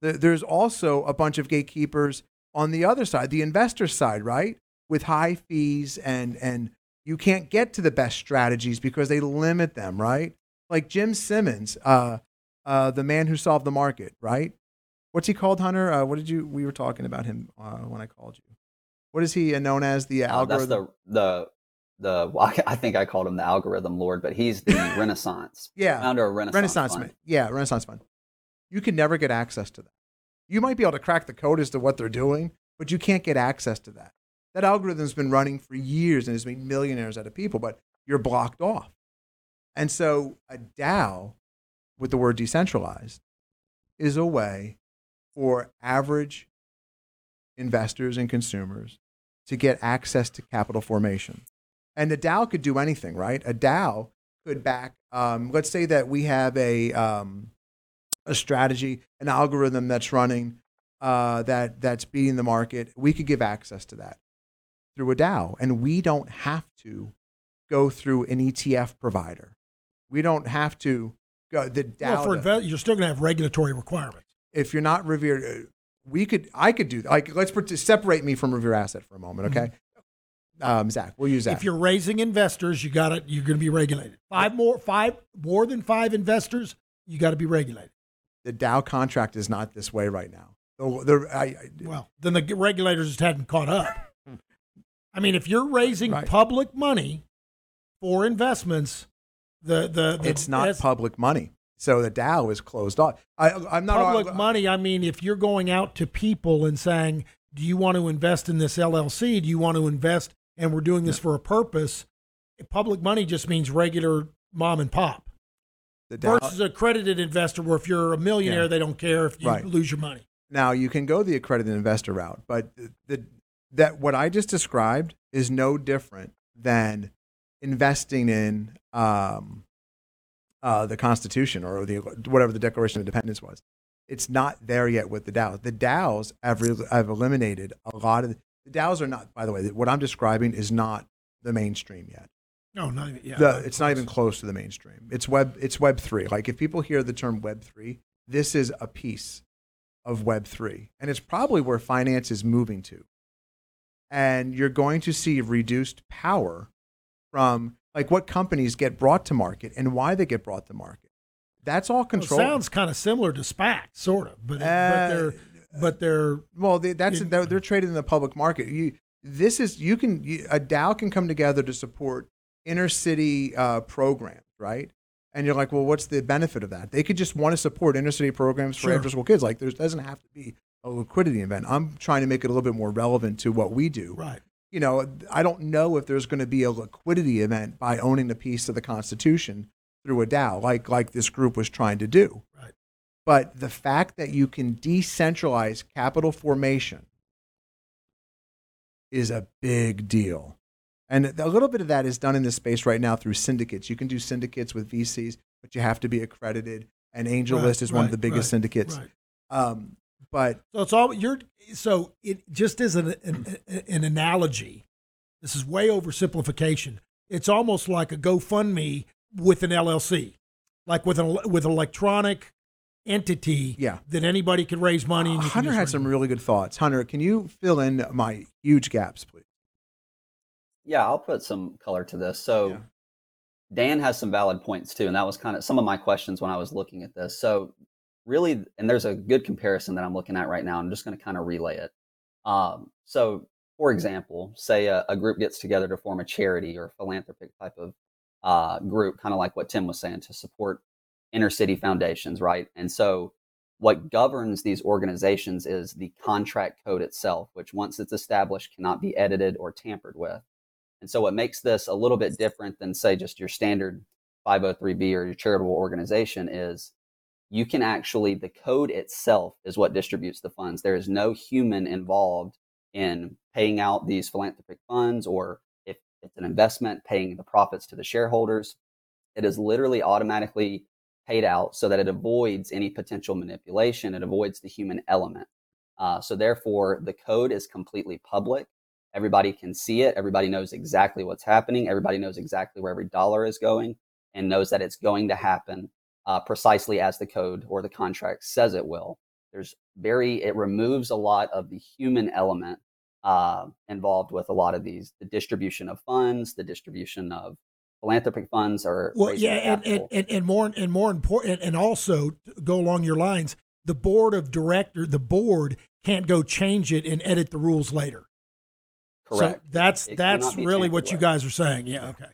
there's 0.00 0.42
also 0.42 1.04
a 1.04 1.14
bunch 1.14 1.38
of 1.38 1.48
gatekeepers 1.48 2.22
on 2.54 2.70
the 2.70 2.84
other 2.84 3.04
side, 3.04 3.30
the 3.30 3.42
investor 3.42 3.86
side, 3.86 4.22
right? 4.24 4.58
With 4.88 5.04
high 5.04 5.34
fees 5.34 5.98
and 5.98 6.36
and 6.36 6.70
you 7.04 7.16
can't 7.16 7.50
get 7.50 7.72
to 7.74 7.80
the 7.82 7.90
best 7.90 8.16
strategies 8.16 8.80
because 8.80 9.08
they 9.08 9.20
limit 9.20 9.74
them, 9.74 10.00
right? 10.00 10.34
Like 10.68 10.88
Jim 10.88 11.14
Simmons, 11.14 11.76
uh, 11.84 12.18
uh, 12.64 12.90
the 12.90 13.04
man 13.04 13.26
who 13.28 13.36
solved 13.36 13.64
the 13.64 13.70
market, 13.70 14.14
right? 14.20 14.52
What's 15.12 15.26
he 15.28 15.34
called, 15.34 15.60
Hunter? 15.60 15.92
Uh, 15.92 16.04
what 16.04 16.16
did 16.16 16.28
you? 16.28 16.46
We 16.46 16.64
were 16.66 16.72
talking 16.72 17.06
about 17.06 17.24
him 17.26 17.48
uh, 17.58 17.78
when 17.78 18.00
I 18.00 18.06
called 18.06 18.36
you. 18.36 18.54
What 19.12 19.22
is 19.22 19.32
he 19.32 19.54
uh, 19.54 19.60
known 19.60 19.82
as? 19.82 20.06
The 20.06 20.24
Uh, 20.24 20.44
that's 20.44 20.62
algorithm. 20.62 20.88
the 21.06 21.12
the 21.12 21.48
the. 21.98 22.30
Well, 22.32 22.52
I 22.66 22.76
think 22.76 22.96
I 22.96 23.04
called 23.04 23.26
him 23.26 23.36
the 23.36 23.44
algorithm 23.44 23.98
lord, 23.98 24.22
but 24.22 24.34
he's 24.34 24.62
the 24.62 24.74
Renaissance 24.98 25.70
yeah, 25.76 26.00
founder 26.00 26.26
of 26.26 26.34
Renaissance. 26.34 26.54
Renaissance 26.54 26.92
Fund. 26.92 27.04
man. 27.04 27.14
Yeah, 27.24 27.48
Renaissance 27.48 27.84
fund. 27.84 28.04
You 28.70 28.80
can 28.80 28.96
never 28.96 29.16
get 29.16 29.30
access 29.30 29.70
to 29.70 29.82
that. 29.82 29.90
You 30.48 30.60
might 30.60 30.76
be 30.76 30.82
able 30.82 30.92
to 30.92 30.98
crack 30.98 31.26
the 31.26 31.32
code 31.32 31.60
as 31.60 31.70
to 31.70 31.80
what 31.80 31.96
they're 31.96 32.08
doing, 32.08 32.52
but 32.78 32.90
you 32.90 32.98
can't 32.98 33.22
get 33.22 33.36
access 33.36 33.78
to 33.80 33.90
that. 33.92 34.12
That 34.54 34.64
algorithm's 34.64 35.14
been 35.14 35.30
running 35.30 35.58
for 35.58 35.74
years 35.74 36.28
and 36.28 36.34
has 36.34 36.46
made 36.46 36.58
millionaires 36.58 37.18
out 37.18 37.26
of 37.26 37.34
people, 37.34 37.60
but 37.60 37.78
you're 38.06 38.18
blocked 38.18 38.60
off. 38.60 38.90
And 39.74 39.90
so 39.90 40.38
a 40.48 40.56
DAO, 40.56 41.34
with 41.98 42.10
the 42.10 42.16
word 42.16 42.36
decentralized, 42.36 43.20
is 43.98 44.16
a 44.16 44.24
way 44.24 44.78
for 45.34 45.72
average 45.82 46.48
investors 47.58 48.16
and 48.16 48.28
consumers 48.28 48.98
to 49.46 49.56
get 49.56 49.78
access 49.82 50.30
to 50.30 50.42
capital 50.42 50.80
formation. 50.80 51.42
And 51.96 52.10
the 52.10 52.16
DAO 52.16 52.48
could 52.50 52.62
do 52.62 52.78
anything, 52.78 53.16
right? 53.16 53.42
A 53.46 53.54
DAO 53.54 54.08
could 54.46 54.62
back. 54.62 54.94
Um, 55.12 55.50
let's 55.50 55.70
say 55.70 55.86
that 55.86 56.08
we 56.08 56.24
have 56.24 56.56
a 56.56 56.92
um, 56.92 57.50
a 58.26 58.34
strategy, 58.34 59.00
an 59.20 59.28
algorithm 59.28 59.88
that's 59.88 60.12
running 60.12 60.58
uh, 61.00 61.42
that 61.44 61.80
that's 61.80 62.04
beating 62.04 62.36
the 62.36 62.42
market. 62.42 62.92
We 62.96 63.12
could 63.12 63.26
give 63.26 63.40
access 63.40 63.84
to 63.86 63.96
that 63.96 64.18
through 64.96 65.10
a 65.10 65.16
DAO, 65.16 65.54
and 65.58 65.80
we 65.80 66.00
don't 66.02 66.28
have 66.30 66.66
to 66.82 67.12
go 67.70 67.88
through 67.90 68.24
an 68.24 68.38
ETF 68.40 68.98
provider. 68.98 69.56
We 70.10 70.22
don't 70.22 70.46
have 70.48 70.78
to 70.80 71.14
go 71.50 71.68
the 71.68 71.84
DAO. 71.84 72.00
Well, 72.14 72.24
for 72.24 72.36
the- 72.36 72.50
inve- 72.50 72.68
you're 72.68 72.78
still 72.78 72.94
going 72.94 73.02
to 73.08 73.14
have 73.14 73.20
regulatory 73.22 73.72
requirements. 73.72 74.26
if 74.52 74.72
you're 74.72 74.82
not 74.82 75.04
revered, 75.04 75.44
uh, 75.44 75.66
we 76.08 76.24
could, 76.24 76.48
I 76.54 76.72
could 76.72 76.88
do 76.88 77.02
that. 77.02 77.10
Like, 77.10 77.34
let's 77.34 77.52
separate 77.82 78.24
me 78.24 78.34
from 78.36 78.54
Revere 78.54 78.72
Asset 78.74 79.02
for 79.04 79.16
a 79.16 79.18
moment, 79.18 79.48
okay? 79.48 79.72
Um, 80.60 80.90
Zach, 80.90 81.14
we'll 81.18 81.30
use 81.30 81.44
that. 81.44 81.52
If 81.58 81.64
you're 81.64 81.76
raising 81.76 82.18
investors, 82.18 82.82
you 82.82 82.90
got 82.90 83.10
to 83.10 83.22
you're 83.26 83.44
going 83.44 83.58
to 83.58 83.60
be 83.64 83.68
regulated. 83.68 84.16
Five 84.30 84.54
more, 84.54 84.78
five 84.78 85.16
more 85.40 85.66
than 85.66 85.82
five 85.82 86.14
investors, 86.14 86.76
you 87.06 87.18
got 87.18 87.30
to 87.30 87.36
be 87.36 87.46
regulated. 87.46 87.90
the 88.44 88.52
DAO 88.52 88.84
contract 88.84 89.36
is 89.36 89.48
not 89.48 89.74
this 89.74 89.92
way 89.92 90.08
right 90.08 90.30
now. 90.30 90.54
The, 90.78 91.04
the, 91.04 91.28
I, 91.34 91.42
I, 91.44 91.56
Well, 91.82 92.10
then 92.20 92.34
the 92.34 92.54
regulators 92.54 93.08
just 93.08 93.20
hadn't 93.20 93.48
caught 93.48 93.68
up. 93.68 93.86
I 95.14 95.20
mean, 95.20 95.34
if 95.34 95.48
you're 95.48 95.68
raising 95.70 96.10
Right. 96.12 96.26
public 96.26 96.74
money 96.74 97.24
for 98.00 98.24
investments, 98.26 99.06
the 99.62 99.88
the, 99.88 100.18
the 100.22 100.28
it's 100.28 100.48
not 100.48 100.78
public 100.78 101.18
money, 101.18 101.52
so 101.78 102.00
the 102.02 102.10
DAO 102.10 102.50
is 102.52 102.60
closed 102.60 103.00
off. 103.00 103.18
I, 103.38 103.50
I'm 103.70 103.84
not 103.86 103.96
public 104.04 104.28
I- 104.28 104.32
money. 104.36 104.68
I 104.68 104.76
mean, 104.76 105.02
if 105.02 105.22
you're 105.22 105.36
going 105.36 105.70
out 105.70 105.94
to 105.96 106.06
people 106.06 106.64
and 106.66 106.78
saying, 106.78 107.24
"Do 107.54 107.62
you 107.62 107.76
want 107.76 107.96
to 107.96 108.08
invest 108.08 108.48
in 108.48 108.58
this 108.58 108.76
LLC? 108.78 109.42
Do 109.42 109.48
you 109.48 109.58
want 109.58 109.76
to 109.76 109.88
invest?" 109.88 110.34
And 110.56 110.72
we're 110.72 110.80
doing 110.80 111.04
this 111.04 111.18
for 111.18 111.34
a 111.34 111.38
purpose. 111.40 112.06
Public 112.70 113.02
money 113.02 113.24
just 113.26 113.48
means 113.48 113.70
regular 113.70 114.28
mom 114.52 114.80
and 114.80 114.90
pop 114.90 115.28
The 116.08 116.16
DAO, 116.18 116.40
versus 116.40 116.60
accredited 116.60 117.18
investor, 117.20 117.62
where 117.62 117.76
if 117.76 117.86
you're 117.88 118.12
a 118.14 118.18
millionaire, 118.18 118.62
Yeah. 118.62 118.68
they 118.68 118.78
don't 118.78 118.96
care 118.98 119.26
if 119.26 119.40
you 119.42 119.48
Right. 119.48 119.64
lose 119.64 119.90
your 119.90 120.00
money. 120.00 120.26
now 120.48 120.70
you 120.70 120.88
can 120.88 121.04
go 121.06 121.22
the 121.24 121.34
accredited 121.34 121.74
investor 121.74 122.12
route, 122.12 122.40
but 122.46 122.70
the, 123.08 123.24
that 123.72 123.98
what 123.98 124.14
I 124.14 124.28
just 124.28 124.48
described 124.48 125.14
is 125.32 125.50
no 125.50 125.76
different 125.76 126.32
than 126.54 127.10
investing 127.60 128.28
in 128.28 128.78
um, 128.92 129.64
uh, 130.62 130.86
the 130.86 130.96
Constitution 130.96 131.64
or 131.64 131.84
the 131.84 131.96
whatever 131.96 132.52
the 132.52 132.58
Declaration 132.60 133.00
of 133.00 133.02
Independence 133.02 133.42
was. 133.42 133.60
It's 134.08 134.28
not 134.30 134.64
there 134.66 134.88
yet 134.88 135.10
with 135.10 135.24
the 135.26 135.32
DAOs. 135.32 135.60
The 135.62 135.72
DAOs 135.72 136.32
have, 136.42 136.62
re- 136.62 136.86
have 136.90 137.08
eliminated 137.08 137.72
a 137.84 137.96
lot 137.96 138.22
of 138.24 138.36
the 138.66 138.78
DAOs 138.78 139.00
are 139.00 139.06
not. 139.06 139.32
By 139.32 139.46
the 139.46 139.52
way, 139.52 139.66
what 139.68 139.88
I'm 139.88 139.98
describing 139.98 140.52
is 140.52 140.70
not 140.70 141.06
the 141.42 141.52
mainstream 141.52 142.08
yet. 142.10 142.28
No, 142.74 142.90
not 142.90 143.08
even. 143.08 143.20
Yeah, 143.24 143.38
the, 143.38 143.62
it's 143.64 143.80
not 143.80 143.90
even 143.90 144.04
close 144.04 144.40
to 144.40 144.46
the 144.46 144.52
mainstream. 144.52 145.08
It's 145.10 145.28
web. 145.28 145.56
It's 145.60 145.80
Web 145.80 145.98
three. 145.98 146.26
Like 146.26 146.48
if 146.48 146.56
people 146.56 146.82
hear 146.82 147.02
the 147.02 147.12
term 147.12 147.40
Web 147.40 147.62
three, 147.62 148.00
this 148.28 148.54
is 148.54 148.72
a 148.80 148.86
piece 148.86 149.42
of 150.04 150.24
Web 150.24 150.46
three, 150.46 150.90
and 151.00 151.10
it's 151.10 151.20
probably 151.20 151.60
where 151.60 151.78
finance 151.78 152.30
is 152.30 152.44
moving 152.44 152.82
to. 152.82 153.04
And 154.10 154.54
you're 154.54 154.68
going 154.68 155.00
to 155.02 155.12
see 155.12 155.40
reduced 155.40 156.06
power 156.08 156.68
from 157.32 157.76
like 157.94 158.10
what 158.10 158.26
companies 158.26 158.76
get 158.76 158.98
brought 158.98 159.24
to 159.26 159.34
market 159.34 159.72
and 159.76 159.92
why 159.92 160.14
they 160.14 160.26
get 160.26 160.44
brought 160.44 160.66
to 160.66 160.74
market. 160.74 161.10
That's 161.64 161.90
all 161.90 162.06
Well, 162.10 162.22
it 162.22 162.24
sounds 162.24 162.68
kind 162.68 162.88
of 162.88 162.96
similar 162.96 163.32
to 163.32 163.40
SPAC, 163.40 163.88
sort 163.92 164.28
of, 164.28 164.46
but, 164.46 164.56
Uh, 164.56 164.58
but 164.58 165.08
they're 165.08 165.34
but 165.80 166.00
they're 166.00 166.40
Well, 166.56 166.78
they, 166.78 166.92
that's 166.92 167.20
Yeah. 167.20 167.26
they're, 167.28 167.46
they're 167.46 167.60
traded 167.60 167.88
in 167.88 167.94
the 167.94 168.02
public 168.02 168.34
market. 168.36 168.68
You, 168.68 168.92
this 169.22 169.60
is 169.60 169.80
you 169.80 169.96
can 169.96 170.22
you, 170.22 170.46
a 170.50 170.60
DAO 170.60 170.96
can 170.96 171.10
come 171.10 171.28
together 171.28 171.62
to 171.62 171.72
support 171.72 172.28
inner 172.64 172.88
city 172.88 173.54
uh, 173.56 173.80
programs, 173.80 174.42
right? 174.58 174.90
And 175.34 175.44
you're 175.46 175.54
like, 175.54 175.70
well, 175.72 175.84
what's 175.84 176.06
the 176.06 176.22
benefit 176.22 176.62
of 176.64 176.70
that? 176.70 176.92
They 176.92 177.02
could 177.02 177.16
just 177.16 177.36
want 177.36 177.52
to 177.52 177.56
support 177.58 177.96
inner 177.96 178.10
city 178.10 178.30
programs 178.30 178.76
for 178.76 178.82
Sure. 178.88 178.94
after 178.94 179.10
school 179.10 179.24
kids. 179.24 179.42
Like, 179.42 179.58
there 179.58 179.70
doesn't 179.70 180.00
have 180.00 180.18
to 180.22 180.28
be 180.34 180.54
a 180.82 180.88
liquidity 180.88 181.42
event. 181.42 181.66
I'm 181.68 181.96
trying 181.98 182.22
to 182.22 182.26
make 182.26 182.42
it 182.42 182.46
a 182.46 182.52
little 182.52 182.62
bit 182.62 182.74
more 182.74 182.90
relevant 182.90 183.38
to 183.40 183.52
what 183.52 183.72
we 183.72 183.88
do. 183.88 184.14
right. 184.16 184.40
You 184.72 184.80
know, 184.80 185.06
I 185.30 185.42
don't 185.42 185.60
know 185.60 185.96
if 185.96 186.06
there's 186.06 186.26
going 186.26 186.40
to 186.40 186.46
be 186.46 186.62
a 186.64 186.70
liquidity 186.70 187.40
event 187.40 187.78
by 187.78 187.98
owning 187.98 188.30
a 188.30 188.34
piece 188.34 188.68
of 188.68 188.74
the 188.74 188.80
Constitution 188.80 189.68
through 190.04 190.20
a 190.22 190.26
DAO, 190.26 190.60
like 190.60 190.88
like 190.88 191.12
this 191.12 191.30
group 191.30 191.56
was 191.56 191.68
trying 191.70 191.98
to 191.98 192.06
do. 192.08 192.42
Right. 192.60 192.72
But 193.26 193.58
the 193.58 193.68
fact 193.68 194.16
that 194.16 194.30
you 194.30 194.46
can 194.46 194.76
decentralize 194.76 195.84
capital 195.94 196.30
formation 196.30 197.06
is 199.10 199.32
a 199.32 199.48
big 199.60 200.06
deal. 200.06 200.56
And 201.08 201.38
a 201.38 201.48
little 201.48 201.68
bit 201.68 201.80
of 201.80 201.88
that 201.88 202.06
is 202.06 202.18
done 202.18 202.36
in 202.36 202.44
this 202.44 202.54
space 202.54 202.86
right 202.86 203.00
now 203.00 203.16
through 203.16 203.34
syndicates. 203.34 203.90
You 203.90 203.96
can 203.96 204.06
do 204.06 204.18
syndicates 204.18 204.74
with 204.74 204.90
VCs, 204.90 205.36
but 205.60 205.74
you 205.74 205.80
have 205.80 206.00
to 206.00 206.08
be 206.08 206.22
accredited. 206.22 206.86
And 207.12 207.26
Angel 207.26 207.58
Right, 207.58 207.66
List 207.66 207.82
is 207.82 207.92
one 207.92 208.04
of 208.04 208.10
the 208.10 208.18
biggest 208.18 208.46
right, 208.46 208.50
syndicates. 208.50 208.96
Right. 208.96 209.10
Um, 209.50 209.96
but 210.30 210.60
So 210.74 210.82
it's 210.82 210.92
all 210.92 211.12
you're. 211.12 211.40
So 211.72 212.12
it 212.22 212.50
just 212.50 212.80
as 212.80 212.96
an, 212.96 213.14
an 213.24 213.56
an 213.88 214.04
analogy. 214.04 214.84
This 215.40 215.54
is 215.54 215.64
way 215.64 215.88
oversimplification. 215.88 216.98
It's 217.30 217.48
almost 217.48 217.88
like 217.88 218.10
a 218.10 218.16
GoFundMe 218.16 219.04
with 219.34 219.62
an 219.62 219.70
LLC, 219.70 220.34
like 220.86 221.06
with 221.06 221.18
an 221.18 221.38
with 221.44 221.64
an 221.64 221.70
electronic 221.70 222.52
entity. 223.06 223.76
Yeah. 223.78 223.98
That 224.08 224.24
anybody 224.24 224.64
can 224.64 224.80
raise 224.80 225.06
money. 225.06 225.34
And 225.34 225.42
Hunter 225.42 225.72
had 225.72 225.88
some 225.88 226.02
money. 226.02 226.10
really 226.10 226.28
good 226.28 226.40
thoughts. 226.40 226.76
Hunter, 226.78 227.04
can 227.04 227.20
you 227.20 227.48
fill 227.48 227.80
in 227.80 228.04
my 228.12 228.44
huge 228.62 228.90
gaps, 228.90 229.24
please? 229.24 229.44
Yeah, 230.84 231.04
I'll 231.04 231.18
put 231.18 231.42
some 231.42 231.76
color 231.82 232.04
to 232.04 232.16
this. 232.16 232.38
So 232.38 232.68
Yeah. 232.68 232.78
Dan 233.72 233.98
has 233.98 234.16
some 234.18 234.30
valid 234.30 234.62
points 234.62 234.94
too, 234.94 235.08
and 235.08 235.16
that 235.16 235.26
was 235.26 235.36
kind 235.36 235.56
of 235.56 235.64
some 235.64 235.78
of 235.78 235.84
my 235.84 235.96
questions 235.96 236.40
when 236.40 236.50
I 236.52 236.56
was 236.56 236.72
looking 236.72 237.02
at 237.02 237.14
this. 237.14 237.40
So 237.40 237.74
really, 238.24 238.64
and 238.78 238.88
there's 238.88 239.04
a 239.04 239.14
good 239.14 239.44
comparison 239.44 239.94
that 239.96 240.04
I'm 240.04 240.14
looking 240.14 240.36
at 240.36 240.48
right 240.48 240.64
now. 240.64 240.78
I'm 240.78 240.90
just 240.90 241.04
going 241.04 241.16
to 241.16 241.22
kind 241.22 241.36
of 241.36 241.46
relay 241.46 241.76
it. 241.76 241.90
Um, 242.44 242.90
so, 243.04 243.48
for 243.76 243.90
example, 243.90 244.52
say 244.56 244.86
a, 244.86 245.04
a 245.08 245.16
group 245.16 245.38
gets 245.38 245.58
together 245.58 245.88
to 245.88 245.96
form 245.96 246.20
a 246.20 246.24
charity 246.24 246.78
or 246.78 246.92
philanthropic 246.96 247.50
type 247.58 247.74
of 247.76 247.92
uh, 248.44 248.78
group, 248.80 249.18
kind 249.20 249.32
of 249.32 249.38
like 249.38 249.56
what 249.56 249.68
Tim 249.68 249.86
was 249.86 250.00
saying, 250.00 250.20
to 250.20 250.32
support 250.32 250.80
inner 251.32 251.50
city 251.50 251.76
foundations, 251.76 252.40
right? 252.40 252.68
And 252.76 252.90
so, 252.90 253.32
what 253.78 254.10
governs 254.10 254.62
these 254.62 254.82
organizations 254.82 255.66
is 255.66 255.92
the 255.92 256.12
contract 256.24 256.80
code 256.84 257.02
itself, 257.02 257.50
which 257.52 257.74
once 257.74 258.00
it's 258.00 258.12
established 258.12 258.74
cannot 258.74 259.02
be 259.02 259.14
edited 259.16 259.54
or 259.58 259.70
tampered 259.70 260.16
with. 260.16 260.40
And 261.00 261.10
so, 261.10 261.20
what 261.20 261.34
makes 261.34 261.60
this 261.60 261.86
a 261.86 261.94
little 261.94 262.16
bit 262.16 262.38
different 262.38 262.78
than, 262.78 262.94
say, 262.94 263.16
just 263.16 263.38
your 263.38 263.48
standard 263.48 264.04
503B 264.46 265.14
or 265.14 265.24
your 265.26 265.34
charitable 265.34 265.72
organization 265.72 266.48
is 266.48 266.92
you 267.50 267.66
can 267.66 267.82
actually, 267.82 268.34
the 268.34 268.48
code 268.48 268.90
itself 268.90 269.54
is 269.64 269.76
what 269.76 269.92
distributes 269.92 270.40
the 270.40 270.50
funds. 270.50 270.82
There 270.82 270.96
is 270.96 271.08
no 271.08 271.32
human 271.32 271.86
involved 271.86 272.58
in 272.92 273.36
paying 273.54 273.78
out 273.78 274.06
these 274.06 274.28
philanthropic 274.28 274.78
funds 274.88 275.26
or 275.26 275.60
if 275.84 275.96
it's 276.22 276.36
an 276.36 276.44
investment, 276.44 277.04
paying 277.04 277.36
the 277.36 277.42
profits 277.42 277.86
to 277.88 277.96
the 277.96 278.04
shareholders. 278.04 278.76
It 279.36 279.44
is 279.44 279.58
literally 279.58 280.02
automatically 280.02 280.84
paid 281.26 281.44
out 281.44 281.74
so 281.74 281.88
that 281.88 281.98
it 281.98 282.08
avoids 282.08 282.72
any 282.72 282.90
potential 282.90 283.34
manipulation. 283.34 284.14
It 284.14 284.22
avoids 284.22 284.60
the 284.60 284.68
human 284.68 285.00
element. 285.08 285.48
Uh, 285.98 286.20
so 286.20 286.36
therefore, 286.36 287.00
the 287.02 287.12
code 287.12 287.52
is 287.52 287.66
completely 287.66 288.18
public. 288.18 288.66
Everybody 289.14 289.52
can 289.52 289.72
see 289.72 290.02
it. 290.02 290.14
Everybody 290.16 290.48
knows 290.48 290.72
exactly 290.72 291.24
what's 291.24 291.44
happening. 291.44 291.88
Everybody 291.88 292.18
knows 292.18 292.36
exactly 292.36 292.82
where 292.82 292.92
every 292.92 293.06
dollar 293.06 293.46
is 293.46 293.58
going 293.58 293.96
and 294.34 294.48
knows 294.48 294.68
that 294.70 294.82
it's 294.82 294.96
going 294.96 295.28
to 295.28 295.34
happen 295.34 295.88
uh, 296.26 296.40
precisely 296.40 297.00
as 297.00 297.18
the 297.18 297.26
code 297.26 297.64
or 297.68 297.80
the 297.80 297.88
contract 297.88 298.44
says 298.44 298.74
it 298.74 298.86
will. 298.86 299.18
There's 299.52 299.74
very, 299.96 300.42
it 300.42 300.54
removes 300.54 301.10
a 301.10 301.16
lot 301.16 301.48
of 301.52 301.70
the 301.70 301.78
human 301.78 302.28
element 302.30 302.78
uh, 303.24 303.66
involved 303.88 304.30
with 304.30 304.48
a 304.50 304.52
lot 304.52 304.74
of 304.74 304.84
these 304.84 305.14
the 305.18 305.26
distribution 305.26 305.88
of 305.88 306.00
funds, 306.00 306.54
the 306.54 306.62
distribution 306.62 307.32
of 307.32 307.56
philanthropic 308.00 308.48
funds, 308.50 308.84
or 308.86 309.12
Well, 309.16 309.34
yeah, 309.34 309.74
and, 309.74 309.86
and, 309.86 310.08
and, 310.10 310.26
and, 310.30 310.44
more 310.44 310.72
and 310.76 310.92
more 310.92 311.10
important, 311.10 311.60
and 311.62 311.76
also 311.76 312.30
to 312.30 312.60
go 312.62 312.76
along 312.78 313.04
your 313.04 313.16
lines, 313.16 313.56
the 313.84 313.94
board 313.94 314.34
of 314.34 314.50
director, 314.50 315.06
the 315.06 315.18
board 315.18 315.76
can't 316.04 316.26
go 316.26 316.42
change 316.42 316.92
it 316.92 317.04
and 317.06 317.22
edit 317.24 317.50
the 317.50 317.58
rules 317.58 317.92
later. 317.92 318.26
correct. 319.26 319.54
So 319.54 319.68
that's 319.70 320.08
It 320.08 320.16
that's 320.16 320.56
really 320.56 320.88
what 320.88 321.10
you 321.10 321.18
guys 321.18 321.44
are 321.44 321.50
saying. 321.50 321.86
Yeah. 321.86 322.08
Okay. 322.08 322.26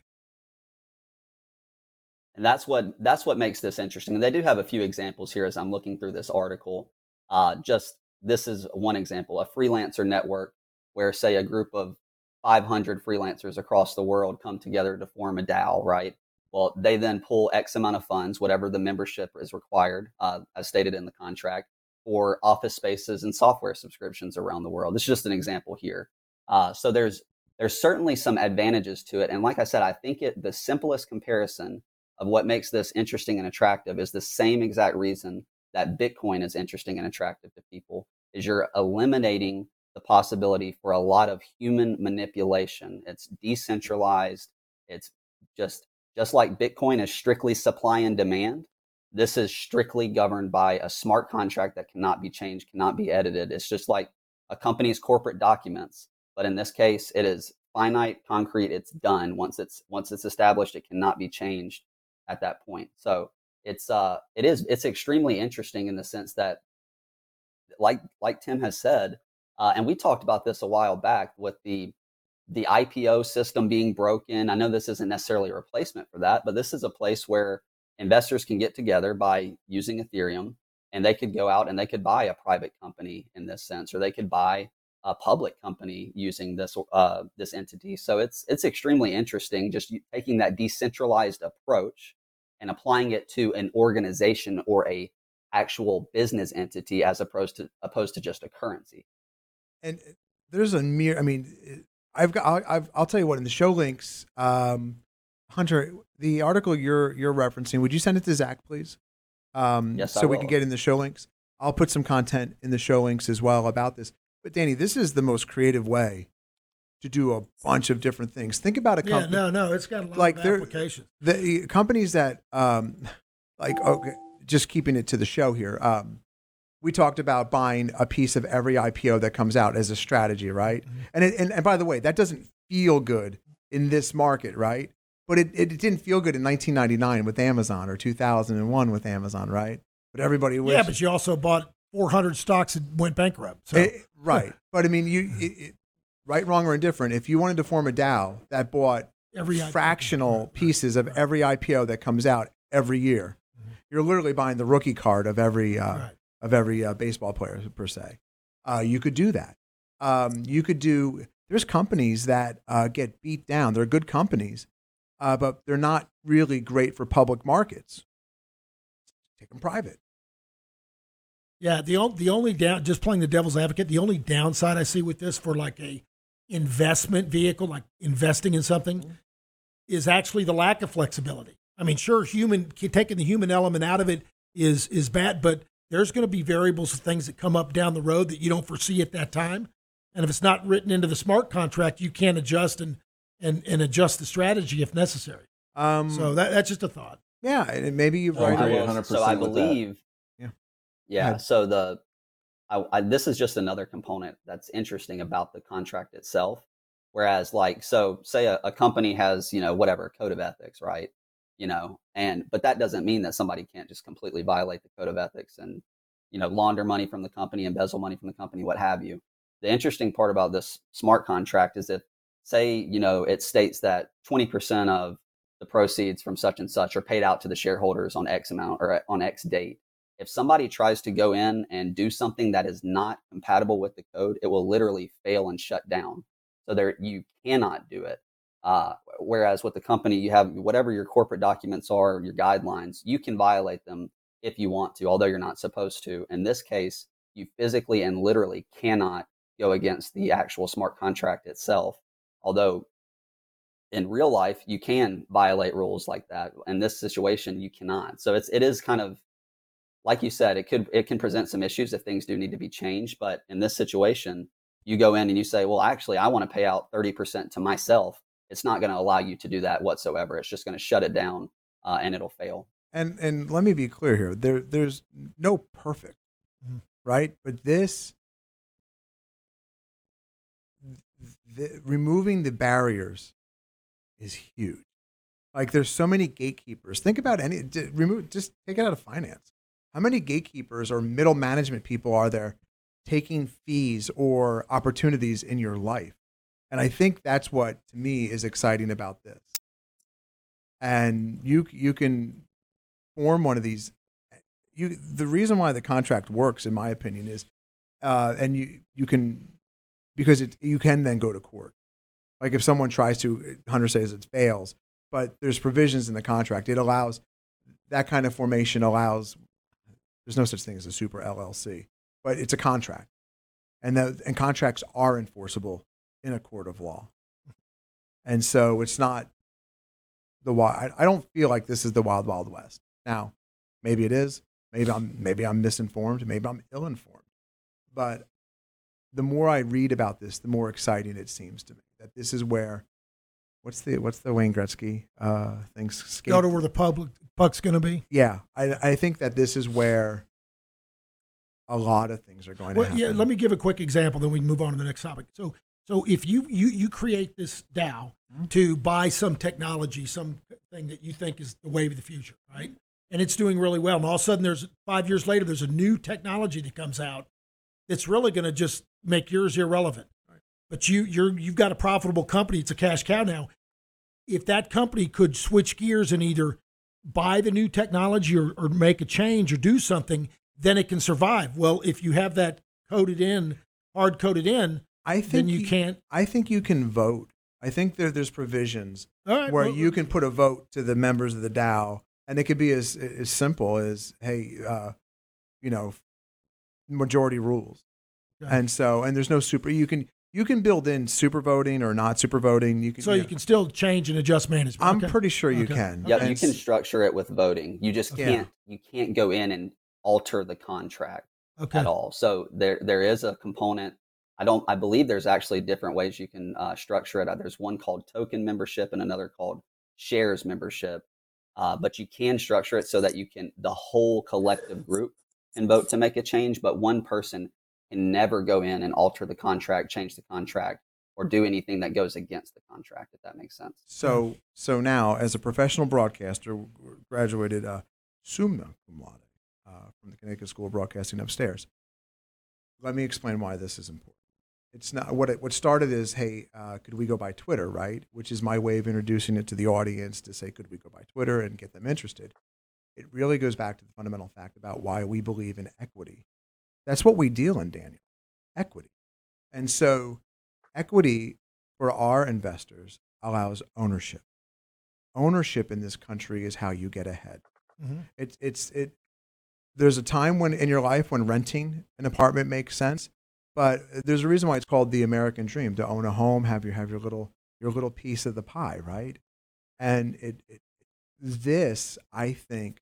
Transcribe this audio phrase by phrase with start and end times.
[2.35, 4.15] and that's what that's what makes this interesting.
[4.15, 6.91] And they do have a few examples here as I'm looking through this article.
[7.29, 10.53] Uh, just this is one example: a freelancer network
[10.93, 11.95] where, say, a group of
[12.43, 16.15] 500 freelancers across the world come together to form a DAO, right?
[16.51, 20.67] Well, they then pull X amount of funds, whatever the membership is required, uh, as
[20.67, 21.69] stated in the contract,
[22.05, 24.93] for office spaces and software subscriptions around the world.
[24.93, 26.09] This is just an example here.
[26.47, 27.23] Uh, so there's
[27.59, 31.07] there's certainly some advantages to it, and like I said, I think it the simplest
[31.07, 31.81] comparison
[32.19, 36.55] of what makes this interesting and attractive is the same exact reason that Bitcoin is
[36.55, 41.97] interesting and attractive to people is you're eliminating the possibility for a lot of human
[41.99, 43.03] manipulation.
[43.05, 44.49] It's decentralized.
[44.87, 45.11] It's
[45.55, 45.87] just
[46.17, 48.65] just like Bitcoin is strictly supply and demand.
[49.11, 53.51] This is strictly governed by a smart contract that cannot be changed, cannot be edited.
[53.51, 54.09] It's just like
[54.49, 58.71] a company's corporate documents, but in this case, it is finite, concrete.
[58.71, 59.35] It's done.
[59.35, 61.83] Once it's once it's established, it cannot be changed
[62.27, 62.89] at that point.
[62.97, 63.31] So
[63.65, 66.59] it's uh it is it's extremely interesting in the sense that
[67.79, 69.19] like like Tim has said,
[69.57, 71.93] uh, and we talked about this a while back with the
[72.49, 74.49] the IPO system being broken.
[74.49, 77.61] I know this isn't necessarily a replacement for that, but this is a place where
[77.99, 80.55] investors can get together by using Ethereum
[80.91, 83.93] and they could go out and they could buy a private company in this sense,
[83.93, 84.69] or they could buy
[85.03, 87.97] a public company using this uh, this entity.
[87.97, 92.15] So it's it's extremely interesting just taking that decentralized approach
[92.61, 95.11] and applying it to an organization or a
[95.51, 99.05] actual business entity as opposed to opposed to just a currency.
[99.83, 99.99] And
[100.49, 101.19] there's a mere.
[101.19, 102.45] I mean, I've got.
[102.45, 103.37] I'll, I've, I'll tell you what.
[103.37, 104.97] In the show links, um,
[105.51, 108.97] Hunter, the article you're you're referencing, would you send it to Zach, please?
[109.53, 111.27] Um, Yes, I so we can get in the show links.
[111.59, 114.11] I'll put some content in the show links as well about this.
[114.43, 116.27] But Danny, this is the most creative way
[117.01, 118.57] to do a bunch of different things.
[118.59, 119.11] Think about a Yeah.
[119.11, 119.31] company.
[119.35, 119.49] No.
[119.49, 119.73] No.
[119.73, 121.07] It's got a lot Like of applications.
[121.21, 123.07] the companies that um
[123.59, 124.13] like okay
[124.45, 126.19] just keeping it to the show here um
[126.83, 130.51] we talked about buying a piece of every IPO that comes out as a strategy
[130.51, 130.99] right mm-hmm.
[131.13, 133.39] and, it, and and by the way that doesn't feel good
[133.71, 134.91] in this market right
[135.27, 139.79] but it, it didn't feel good in 1999 with Amazon or 2001 with Amazon right
[140.11, 143.69] but everybody wishes Yeah, but you also bought 400 stocks that went bankrupt.
[143.69, 145.75] So it- right but I mean you it, it,
[146.25, 149.71] right wrong or indifferent if you wanted to form a DAO that bought every IPO.
[149.71, 153.37] fractional pieces of every IPO that comes out every year.
[153.59, 153.71] Mm-hmm.
[153.89, 156.11] You're literally buying the rookie card of every uh, Right.
[156.43, 158.19] Of every uh, baseball player per se.
[158.65, 159.55] Uh, you could do that.
[159.99, 161.25] Um, you could do.
[161.49, 163.73] There's companies that uh, get beat down.
[163.73, 164.67] They're good companies,
[165.19, 168.05] uh, but they're not really great for public markets.
[169.39, 169.99] Take them private.
[171.59, 174.83] Yeah, the only the only down just playing the devil's advocate, the only downside I
[174.83, 176.03] see with this for like a
[176.49, 179.17] investment vehicle, like investing in something,
[179.87, 181.57] is actually the lack of flexibility.
[181.77, 184.23] I mean, sure, human taking the human element out of it
[184.53, 185.63] is is bad, but
[185.93, 188.49] there's going to be variables of things that come up down the road that you
[188.49, 189.69] don't foresee at that time.
[190.15, 192.97] And if it's not written into the smart contract, you can't adjust and
[193.39, 195.45] and, and adjust the strategy if necessary.
[195.75, 197.19] Um, So that, that's just a thought.
[197.43, 198.59] yeah, and maybe you're Oh, I right.
[198.71, 200.01] agree 100% So I believe.
[200.39, 200.47] Yeah.
[201.09, 201.27] Yeah.
[201.29, 201.41] ahead.
[201.41, 201.99] So the,
[202.69, 206.65] I, I, this is just another component that's interesting about the contract itself.
[207.11, 211.09] Whereas, like, so say a, a company has, you know, whatever code of ethics, right?
[211.57, 215.07] You know, and but that doesn't mean that somebody can't just completely violate the code
[215.07, 215.81] of ethics and,
[216.31, 219.21] you know, launder money from the company, embezzle money from the company, what have you.
[219.61, 222.01] The interesting part about this smart contract is if,
[222.43, 225.17] say, you know, it states that 20% of
[225.59, 228.81] the proceeds from such and such are paid out to the shareholders on X amount
[228.81, 229.79] or on X date.
[230.19, 234.03] If somebody tries to go in and do something that is not compatible with the
[234.13, 236.23] code, it will literally fail and shut down.
[236.67, 238.19] So there, you cannot do it.
[238.63, 243.19] Uh, whereas with the company, you have whatever your corporate documents are, your guidelines, you
[243.19, 244.09] can violate them
[244.41, 246.25] if you want to, although you're not supposed to.
[246.29, 249.27] In this case, you physically and literally cannot
[249.59, 251.97] go against the actual smart contract itself.
[252.41, 252.87] Although
[253.91, 256.53] in real life you can violate rules like that.
[256.67, 258.19] In this situation, you cannot.
[258.19, 259.19] So it's it is kind of
[260.05, 262.57] like you said, it could it can present some issues if things do need to
[262.57, 263.17] be changed.
[263.19, 264.47] But in this situation,
[264.83, 267.51] you go in and you say, well, actually, I want to pay out thirty percent
[267.53, 268.21] to myself.
[268.53, 270.37] It's not going to allow you to do that whatsoever.
[270.37, 271.49] It's just going to shut it down
[271.83, 272.67] uh, and it'll fail.
[272.93, 274.35] And and let me be clear here.
[274.35, 275.01] There there's
[275.39, 276.19] no perfect,
[276.63, 276.81] Mhm.
[277.03, 277.35] right?
[277.43, 278.13] But this
[281.55, 283.33] the, removing the barriers
[284.19, 284.83] is huge.
[285.55, 286.99] Like there's so many gatekeepers.
[286.99, 289.51] Think about any d- remove just take it out of finance.
[289.95, 292.57] How many gatekeepers or middle management people are there
[293.05, 296.13] taking fees or opportunities in your life?
[296.73, 299.39] And I think that's what to me is exciting about this.
[300.81, 302.45] And you you can
[303.15, 303.91] form one of these
[304.73, 307.45] you the reason why the contract works in my opinion is
[308.01, 309.49] uh, and you you can
[310.15, 311.75] because it you can then go to court.
[312.41, 314.73] Like if someone tries to hunter says it fails
[315.11, 316.69] but there's provisions in the contract.
[316.69, 317.21] It allows
[317.89, 319.37] that kind of formation allows
[320.25, 321.85] there's no such thing as a super llc
[322.23, 323.09] but it's a contract.
[323.83, 325.85] And that and contracts are enforceable
[326.23, 327.09] in a court of law
[328.25, 329.27] and so it's not
[330.43, 333.33] the wild i don't feel like this is the wild wild west now
[333.81, 337.23] maybe it is maybe i'm maybe i'm misinformed maybe i'm ill informed
[337.93, 338.27] but
[339.13, 342.33] the more I read about this, the more exciting it seems to me that this
[342.33, 342.85] is where
[343.61, 345.89] what's the what's the Wayne Gretzky uh, thing?
[345.91, 346.31] Skate?
[346.31, 348.05] Go to where the public puck's going to be.
[348.09, 350.25] yeah, I I think that this is where
[351.69, 352.97] a lot of things are going to happen.
[352.97, 353.11] yeah.
[353.13, 355.27] Let me give a quick example, then we can move on to the next topic.
[355.33, 355.53] So,
[355.87, 358.45] so if you you you create this DAO Mm-hmm.
[358.45, 360.39] to buy some technology, something
[360.71, 362.71] that you think is the wave of the future, right?
[363.11, 365.61] And it's doing really well, and all of a sudden, there's five years later, there's
[365.61, 367.27] a new technology that comes out
[367.87, 370.07] that's really going to just make yours irrelevant.
[370.67, 373.49] But you you're you've got a profitable company; it's a cash cow now.
[374.27, 376.57] If that company could switch gears and either
[377.05, 380.27] buy the new technology or, or make a change or do something,
[380.57, 381.55] then it can survive.
[381.55, 383.59] Well, if you have that coded in,
[383.93, 385.97] hard coded in, I think then you can't.
[386.11, 387.29] I think you can vote.
[387.61, 390.83] I think there, there's provisions All right, where well, you can put a vote to
[390.83, 394.91] the members of the DAO, and it could be as as simple as, hey, uh,
[395.61, 395.93] you know,
[396.89, 397.83] majority rules.
[398.43, 398.55] Okay.
[398.57, 399.69] And so, and there's no super.
[399.69, 402.83] You can you can build in super voting or not super voting.
[402.83, 403.03] You can.
[403.03, 404.83] So you can still change and adjust management.
[404.89, 405.07] I'm Okay.
[405.07, 405.75] pretty sure you Okay.
[405.75, 406.05] can.
[406.07, 407.77] Yep, And you can structure it with voting.
[407.81, 408.25] You just Yeah.
[408.25, 411.27] can't you can't go in and alter the contract
[411.59, 411.79] okay.
[411.79, 412.11] at all.
[412.11, 413.93] So there there is a component.
[414.43, 414.65] I don't.
[414.67, 417.29] I believe there's actually different ways you can uh, structure it.
[417.29, 419.61] Uh, There's one called token membership and another called
[419.95, 421.03] shares membership.
[421.55, 425.13] Uh, but you can structure it so that you can the whole collective group
[425.55, 427.51] can vote to make a change, but one person
[427.89, 430.81] can never go in and alter the contract, change the contract,
[431.15, 433.13] or do anything that goes against the contract.
[433.13, 433.75] If that makes sense.
[433.87, 436.59] So so now, as a professional broadcaster,
[437.09, 437.83] graduated uh,
[438.23, 439.25] summa cum laude
[439.65, 441.65] uh, from the Connecticut School of Broadcasting upstairs.
[442.81, 444.22] Let me explain why this is important.
[444.73, 448.03] It's not what it, what started is, hey, uh, could we go buy Twitter, right?
[448.11, 450.89] Which is my way of introducing it to the audience to say, could we go
[450.89, 452.33] buy Twitter and get them interested?
[452.97, 456.25] It really goes back to the fundamental fact about why we believe in equity.
[456.87, 458.01] That's what we deal in, Daniel.
[458.55, 458.89] Equity.
[459.51, 460.19] And so,
[460.75, 461.37] equity
[461.77, 464.23] for our investors allows ownership.
[465.15, 467.41] Ownership in this country is how you get ahead.
[467.83, 468.05] Mhm.
[468.17, 468.95] It's it's it.
[469.75, 473.09] There's a time when in your life when renting an apartment makes sense,
[473.55, 476.63] but there's a reason why it's called the American dream to own a home, have
[476.63, 479.17] your have your little your little piece of the pie, right?
[479.79, 480.61] And it, it
[481.19, 482.81] this I think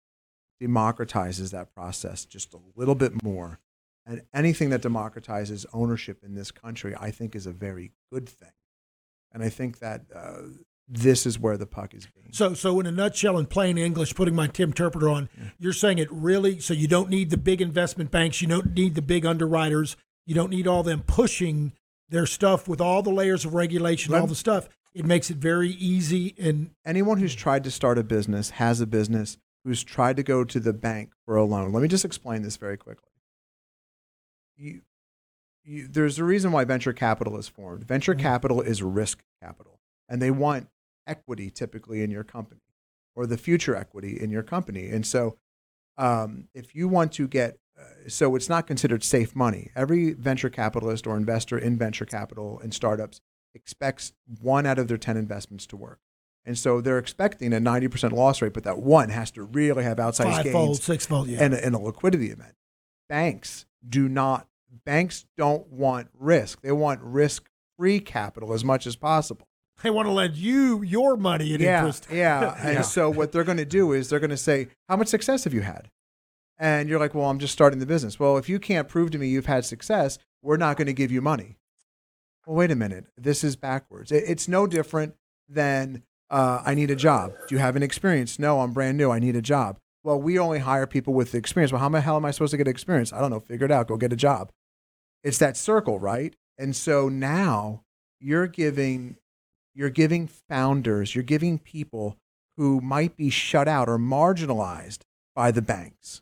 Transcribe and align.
democratizes 0.61 1.51
that 1.51 1.74
process 1.74 2.26
just 2.26 2.53
a 2.53 2.59
little 2.76 2.95
bit 2.95 3.24
more. 3.24 3.59
And 4.05 4.24
anything 4.34 4.69
that 4.72 4.82
democratizes 4.82 5.65
ownership 5.74 6.24
in 6.24 6.34
this 6.36 6.51
country, 6.51 6.95
I 6.99 7.11
think, 7.11 7.36
is 7.36 7.45
a 7.45 7.51
very 7.51 7.91
good 8.11 8.28
thing. 8.28 8.51
And 9.32 9.43
I 9.43 9.49
think 9.49 9.80
that 9.80 10.01
uh, 10.13 10.41
this 10.88 11.26
is 11.26 11.39
where 11.39 11.55
the 11.55 11.65
puck 11.65 11.93
is 11.93 12.07
being. 12.07 12.34
So, 12.34 12.53
so 12.53 12.80
in 12.80 12.86
a 12.86 12.91
nutshell, 12.91 13.38
in 13.38 13.45
plain 13.45 13.78
English, 13.78 14.15
putting 14.15 14.36
my 14.36 14.47
Tim 14.47 14.69
interpreter 14.69 15.09
on, 15.09 15.30
you're 15.57 15.74
saying 15.74 15.99
it 15.99 16.11
really. 16.11 16.59
So 16.59 16.74
you 16.74 16.88
don't 16.88 17.09
need 17.09 17.30
the 17.30 17.38
big 17.38 17.61
investment 17.61 18.11
banks. 18.11 18.41
You 18.41 18.47
don't 18.47 18.74
need 18.74 18.95
the 18.95 19.01
big 19.01 19.26
underwriters. 19.26 19.95
You 20.32 20.36
don't 20.36 20.50
need 20.50 20.66
all 20.66 20.82
them 20.82 21.04
pushing 21.06 21.74
their 22.08 22.26
stuff 22.26 22.66
with 22.66 22.80
all 22.80 23.04
the 23.04 23.10
layers 23.10 23.44
of 23.44 23.54
regulation, 23.54 24.14
all 24.14 24.28
the 24.28 24.34
stuff. 24.34 24.70
It 24.94 25.04
makes 25.04 25.30
it 25.30 25.36
very 25.36 25.72
easy 25.72 26.34
and 26.40 26.70
anyone 26.86 27.18
who's 27.18 27.36
tried 27.36 27.66
to 27.66 27.70
start 27.70 27.98
a 27.98 28.04
business, 28.04 28.52
has 28.52 28.80
a 28.80 28.88
business, 28.88 29.38
who's 29.66 29.84
tried 29.84 30.16
to 30.16 30.24
go 30.24 30.46
to 30.46 30.58
the 30.62 30.72
bank 30.72 31.12
for 31.26 31.36
a 31.36 31.44
loan. 31.44 31.74
Let 31.74 31.82
me 31.82 31.90
just 31.90 32.06
explain 32.06 32.44
this 32.44 32.56
very 32.56 32.78
quickly. 32.78 33.10
You, 34.56 34.84
you, 35.66 35.90
there's 35.90 36.18
a 36.18 36.24
reason 36.24 36.54
why 36.54 36.64
venture 36.64 36.94
capital 36.94 37.38
is 37.38 37.50
formed. 37.50 37.84
Venture 37.84 38.16
capital 38.16 38.62
is 38.62 38.82
risk 38.82 39.26
capital, 39.44 39.82
and 40.08 40.22
they 40.22 40.32
want 40.32 40.70
equity 41.06 41.50
typically 41.50 42.04
in 42.04 42.10
your 42.10 42.24
company 42.24 42.62
or 43.18 43.26
the 43.26 43.38
future 43.38 43.76
equity 43.76 44.18
in 44.18 44.30
your 44.30 44.44
company. 44.44 44.92
And 44.92 45.06
so, 45.06 45.36
um, 45.98 46.48
if 46.54 46.74
you 46.74 46.88
want 46.88 47.12
to 47.12 47.28
get, 47.28 47.58
so 48.08 48.36
it's 48.36 48.50
not 48.50 48.68
considered 48.68 49.04
safe 49.04 49.36
money. 49.36 49.70
Every 49.76 50.14
venture 50.14 50.50
capitalist 50.50 51.06
or 51.08 51.18
investor 51.18 51.58
in 51.58 51.78
venture 51.78 52.06
capital 52.06 52.60
and 52.62 52.74
startups 52.74 53.22
expects 53.54 54.14
one 54.42 54.66
out 54.66 54.80
of 54.80 54.88
their 54.88 54.98
10 54.98 55.18
investments 55.18 55.66
to 55.68 55.78
work. 55.78 56.00
And 56.46 56.58
so 56.58 56.82
they're 56.82 56.98
expecting 56.98 57.54
a 57.54 57.58
90% 57.58 58.12
loss 58.14 58.42
rate, 58.42 58.54
but 58.54 58.64
that 58.64 58.80
one 58.80 59.10
has 59.10 59.30
to 59.32 59.44
really 59.44 59.84
have 59.84 59.98
outsized 59.98 60.44
five-fold, 60.44 60.70
gains 60.70 60.84
six-fold. 60.84 61.28
Yeah. 61.28 61.44
and, 61.44 61.54
and 61.54 61.76
a 61.76 61.80
liquidity 61.80 62.32
event. 62.32 62.56
Banks 63.10 63.66
do 63.88 64.10
not, 64.10 64.48
banks 64.86 65.26
don't 65.38 65.68
want 65.68 66.08
risk. 66.18 66.62
They 66.62 66.72
want 66.72 67.00
risk 67.04 67.48
free 67.78 68.00
capital 68.00 68.54
as 68.54 68.64
much 68.64 68.88
as 68.88 68.96
possible. 68.96 69.48
They 69.84 69.90
want 69.90 70.08
to 70.08 70.12
lend 70.12 70.36
you 70.36 70.82
your 70.84 71.18
money 71.18 71.54
at 71.54 71.60
yeah, 71.60 71.80
interest. 71.80 72.08
Yeah. 72.12 72.56
And 72.64 72.76
Yeah. 72.76 72.82
so 72.82 73.10
what 73.10 73.32
they're 73.32 73.44
going 73.44 73.58
to 73.58 73.66
do 73.66 73.92
is 73.94 74.10
they're 74.10 74.20
going 74.20 74.30
to 74.30 74.38
say, 74.38 74.68
"How 74.88 74.96
much 74.96 75.08
success 75.08 75.44
have 75.46 75.54
you 75.54 75.62
had?" 75.62 75.90
And 76.62 76.88
you're 76.88 76.99
like, 76.99 77.14
"Well, 77.16 77.26
I'm 77.30 77.39
just 77.39 77.53
starting 77.53 77.80
the 77.80 77.86
business." 77.88 78.20
Well, 78.20 78.38
if 78.38 78.47
you 78.47 78.59
can't 78.59 78.88
prove 78.88 79.09
to 79.12 79.18
me 79.18 79.28
you've 79.28 79.47
had 79.47 79.66
success, 79.66 80.18
we're 80.43 80.57
not 80.57 80.78
going 80.78 80.86
to 80.88 80.93
give 80.93 81.12
you 81.12 81.20
money. 81.22 81.57
Well, 82.45 82.55
wait 82.55 82.72
a 82.72 82.76
minute. 82.76 83.05
This 83.18 83.43
is 83.43 83.55
backwards. 83.55 84.12
It- 84.12 84.24
It's 84.28 84.47
no 84.47 84.68
different 84.68 85.16
than 85.49 86.03
uh, 86.30 86.62
I 86.66 86.76
need 86.76 86.91
a 86.91 86.95
job. 86.95 87.34
Do 87.49 87.55
you 87.55 87.59
have 87.59 87.76
an 87.76 87.84
experience? 87.84 88.39
No, 88.39 88.62
I'm 88.62 88.72
brand 88.74 88.97
new. 88.97 89.12
I 89.12 89.20
need 89.20 89.36
a 89.36 89.41
job. 89.41 89.80
Well, 90.03 90.22
we 90.22 90.39
only 90.39 90.59
hire 90.59 90.88
people 90.88 91.14
with 91.14 91.36
experience. 91.36 91.72
Well, 91.72 91.82
how 91.82 91.89
the 91.89 91.99
hell 92.01 92.16
am 92.16 92.26
I 92.26 92.32
supposed 92.32 92.51
to 92.51 92.57
get 92.57 92.68
experience? 92.68 93.12
I 93.12 93.20
don't 93.20 93.32
know. 93.32 93.39
Figure 93.41 93.66
it 93.66 93.72
out. 93.72 93.88
Go 93.88 93.97
get 93.97 94.14
a 94.14 94.16
job. 94.16 94.51
It's 95.24 95.38
that 95.39 95.57
circle, 95.57 95.99
right? 95.99 96.36
And 96.57 96.76
so 96.76 97.09
now 97.09 97.82
you're 98.20 98.47
giving 98.47 99.18
you're 99.74 99.89
giving 99.89 100.28
founders, 100.28 101.16
you're 101.16 101.24
giving 101.24 101.57
people 101.57 102.18
who 102.57 102.82
might 102.82 103.16
be 103.16 103.30
shut 103.30 103.68
out 103.68 103.88
or 103.89 103.97
marginalized 103.97 104.99
by 105.36 105.49
the 105.51 105.62
banks 105.62 106.22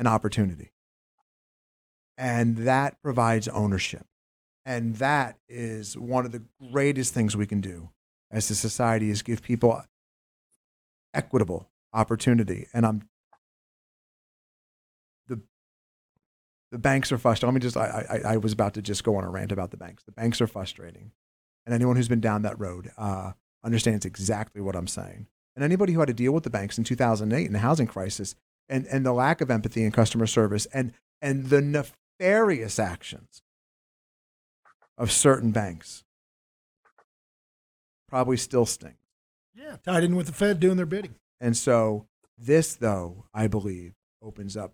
an 0.00 0.06
opportunity. 0.06 0.72
And 2.16 2.56
that 2.56 3.00
provides 3.02 3.46
ownership. 3.48 4.06
And 4.64 4.96
that 4.96 5.38
is 5.48 5.96
one 5.96 6.26
of 6.26 6.32
the 6.32 6.42
greatest 6.72 7.14
things 7.14 7.36
we 7.36 7.46
can 7.46 7.60
do 7.60 7.90
as 8.30 8.50
a 8.50 8.54
society 8.54 9.10
is 9.10 9.22
give 9.22 9.42
people 9.42 9.82
equitable 11.14 11.68
opportunity. 11.92 12.66
And 12.72 12.86
I'm 12.86 13.02
the 15.28 15.40
the 16.70 16.78
banks 16.78 17.12
are 17.12 17.18
frustrating. 17.18 17.54
Let 17.54 17.62
me 17.62 17.66
just 17.66 17.76
I, 17.76 18.06
I 18.10 18.32
I 18.32 18.36
was 18.36 18.52
about 18.52 18.74
to 18.74 18.82
just 18.82 19.04
go 19.04 19.16
on 19.16 19.24
a 19.24 19.30
rant 19.30 19.52
about 19.52 19.70
the 19.70 19.76
banks. 19.76 20.04
The 20.04 20.12
banks 20.12 20.40
are 20.40 20.46
frustrating. 20.46 21.12
And 21.66 21.74
anyone 21.74 21.96
who's 21.96 22.08
been 22.08 22.20
down 22.20 22.42
that 22.42 22.58
road 22.58 22.90
uh, 22.96 23.32
understands 23.62 24.06
exactly 24.06 24.62
what 24.62 24.76
I'm 24.76 24.86
saying. 24.86 25.26
And 25.54 25.64
anybody 25.64 25.92
who 25.92 26.00
had 26.00 26.08
to 26.08 26.14
deal 26.14 26.32
with 26.32 26.44
the 26.44 26.50
banks 26.50 26.78
in 26.78 26.84
2008 26.84 27.46
in 27.46 27.52
the 27.52 27.58
housing 27.58 27.86
crisis 27.86 28.34
and, 28.70 28.86
and 28.86 29.04
the 29.04 29.12
lack 29.12 29.42
of 29.42 29.50
empathy 29.50 29.84
in 29.84 29.92
customer 29.92 30.26
service 30.26 30.66
and, 30.72 30.92
and 31.20 31.46
the 31.50 31.60
nefarious 31.60 32.78
actions 32.78 33.42
of 34.96 35.12
certain 35.12 35.50
banks 35.50 36.04
probably 38.08 38.36
still 38.36 38.66
sting. 38.66 38.96
Yeah, 39.54 39.76
tied 39.84 40.04
in 40.04 40.16
with 40.16 40.26
the 40.26 40.32
Fed 40.32 40.60
doing 40.60 40.76
their 40.76 40.86
bidding. 40.86 41.16
And 41.40 41.56
so 41.56 42.06
this, 42.38 42.74
though, 42.74 43.24
I 43.34 43.46
believe, 43.46 43.94
opens 44.22 44.56
up 44.56 44.72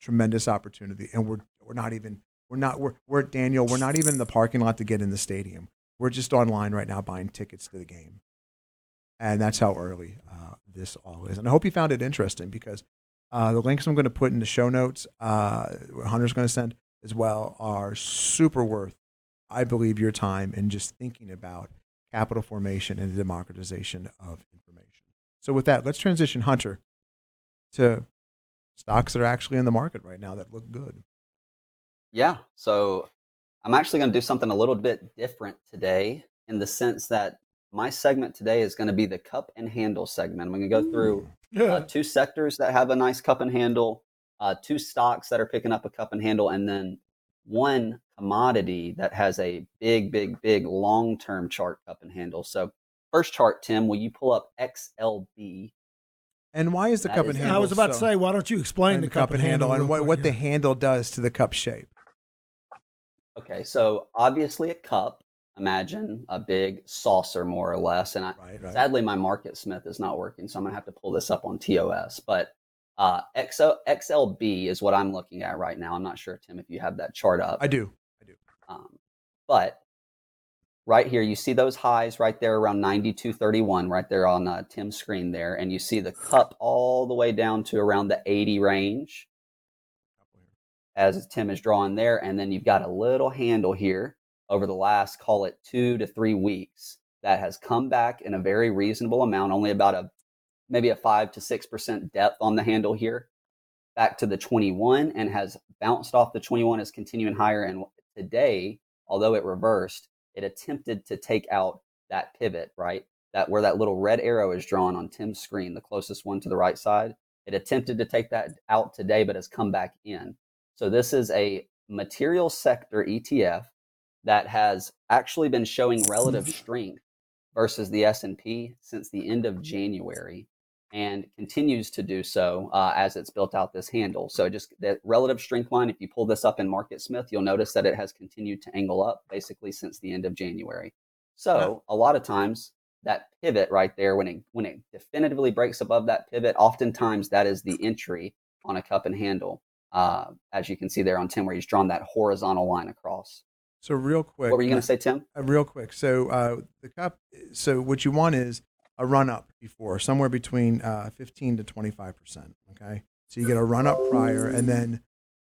tremendous 0.00 0.48
opportunity. 0.48 1.08
And 1.12 1.26
we're 1.26 1.38
we're 1.60 1.74
not 1.74 1.92
even 1.92 2.22
we're 2.48 2.56
not 2.56 2.80
we're 2.80 2.94
we're 3.06 3.22
Daniel. 3.22 3.66
We're 3.66 3.78
not 3.78 3.98
even 3.98 4.14
in 4.14 4.18
the 4.18 4.26
parking 4.26 4.60
lot 4.60 4.78
to 4.78 4.84
get 4.84 5.02
in 5.02 5.10
the 5.10 5.18
stadium. 5.18 5.68
We're 5.98 6.10
just 6.10 6.32
online 6.32 6.72
right 6.72 6.88
now 6.88 7.00
buying 7.00 7.28
tickets 7.28 7.68
to 7.68 7.78
the 7.78 7.84
game, 7.84 8.20
and 9.18 9.40
that's 9.40 9.58
how 9.58 9.74
early 9.74 10.18
uh, 10.30 10.54
this 10.72 10.96
all 10.96 11.26
is. 11.26 11.38
And 11.38 11.48
I 11.48 11.50
hope 11.50 11.64
you 11.64 11.70
found 11.70 11.92
it 11.92 12.02
interesting 12.02 12.48
because 12.50 12.84
uh, 13.30 13.52
the 13.52 13.60
links 13.60 13.86
I'm 13.86 13.94
going 13.94 14.04
to 14.04 14.10
put 14.10 14.32
in 14.32 14.38
the 14.38 14.46
show 14.46 14.68
notes, 14.68 15.06
uh, 15.20 15.74
Hunter's 16.06 16.32
going 16.32 16.46
to 16.46 16.52
send 16.52 16.74
as 17.04 17.14
well, 17.14 17.56
are 17.58 17.94
super 17.94 18.64
worth, 18.64 18.96
I 19.50 19.64
believe, 19.64 19.98
your 19.98 20.12
time 20.12 20.52
in 20.56 20.70
just 20.70 20.96
thinking 20.96 21.30
about 21.30 21.70
capital 22.10 22.42
formation 22.42 22.98
and 22.98 23.12
the 23.12 23.16
democratization 23.16 24.10
of 24.18 24.44
information. 24.52 25.04
So 25.40 25.52
with 25.52 25.66
that, 25.66 25.84
let's 25.84 25.98
transition 25.98 26.42
Hunter 26.42 26.80
to 27.74 28.04
stocks 28.76 29.12
that 29.12 29.22
are 29.22 29.26
actually 29.26 29.58
in 29.58 29.64
the 29.64 29.70
market 29.70 30.02
right 30.04 30.20
now 30.20 30.34
that 30.36 30.52
look 30.52 30.70
good. 30.70 31.02
Yeah. 32.12 32.38
So 32.54 33.08
I'm 33.64 33.74
actually 33.74 33.98
going 33.98 34.12
to 34.12 34.16
do 34.16 34.22
something 34.22 34.50
a 34.50 34.54
little 34.54 34.74
bit 34.74 35.14
different 35.16 35.56
today 35.70 36.24
in 36.46 36.58
the 36.58 36.66
sense 36.66 37.08
that 37.08 37.40
my 37.72 37.90
segment 37.90 38.34
today 38.34 38.62
is 38.62 38.74
going 38.74 38.86
to 38.86 38.94
be 38.94 39.04
the 39.04 39.18
cup 39.18 39.52
and 39.56 39.68
handle 39.68 40.06
segment. 40.06 40.42
I'm 40.42 40.48
going 40.48 40.62
to 40.62 40.68
go 40.68 40.90
through 40.90 41.28
uh, 41.56 41.80
two 41.80 42.02
sectors 42.02 42.56
that 42.58 42.72
have 42.72 42.90
a 42.90 42.96
nice 42.96 43.20
cup 43.20 43.40
and 43.40 43.50
handle, 43.50 44.02
uh, 44.40 44.54
two 44.62 44.78
stocks 44.78 45.28
that 45.28 45.40
are 45.40 45.46
picking 45.46 45.72
up 45.72 45.84
a 45.84 45.90
cup 45.90 46.12
and 46.12 46.22
handle, 46.22 46.50
and 46.50 46.68
then 46.68 46.98
one 47.44 48.00
commodity 48.16 48.94
that 48.98 49.14
has 49.14 49.38
a 49.38 49.64
big, 49.80 50.12
big, 50.12 50.40
big 50.42 50.66
long 50.66 51.18
term 51.18 51.48
chart 51.48 51.78
cup 51.86 51.98
and 52.02 52.12
handle. 52.12 52.44
So, 52.44 52.72
first 53.12 53.32
chart, 53.32 53.62
Tim, 53.62 53.88
will 53.88 53.96
you 53.96 54.10
pull 54.10 54.32
up 54.32 54.52
XLB? 54.60 55.72
And 56.54 56.72
why 56.72 56.88
is 56.88 57.02
the 57.02 57.08
That 57.08 57.16
cup 57.16 57.26
is- 57.26 57.30
and 57.30 57.38
handle? 57.38 57.56
I 57.56 57.58
was 57.60 57.72
about 57.72 57.88
to 57.88 57.94
say, 57.94 58.16
why 58.16 58.32
don't 58.32 58.48
you 58.50 58.58
explain 58.60 58.96
and 58.96 59.04
the 59.04 59.08
cup 59.10 59.30
and 59.30 59.40
handle 59.40 59.72
and 59.72 59.88
what, 59.88 60.06
what 60.06 60.22
the 60.22 60.32
handle 60.32 60.74
does 60.74 61.10
to 61.12 61.20
the 61.20 61.30
cup 61.30 61.52
shape? 61.52 61.88
Okay, 63.38 63.62
so 63.62 64.08
obviously 64.14 64.70
a 64.70 64.74
cup. 64.74 65.22
Imagine 65.58 66.24
a 66.28 66.38
big 66.38 66.82
saucer, 66.86 67.44
more 67.44 67.72
or 67.72 67.78
less. 67.78 68.16
And 68.16 68.24
I, 68.24 68.34
Right, 68.38 68.62
right. 68.62 68.72
sadly, 68.72 69.02
my 69.02 69.16
MarketSmith 69.16 69.86
is 69.86 70.00
not 70.00 70.18
working, 70.18 70.48
so 70.48 70.58
I'm 70.58 70.64
gonna 70.64 70.74
have 70.74 70.84
to 70.86 70.92
pull 70.92 71.12
this 71.12 71.30
up 71.30 71.44
on 71.44 71.58
TOS. 71.58 72.20
But 72.20 72.54
uh, 72.98 73.20
XO, 73.36 73.76
XLB 73.88 74.66
is 74.66 74.82
what 74.82 74.94
I'm 74.94 75.12
looking 75.12 75.42
at 75.42 75.58
right 75.58 75.78
now. 75.78 75.94
I'm 75.94 76.02
not 76.02 76.18
sure, 76.18 76.40
Tim, 76.44 76.58
if 76.58 76.66
you 76.68 76.80
have 76.80 76.96
that 76.96 77.14
chart 77.14 77.40
up. 77.40 77.58
I 77.60 77.68
do. 77.68 77.92
I 78.20 78.26
do. 78.26 78.32
Um, 78.68 78.98
but 79.46 79.80
right 80.84 81.06
here, 81.06 81.22
you 81.22 81.36
see 81.36 81.52
those 81.52 81.76
highs 81.76 82.18
right 82.18 82.40
there 82.40 82.56
around 82.56 82.82
92.31, 82.82 83.88
right 83.88 84.08
there 84.08 84.26
on 84.26 84.48
uh, 84.48 84.64
Tim's 84.68 84.96
screen 84.96 85.30
there, 85.30 85.54
and 85.54 85.72
you 85.72 85.78
see 85.78 86.00
the 86.00 86.12
cup 86.12 86.56
all 86.58 87.06
the 87.06 87.14
way 87.14 87.30
down 87.30 87.62
to 87.64 87.78
around 87.78 88.08
the 88.08 88.20
80 88.26 88.58
range 88.58 89.28
as 90.96 91.24
Tim 91.28 91.48
is 91.48 91.60
drawing 91.60 91.94
there, 91.94 92.22
and 92.22 92.38
then 92.38 92.50
you've 92.50 92.64
got 92.64 92.82
a 92.82 92.88
little 92.88 93.30
handle 93.30 93.72
here 93.72 94.16
over 94.48 94.66
the 94.66 94.74
last, 94.74 95.18
call 95.18 95.44
it 95.44 95.58
two 95.64 95.98
to 95.98 96.06
three 96.06 96.34
weeks, 96.34 96.98
that 97.22 97.40
has 97.40 97.56
come 97.56 97.88
back 97.88 98.20
in 98.22 98.34
a 98.34 98.38
very 98.38 98.70
reasonable 98.70 99.22
amount, 99.22 99.52
only 99.52 99.70
about 99.70 99.94
a 99.94 100.10
maybe 100.68 100.90
a 100.90 100.96
five 100.96 101.32
to 101.32 101.40
six 101.40 101.66
percent 101.66 102.12
depth 102.12 102.36
on 102.40 102.56
the 102.56 102.62
handle 102.62 102.94
here, 102.94 103.28
back 103.96 104.18
to 104.18 104.26
the 104.26 104.36
21, 104.36 105.12
and 105.12 105.30
has 105.30 105.56
bounced 105.80 106.14
off 106.14 106.32
the 106.32 106.40
21, 106.40 106.80
is 106.80 106.90
continuing 106.90 107.34
higher. 107.34 107.64
And 107.64 107.84
today, 108.16 108.78
although 109.06 109.34
it 109.34 109.44
reversed, 109.44 110.08
it 110.34 110.44
attempted 110.44 111.06
to 111.06 111.16
take 111.16 111.46
out 111.50 111.80
that 112.10 112.38
pivot, 112.38 112.72
right? 112.76 113.04
That 113.34 113.48
where 113.48 113.62
that 113.62 113.78
little 113.78 113.96
red 113.96 114.20
arrow 114.20 114.52
is 114.52 114.64
drawn 114.64 114.96
on 114.96 115.08
Tim's 115.08 115.40
screen, 115.40 115.74
the 115.74 115.80
closest 115.80 116.24
one 116.24 116.40
to 116.40 116.48
the 116.48 116.56
right 116.56 116.78
side. 116.78 117.14
It 117.46 117.54
attempted 117.54 117.98
to 117.98 118.04
take 118.04 118.30
that 118.30 118.50
out 118.68 118.94
today, 118.94 119.24
but 119.24 119.36
has 119.36 119.48
come 119.48 119.72
back 119.72 119.94
in. 120.04 120.36
So 120.76 120.88
this 120.88 121.12
is 121.12 121.30
a 121.30 121.66
material 121.88 122.50
sector 122.50 123.04
ETF 123.04 123.64
that 124.28 124.46
has 124.46 124.92
actually 125.08 125.48
been 125.48 125.64
showing 125.64 126.02
relative 126.06 126.46
strength 126.46 127.02
versus 127.54 127.88
the 127.88 128.04
S&P 128.04 128.74
since 128.82 129.08
the 129.08 129.26
end 129.26 129.46
of 129.46 129.62
January 129.62 130.46
and 130.92 131.24
continues 131.34 131.90
to 131.90 132.02
do 132.02 132.22
so 132.22 132.68
uh, 132.74 132.92
as 132.94 133.16
it's 133.16 133.30
built 133.30 133.54
out 133.54 133.72
this 133.72 133.88
handle. 133.88 134.28
So 134.28 134.50
just 134.50 134.74
that 134.80 135.00
relative 135.02 135.40
strength 135.40 135.72
line, 135.72 135.88
if 135.88 135.96
you 135.98 136.08
pull 136.08 136.26
this 136.26 136.44
up 136.44 136.60
in 136.60 136.70
MarketSmith, 136.70 137.28
you'll 137.32 137.40
notice 137.40 137.72
that 137.72 137.86
it 137.86 137.94
has 137.94 138.12
continued 138.12 138.60
to 138.62 138.76
angle 138.76 139.02
up 139.02 139.24
basically 139.30 139.72
since 139.72 139.98
the 139.98 140.12
end 140.12 140.26
of 140.26 140.34
January. 140.34 140.92
So 141.36 141.82
a 141.88 141.96
lot 141.96 142.14
of 142.14 142.22
times 142.22 142.72
that 143.04 143.28
pivot 143.42 143.70
right 143.70 143.96
there, 143.96 144.14
when 144.16 144.28
it 144.28 144.42
when 144.52 144.66
it 144.66 144.78
definitively 144.92 145.50
breaks 145.50 145.80
above 145.80 146.04
that 146.04 146.30
pivot, 146.30 146.54
oftentimes 146.58 147.30
that 147.30 147.46
is 147.46 147.62
the 147.62 147.82
entry 147.82 148.34
on 148.66 148.76
a 148.76 148.82
cup 148.82 149.06
and 149.06 149.16
handle. 149.16 149.62
Uh, 149.90 150.26
as 150.52 150.68
you 150.68 150.76
can 150.76 150.90
see 150.90 151.00
there 151.00 151.18
on 151.18 151.28
Tim, 151.28 151.46
where 151.46 151.54
he's 151.54 151.64
drawn 151.64 151.88
that 151.88 152.02
horizontal 152.02 152.68
line 152.68 152.88
across. 152.88 153.44
So 153.80 153.94
real 153.94 154.22
quick. 154.22 154.50
What 154.50 154.56
were 154.56 154.62
you 154.62 154.68
going 154.70 154.80
to 154.80 154.86
say, 154.86 154.96
Tim? 154.96 155.24
Uh, 155.36 155.42
real 155.42 155.64
quick. 155.64 155.92
So 155.92 156.28
uh, 156.30 156.56
the 156.82 156.88
cup. 156.88 157.18
So 157.52 157.80
what 157.80 158.04
you 158.04 158.10
want 158.10 158.34
is 158.34 158.62
a 158.98 159.06
run 159.06 159.30
up 159.30 159.52
before, 159.60 159.98
somewhere 159.98 160.28
between 160.28 160.82
uh, 160.82 161.10
15 161.14 161.58
to 161.58 161.64
25 161.64 162.16
percent. 162.16 162.56
Okay. 162.72 163.02
So 163.28 163.40
you 163.40 163.46
get 163.46 163.56
a 163.56 163.62
run 163.64 163.86
up 163.86 163.98
prior, 164.10 164.46
and 164.48 164.68
then 164.68 165.02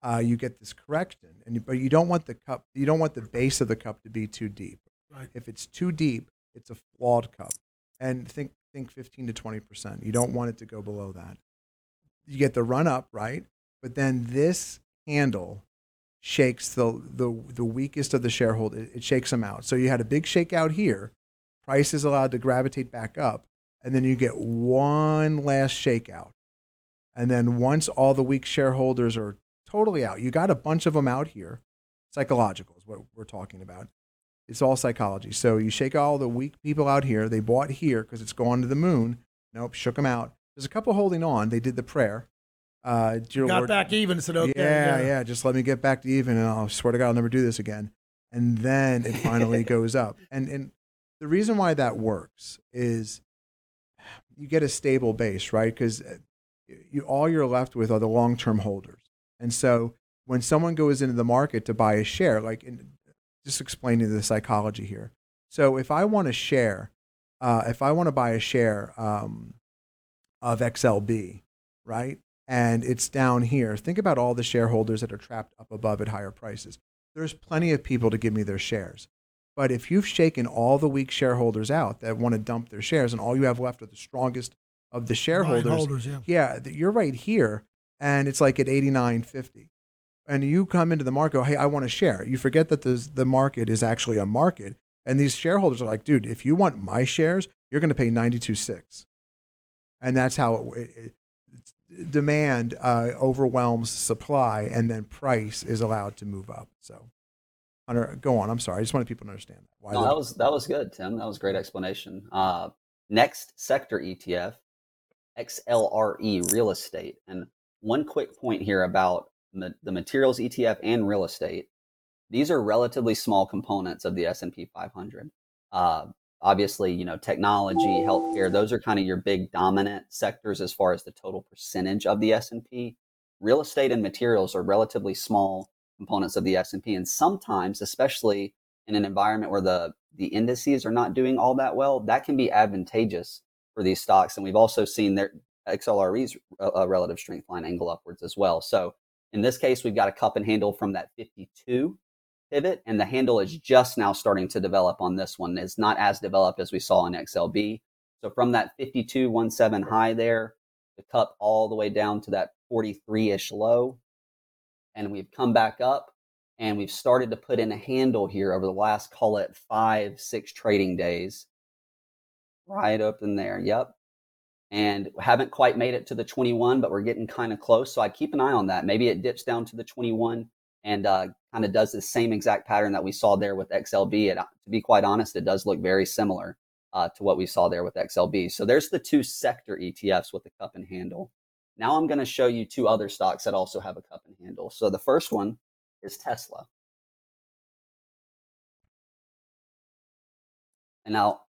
uh, 0.03 0.19
you 0.25 0.37
get 0.37 0.59
this 0.61 0.73
correction. 0.73 1.31
And 1.47 1.55
you- 1.57 1.61
but 1.61 1.79
you 1.79 1.89
don't 1.89 2.09
want 2.09 2.27
the 2.27 2.35
cup. 2.35 2.67
You 2.75 2.87
don't 2.87 2.99
want 2.99 3.15
the 3.15 3.23
base 3.23 3.61
of 3.61 3.69
the 3.69 3.77
cup 3.77 4.03
to 4.03 4.11
be 4.11 4.27
too 4.27 4.49
deep. 4.49 4.79
Right. 5.11 5.29
If 5.35 5.49
it's 5.49 5.67
too 5.67 5.91
deep, 5.93 6.31
it's 6.55 6.71
a 6.71 6.77
flawed 6.97 7.33
cup. 7.37 7.53
And 8.01 8.29
think 8.29 8.53
think 8.73 8.91
15 8.91 9.27
to 9.27 9.33
20 9.33 9.61
percent. 9.61 10.03
You 10.05 10.13
don't 10.13 10.33
want 10.33 10.49
it 10.51 10.59
to 10.59 10.67
go 10.67 10.81
below 10.81 11.13
that. 11.13 11.37
You 12.27 12.39
get 12.39 12.55
the 12.55 12.63
run 12.63 12.87
up 12.87 13.09
right, 13.13 13.45
but 13.83 13.95
then 13.97 14.27
this 14.31 14.81
handle 15.07 15.65
shakes 16.25 16.73
the 16.73 17.03
the 17.15 17.37
the 17.49 17.65
weakest 17.65 18.15
of 18.15 18.23
the 18.23 18.31
shareholder. 18.31 18.89
It, 18.95 19.03
shakes 19.05 19.31
them 19.31 19.45
out. 19.45 19.65
So 19.65 19.77
you 19.77 19.89
had 19.89 20.01
a 20.01 20.05
big 20.05 20.25
shakeout 20.25 20.71
here. 20.71 21.13
Price 21.65 21.93
is 21.93 22.05
allowed 22.05 22.31
to 22.31 22.39
gravitate 22.39 22.91
back 22.91 23.19
up, 23.19 23.45
and 23.83 23.95
then 23.95 24.05
you 24.05 24.17
get 24.17 24.39
one 24.39 25.45
last 25.45 25.75
shakeout. 25.75 26.31
And 27.15 27.31
then 27.31 27.59
once 27.59 27.89
all 27.89 28.15
the 28.15 28.23
weak 28.23 28.47
shareholders 28.47 29.17
are 29.17 29.37
totally 29.69 30.05
out, 30.05 30.21
you 30.21 30.31
got 30.31 30.49
a 30.49 30.55
bunch 30.55 30.87
of 30.87 30.95
them 30.95 31.09
out 31.09 31.29
here. 31.29 31.61
Psychological 32.11 32.77
is 32.77 32.87
what 32.87 33.01
we're 33.15 33.25
talking 33.25 33.61
about. 33.61 33.89
It's 34.49 34.63
all 34.63 34.77
psychology. 34.77 35.33
So 35.33 35.57
you 35.57 35.71
shake 35.71 35.95
all 35.95 36.19
the 36.19 36.29
weak 36.29 36.61
people 36.63 36.89
out 36.89 37.05
here. 37.05 37.29
They 37.29 37.41
bought 37.41 37.71
here 37.71 38.03
because 38.03 38.23
it's 38.23 38.33
going 38.33 38.61
to 38.63 38.69
the 38.69 38.75
moon. 38.75 39.19
Nope, 39.53 39.75
shook 39.75 39.97
them 39.97 40.07
out. 40.07 40.35
There's 40.55 40.67
a 40.67 40.71
couple 40.71 40.93
holding 40.93 41.25
on. 41.25 41.49
They 41.49 41.61
did 41.61 41.77
the 41.77 41.83
prayer. 41.83 42.29
Uh, 42.85 43.19
dear 43.19 43.47
Got 43.47 43.57
Lord, 43.59 43.69
back 43.69 43.93
even 43.93 44.21
said, 44.21 44.37
okay. 44.37 44.53
yeah, 44.57 45.01
yeah. 45.01 45.23
Just 45.23 45.45
let 45.45 45.55
me 45.55 45.63
get 45.63 45.81
back 45.81 46.03
to 46.03 46.09
even, 46.09 46.37
and 46.37 46.47
I'll 46.47 46.69
swear 46.69 46.93
to 46.93 46.99
God, 46.99 47.09
I'll 47.09 47.15
never 47.15 47.29
do 47.29 47.43
this 47.43 47.59
again. 47.59 47.93
and 48.33 48.59
then 48.59 49.05
it 49.05 49.13
finally 49.19 49.63
goes 49.77 49.95
up. 49.95 50.19
And 50.31 50.49
and 50.49 50.73
the 51.21 51.29
reason 51.29 51.57
why 51.57 51.75
that 51.75 51.97
works 51.97 52.59
is 52.73 53.21
you 54.37 54.49
get 54.49 54.63
a 54.63 54.69
stable 54.69 55.13
base, 55.13 55.53
right? 55.53 55.73
Because 55.73 56.03
you 56.91 57.03
all 57.03 57.29
you're 57.29 57.47
left 57.47 57.77
with 57.77 57.91
are 57.93 58.01
the 58.01 58.09
long 58.09 58.37
term 58.37 58.61
holders. 58.61 59.03
And 59.39 59.53
so 59.53 59.95
when 60.27 60.41
someone 60.43 60.75
goes 60.75 61.03
into 61.03 61.15
the 61.15 61.25
market 61.25 61.65
to 61.67 61.75
buy 61.75 61.95
a 61.95 62.05
share, 62.05 62.41
like 62.41 62.65
in, 62.65 62.93
just 63.45 63.61
explaining 63.61 64.13
the 64.13 64.23
psychology 64.23 64.87
here. 64.87 65.13
So 65.51 65.77
if 65.77 65.91
I 65.91 66.05
want 66.05 66.29
a 66.29 66.33
share, 66.33 66.91
uh, 67.41 67.65
if 67.67 67.83
I 67.83 67.93
want 67.93 68.07
to 68.07 68.13
buy 68.13 68.31
a 68.31 68.39
share 68.41 68.95
um, 68.97 69.55
of 70.41 70.61
XLB, 70.61 71.43
right, 71.85 72.19
and 72.53 72.85
it's 72.85 73.09
down 73.09 73.41
here, 73.41 73.79
think 73.79 73.97
about 73.97 74.19
all 74.19 74.35
the 74.35 74.43
shareholders 74.43 75.01
that 75.01 75.11
are 75.11 75.17
trapped 75.17 75.55
up 75.59 75.73
above 75.73 76.03
at 76.03 76.09
higher 76.09 76.31
prices. 76.31 76.79
There's 77.15 77.33
plenty 77.33 77.73
of 77.73 77.83
people 77.83 78.11
to 78.11 78.19
give 78.19 78.35
me 78.35 78.43
their 78.43 78.59
shares. 78.59 79.09
But 79.57 79.71
if 79.71 79.91
you've 79.91 80.07
shaken 80.07 80.47
all 80.47 80.77
the 80.77 80.89
weak 80.89 81.11
shareholders 81.11 81.71
out 81.71 82.01
that 82.01 82.19
want 82.19 82.35
to 82.35 82.39
dump 82.39 82.69
their 82.69 82.83
shares, 82.83 83.13
and 83.13 83.21
all 83.23 83.35
you 83.35 83.45
have 83.45 83.59
left 83.59 83.81
are 83.81 83.87
the 83.87 83.97
strongest 83.97 84.55
of 84.91 85.07
the 85.07 85.15
shareholders, 85.15 85.73
holders, 85.73 86.07
yeah. 86.07 86.19
yeah, 86.27 86.59
you're 86.67 86.91
right 86.91 87.15
here, 87.15 87.65
and 87.99 88.29
it's 88.29 88.41
like 88.41 88.61
at 88.61 88.67
89.50 88.67 89.69
and 90.27 90.45
you 90.45 90.67
come 90.67 90.93
into 90.93 91.05
the 91.05 91.11
market, 91.11 91.39
oh, 91.39 91.45
hey, 91.45 91.57
I 91.57 91.67
want 91.67 91.85
to 91.85 91.89
share. 91.89 92.25
You 92.27 92.37
forget 92.37 92.69
that 92.69 92.83
the 92.83 93.09
the 93.15 93.25
market 93.25 93.71
is 93.71 93.83
actually 93.83 94.19
a 94.19 94.27
market, 94.27 94.77
and 95.07 95.19
these 95.19 95.35
shareholders 95.35 95.83
are 95.83 95.87
like, 95.87 96.05
dude, 96.05 96.27
if 96.27 96.45
you 96.47 96.55
want 96.55 96.83
my 96.83 97.05
shares, 97.05 97.49
you're 97.71 97.81
going 97.81 97.89
to 97.89 97.95
pay 97.95 98.11
92.6, 98.11 99.07
and 100.01 100.17
that's 100.17 100.37
how 100.37 100.73
it, 100.77 100.79
it, 100.79 100.91
it, 100.97 101.15
demand 102.11 102.75
uh, 102.81 103.11
overwhelms 103.21 103.91
supply, 103.91 104.63
and 104.63 104.91
then 104.91 105.05
price 105.05 105.63
is 105.63 105.81
allowed 105.81 106.17
to 106.19 106.27
move 106.27 106.51
up. 106.51 106.69
So, 106.81 107.11
Hunter, 107.87 108.19
go 108.21 108.39
on. 108.39 108.51
I'm 108.51 108.59
sorry, 108.59 108.79
I 108.79 108.83
just 108.83 108.95
wanted 108.95 109.09
people 109.09 109.27
to 109.27 109.31
understand 109.31 109.61
that. 109.61 109.77
Why 109.81 109.93
No, 109.93 110.05
that 110.05 110.17
was 110.17 110.35
that 110.35 110.53
was 110.53 110.67
good, 110.67 110.93
Tim. 110.93 111.19
That 111.19 111.27
was 111.27 111.37
a 111.37 111.41
great 111.41 111.57
explanation. 111.57 112.27
Uh, 112.33 112.71
next 113.11 113.53
sector 113.57 113.99
ETF, 113.99 114.55
XLRE 115.39 116.53
real 116.53 116.71
estate. 116.71 117.17
And 117.29 117.47
one 117.81 118.05
quick 118.05 118.39
point 118.39 118.63
here 118.63 118.83
about 118.83 119.31
ma- 119.53 119.69
the 119.83 119.93
materials 119.93 120.39
ETF 120.39 120.79
and 120.83 121.07
real 121.07 121.25
estate. 121.25 121.69
These 122.31 122.51
are 122.51 122.63
relatively 122.63 123.15
small 123.15 123.47
components 123.47 124.07
of 124.07 124.15
the 124.15 124.25
S&P 124.25 124.65
500. 124.65 125.31
Uh, 125.71 126.07
obviously, 126.43 126.93
you 126.93 127.05
know, 127.05 127.17
technology, 127.17 127.79
healthcare, 127.81 128.51
those 128.51 128.73
are 128.73 128.81
kind 128.81 128.99
of 128.99 129.07
your 129.07 129.17
big 129.17 129.51
dominant 129.53 130.05
sectors 130.09 130.61
as 130.61 130.73
far 130.73 130.93
as 130.93 131.05
the 131.05 131.13
total 131.13 131.43
percentage 131.43 132.05
of 132.05 132.21
the 132.21 132.33
S&P. 132.33 132.97
Real 133.41 133.61
estate 133.61 133.93
and 133.93 134.03
materials 134.03 134.55
are 134.55 134.63
relatively 134.63 135.15
small 135.15 135.71
components 135.97 136.37
of 136.37 136.45
the 136.45 136.57
S&P 136.57 136.95
and 136.95 137.07
sometimes, 137.07 137.81
especially 137.81 138.55
in 138.87 138.97
an 138.97 139.05
environment 139.05 139.51
where 139.51 139.61
the 139.61 139.95
the 140.15 140.27
indices 140.27 140.85
are 140.85 140.93
not 140.93 141.15
doing 141.15 141.39
all 141.39 141.55
that 141.55 141.75
well, 141.75 142.01
that 142.01 142.25
can 142.25 142.37
be 142.37 142.51
advantageous 142.51 143.43
for 143.75 143.83
these 143.83 144.01
stocks. 144.01 144.37
And 144.37 144.45
we've 144.45 144.57
also 144.57 144.85
seen 144.85 145.15
their 145.15 145.33
XLRE's 145.67 146.37
uh, 146.61 146.71
uh, 146.77 146.87
relative 146.87 147.19
strength 147.19 147.49
line 147.49 147.65
angle 147.65 147.89
upwards 147.89 148.23
as 148.23 148.37
well. 148.37 148.61
So 148.61 148.95
in 149.33 149.41
this 149.41 149.57
case, 149.57 149.85
we've 149.85 149.95
got 149.95 150.09
a 150.09 150.13
cup 150.13 150.37
and 150.37 150.45
handle 150.45 150.73
from 150.73 150.93
that 150.93 151.11
52 151.17 151.99
pivot, 152.53 152.83
and 152.87 153.01
the 153.01 153.05
handle 153.05 153.41
is 153.41 153.57
just 153.57 153.97
now 153.97 154.13
starting 154.13 154.47
to 154.49 154.61
develop 154.61 155.01
on 155.01 155.17
this 155.17 155.39
one. 155.39 155.57
It's 155.57 155.79
not 155.79 155.99
as 155.99 156.21
developed 156.21 156.61
as 156.61 156.71
we 156.71 156.79
saw 156.79 157.07
in 157.07 157.15
XLB. 157.15 157.81
So 158.23 158.31
from 158.31 158.53
that 158.53 158.73
52.17 158.79 159.89
high 159.89 160.13
there, 160.13 160.55
the 160.97 161.05
cup 161.11 161.35
all 161.41 161.69
the 161.69 161.75
way 161.75 161.89
down 161.89 162.21
to 162.23 162.31
that 162.33 162.51
43-ish 162.71 163.51
low, 163.53 163.99
and 164.95 165.11
we've 165.11 165.31
come 165.35 165.53
back 165.53 165.81
up 165.81 166.13
and 166.59 166.77
we've 166.77 166.91
started 166.91 167.31
to 167.31 167.37
put 167.37 167.59
in 167.59 167.73
a 167.73 167.77
handle 167.77 168.27
here 168.27 168.53
over 168.53 168.67
the 168.67 168.73
last 168.73 169.11
call 169.11 169.39
it 169.39 169.57
five 169.69 170.21
six 170.21 170.53
trading 170.53 170.97
days 170.97 171.47
right 172.67 173.01
up 173.01 173.19
in 173.23 173.37
there 173.37 173.59
yep 173.59 173.95
and 174.71 175.09
haven't 175.19 175.51
quite 175.51 175.77
made 175.77 175.95
it 175.95 176.07
to 176.07 176.15
the 176.15 176.25
21 176.25 176.81
but 176.81 176.91
we're 176.91 177.01
getting 177.01 177.27
kind 177.27 177.53
of 177.53 177.61
close 177.61 177.93
so 177.93 178.01
i 178.01 178.09
keep 178.09 178.33
an 178.35 178.41
eye 178.41 178.53
on 178.53 178.67
that 178.67 178.85
maybe 178.85 179.09
it 179.09 179.23
dips 179.23 179.43
down 179.43 179.65
to 179.65 179.77
the 179.77 179.85
21 179.85 180.47
and 180.85 181.07
uh, 181.07 181.27
kind 181.53 181.65
of 181.65 181.73
does 181.73 181.93
the 181.93 182.01
same 182.01 182.33
exact 182.33 182.67
pattern 182.67 182.93
that 182.93 183.05
we 183.05 183.13
saw 183.13 183.37
there 183.37 183.55
with 183.55 183.69
xlb 183.71 184.31
and 184.31 184.41
to 184.41 184.71
be 184.71 184.81
quite 184.81 185.05
honest 185.05 185.37
it 185.37 185.45
does 185.45 185.67
look 185.67 185.81
very 185.81 186.07
similar 186.07 186.57
uh, 186.95 187.09
to 187.09 187.23
what 187.23 187.39
we 187.39 187.47
saw 187.47 187.69
there 187.69 187.85
with 187.85 187.95
xlb 187.95 188.51
so 188.51 188.65
there's 188.65 188.89
the 188.91 188.99
two 188.99 189.23
sector 189.23 189.79
etfs 189.81 190.33
with 190.33 190.45
the 190.45 190.51
cup 190.61 190.73
and 190.75 190.87
handle 190.87 191.31
now 191.77 191.97
i'm 191.97 192.07
going 192.07 192.19
to 192.19 192.25
show 192.25 192.47
you 192.47 192.65
two 192.65 192.89
other 192.89 193.09
stocks 193.09 193.45
that 193.45 193.55
also 193.55 193.81
have 193.81 193.97
a 193.97 194.03
cup 194.03 194.23
and 194.27 194.37
handle 194.45 194.71
so 194.71 194.91
the 194.91 194.99
first 194.99 195.33
one 195.33 195.57
is 196.03 196.17
Tesla. 196.17 196.67
And 201.05 201.15
now 201.15 201.43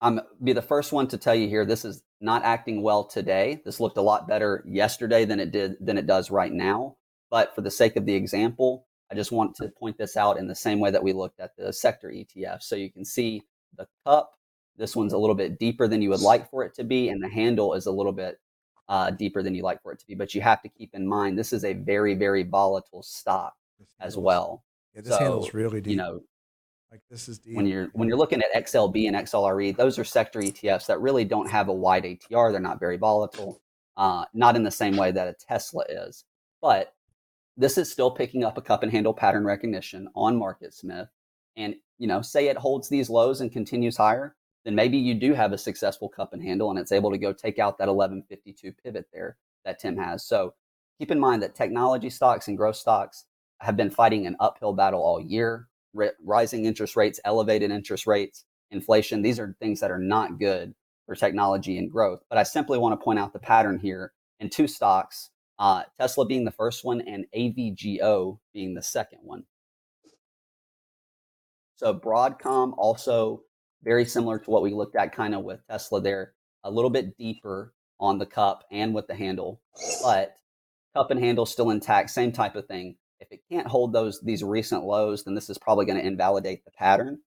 I'm 0.00 0.20
be 0.42 0.52
the 0.52 0.62
first 0.62 0.92
one 0.92 1.08
to 1.08 1.18
tell 1.18 1.34
you 1.34 1.48
here 1.48 1.64
this 1.64 1.84
is 1.84 2.02
not 2.20 2.44
acting 2.44 2.82
well 2.82 3.04
today. 3.04 3.62
This 3.64 3.80
looked 3.80 3.96
a 3.96 4.02
lot 4.02 4.28
better 4.28 4.64
yesterday 4.66 5.24
than 5.24 5.40
it 5.40 5.50
did 5.50 5.76
than 5.80 5.98
it 5.98 6.06
does 6.06 6.30
right 6.30 6.52
now. 6.52 6.96
But 7.30 7.54
for 7.54 7.62
the 7.62 7.70
sake 7.70 7.96
of 7.96 8.06
the 8.06 8.14
example, 8.14 8.86
I 9.12 9.14
just 9.14 9.30
want 9.30 9.54
to 9.56 9.68
point 9.68 9.98
this 9.98 10.16
out 10.16 10.38
in 10.38 10.46
the 10.46 10.54
same 10.54 10.80
way 10.80 10.90
that 10.90 11.02
we 11.02 11.12
looked 11.12 11.38
at 11.38 11.54
the 11.56 11.70
sector 11.70 12.08
ETF. 12.08 12.62
So 12.62 12.76
you 12.76 12.90
can 12.90 13.04
see 13.04 13.42
the 13.76 13.86
cup. 14.06 14.32
This 14.78 14.96
one's 14.96 15.12
a 15.12 15.18
little 15.18 15.34
bit 15.34 15.58
deeper 15.58 15.86
than 15.86 16.00
you 16.00 16.08
would 16.08 16.22
like 16.22 16.48
for 16.48 16.64
it 16.64 16.74
to 16.76 16.84
be, 16.84 17.10
and 17.10 17.22
the 17.22 17.28
handle 17.28 17.74
is 17.74 17.84
a 17.84 17.92
little 17.92 18.12
bit 18.12 18.40
uh, 18.88 19.10
deeper 19.10 19.42
than 19.42 19.54
you 19.54 19.62
like 19.62 19.82
for 19.82 19.92
it 19.92 19.98
to 19.98 20.06
be. 20.06 20.14
But 20.14 20.34
you 20.34 20.40
have 20.40 20.62
to 20.62 20.68
keep 20.70 20.94
in 20.94 21.06
mind 21.06 21.38
this 21.38 21.52
is 21.52 21.62
a 21.62 21.74
very, 21.74 22.14
very 22.14 22.42
volatile 22.42 23.02
stock 23.02 23.52
as 24.00 24.16
well. 24.16 24.64
Yeah, 24.94 25.02
this 25.02 25.18
handle's 25.18 25.52
really 25.52 25.82
deep. 25.82 25.90
You 25.90 25.96
know, 25.98 26.20
like 26.90 27.02
this 27.10 27.28
is 27.28 27.38
deep. 27.38 27.54
when 27.54 27.66
you're 27.66 27.88
when 27.92 28.08
you're 28.08 28.16
looking 28.16 28.40
at 28.40 28.64
XLB 28.64 29.08
and 29.08 29.16
XLRE, 29.16 29.76
those 29.76 29.98
are 29.98 30.04
sector 30.04 30.40
ETFs 30.40 30.86
that 30.86 31.02
really 31.02 31.26
don't 31.26 31.50
have 31.50 31.68
a 31.68 31.74
wide 31.74 32.04
ATR. 32.04 32.50
They're 32.50 32.60
not 32.60 32.80
very 32.80 32.96
volatile, 32.96 33.60
uh, 33.98 34.24
not 34.32 34.56
in 34.56 34.62
the 34.62 34.70
same 34.70 34.96
way 34.96 35.12
that 35.12 35.28
a 35.28 35.34
Tesla 35.34 35.84
is. 35.90 36.24
But 36.62 36.94
this 37.56 37.78
is 37.78 37.90
still 37.90 38.10
picking 38.10 38.44
up 38.44 38.56
a 38.58 38.62
cup 38.62 38.82
and 38.82 38.92
handle 38.92 39.14
pattern 39.14 39.44
recognition 39.44 40.08
on 40.14 40.38
MarketSmith. 40.38 41.08
And 41.56 41.76
you 41.98 42.06
know, 42.06 42.22
say 42.22 42.48
it 42.48 42.56
holds 42.56 42.88
these 42.88 43.10
lows 43.10 43.40
and 43.40 43.52
continues 43.52 43.96
higher, 43.96 44.34
then 44.64 44.74
maybe 44.74 44.96
you 44.96 45.14
do 45.14 45.34
have 45.34 45.52
a 45.52 45.58
successful 45.58 46.08
cup 46.08 46.32
and 46.32 46.42
handle, 46.42 46.70
and 46.70 46.78
it's 46.78 46.92
able 46.92 47.10
to 47.10 47.18
go 47.18 47.32
take 47.32 47.58
out 47.58 47.78
that 47.78 47.88
1152 47.88 48.72
pivot 48.82 49.06
there 49.12 49.36
that 49.64 49.78
Tim 49.78 49.96
has. 49.96 50.24
So 50.24 50.54
keep 50.98 51.10
in 51.10 51.20
mind 51.20 51.42
that 51.42 51.54
technology 51.54 52.10
stocks 52.10 52.48
and 52.48 52.56
growth 52.56 52.76
stocks 52.76 53.24
have 53.60 53.76
been 53.76 53.90
fighting 53.90 54.26
an 54.26 54.36
uphill 54.40 54.72
battle 54.72 55.02
all 55.02 55.20
year. 55.20 55.68
Ri 55.94 56.10
rising 56.24 56.64
interest 56.64 56.96
rates, 56.96 57.20
elevated 57.24 57.70
interest 57.70 58.06
rates, 58.06 58.44
inflation, 58.70 59.22
these 59.22 59.38
are 59.38 59.54
things 59.60 59.80
that 59.80 59.90
are 59.90 59.98
not 59.98 60.38
good 60.38 60.74
for 61.06 61.14
technology 61.14 61.76
and 61.78 61.90
growth. 61.90 62.22
But 62.30 62.38
I 62.38 62.44
simply 62.44 62.78
want 62.78 62.98
to 62.98 63.04
point 63.04 63.18
out 63.18 63.32
the 63.32 63.38
pattern 63.38 63.78
here 63.78 64.12
in 64.40 64.48
two 64.48 64.66
stocks, 64.66 65.30
uh, 65.62 65.84
Tesla 65.96 66.26
being 66.26 66.44
the 66.44 66.50
first 66.50 66.84
one 66.84 67.00
and 67.02 67.24
AVGO 67.36 68.36
being 68.52 68.74
the 68.74 68.82
second 68.82 69.20
one. 69.22 69.44
So 71.76 71.94
Broadcom 71.94 72.74
also 72.76 73.42
very 73.84 74.04
similar 74.04 74.40
to 74.40 74.50
what 74.50 74.62
we 74.64 74.74
looked 74.74 74.96
at 74.96 75.14
kind 75.14 75.36
of 75.36 75.44
with 75.44 75.64
Tesla 75.70 76.00
there, 76.00 76.32
a 76.64 76.70
little 76.70 76.90
bit 76.90 77.16
deeper 77.16 77.74
on 78.00 78.18
the 78.18 78.26
cup 78.26 78.64
and 78.72 78.92
with 78.92 79.06
the 79.06 79.14
handle, 79.14 79.60
but 80.02 80.34
cup 80.96 81.12
and 81.12 81.20
handle 81.20 81.46
still 81.46 81.70
intact, 81.70 82.10
same 82.10 82.32
type 82.32 82.56
of 82.56 82.66
thing. 82.66 82.96
If 83.20 83.30
it 83.30 83.42
can't 83.48 83.68
hold 83.68 83.92
those 83.92 84.20
these 84.20 84.42
recent 84.42 84.82
lows, 84.82 85.22
then 85.22 85.36
this 85.36 85.48
is 85.48 85.58
probably 85.58 85.86
going 85.86 86.00
to 86.00 86.06
invalidate 86.06 86.64
the 86.64 86.72
pattern. 86.72 87.20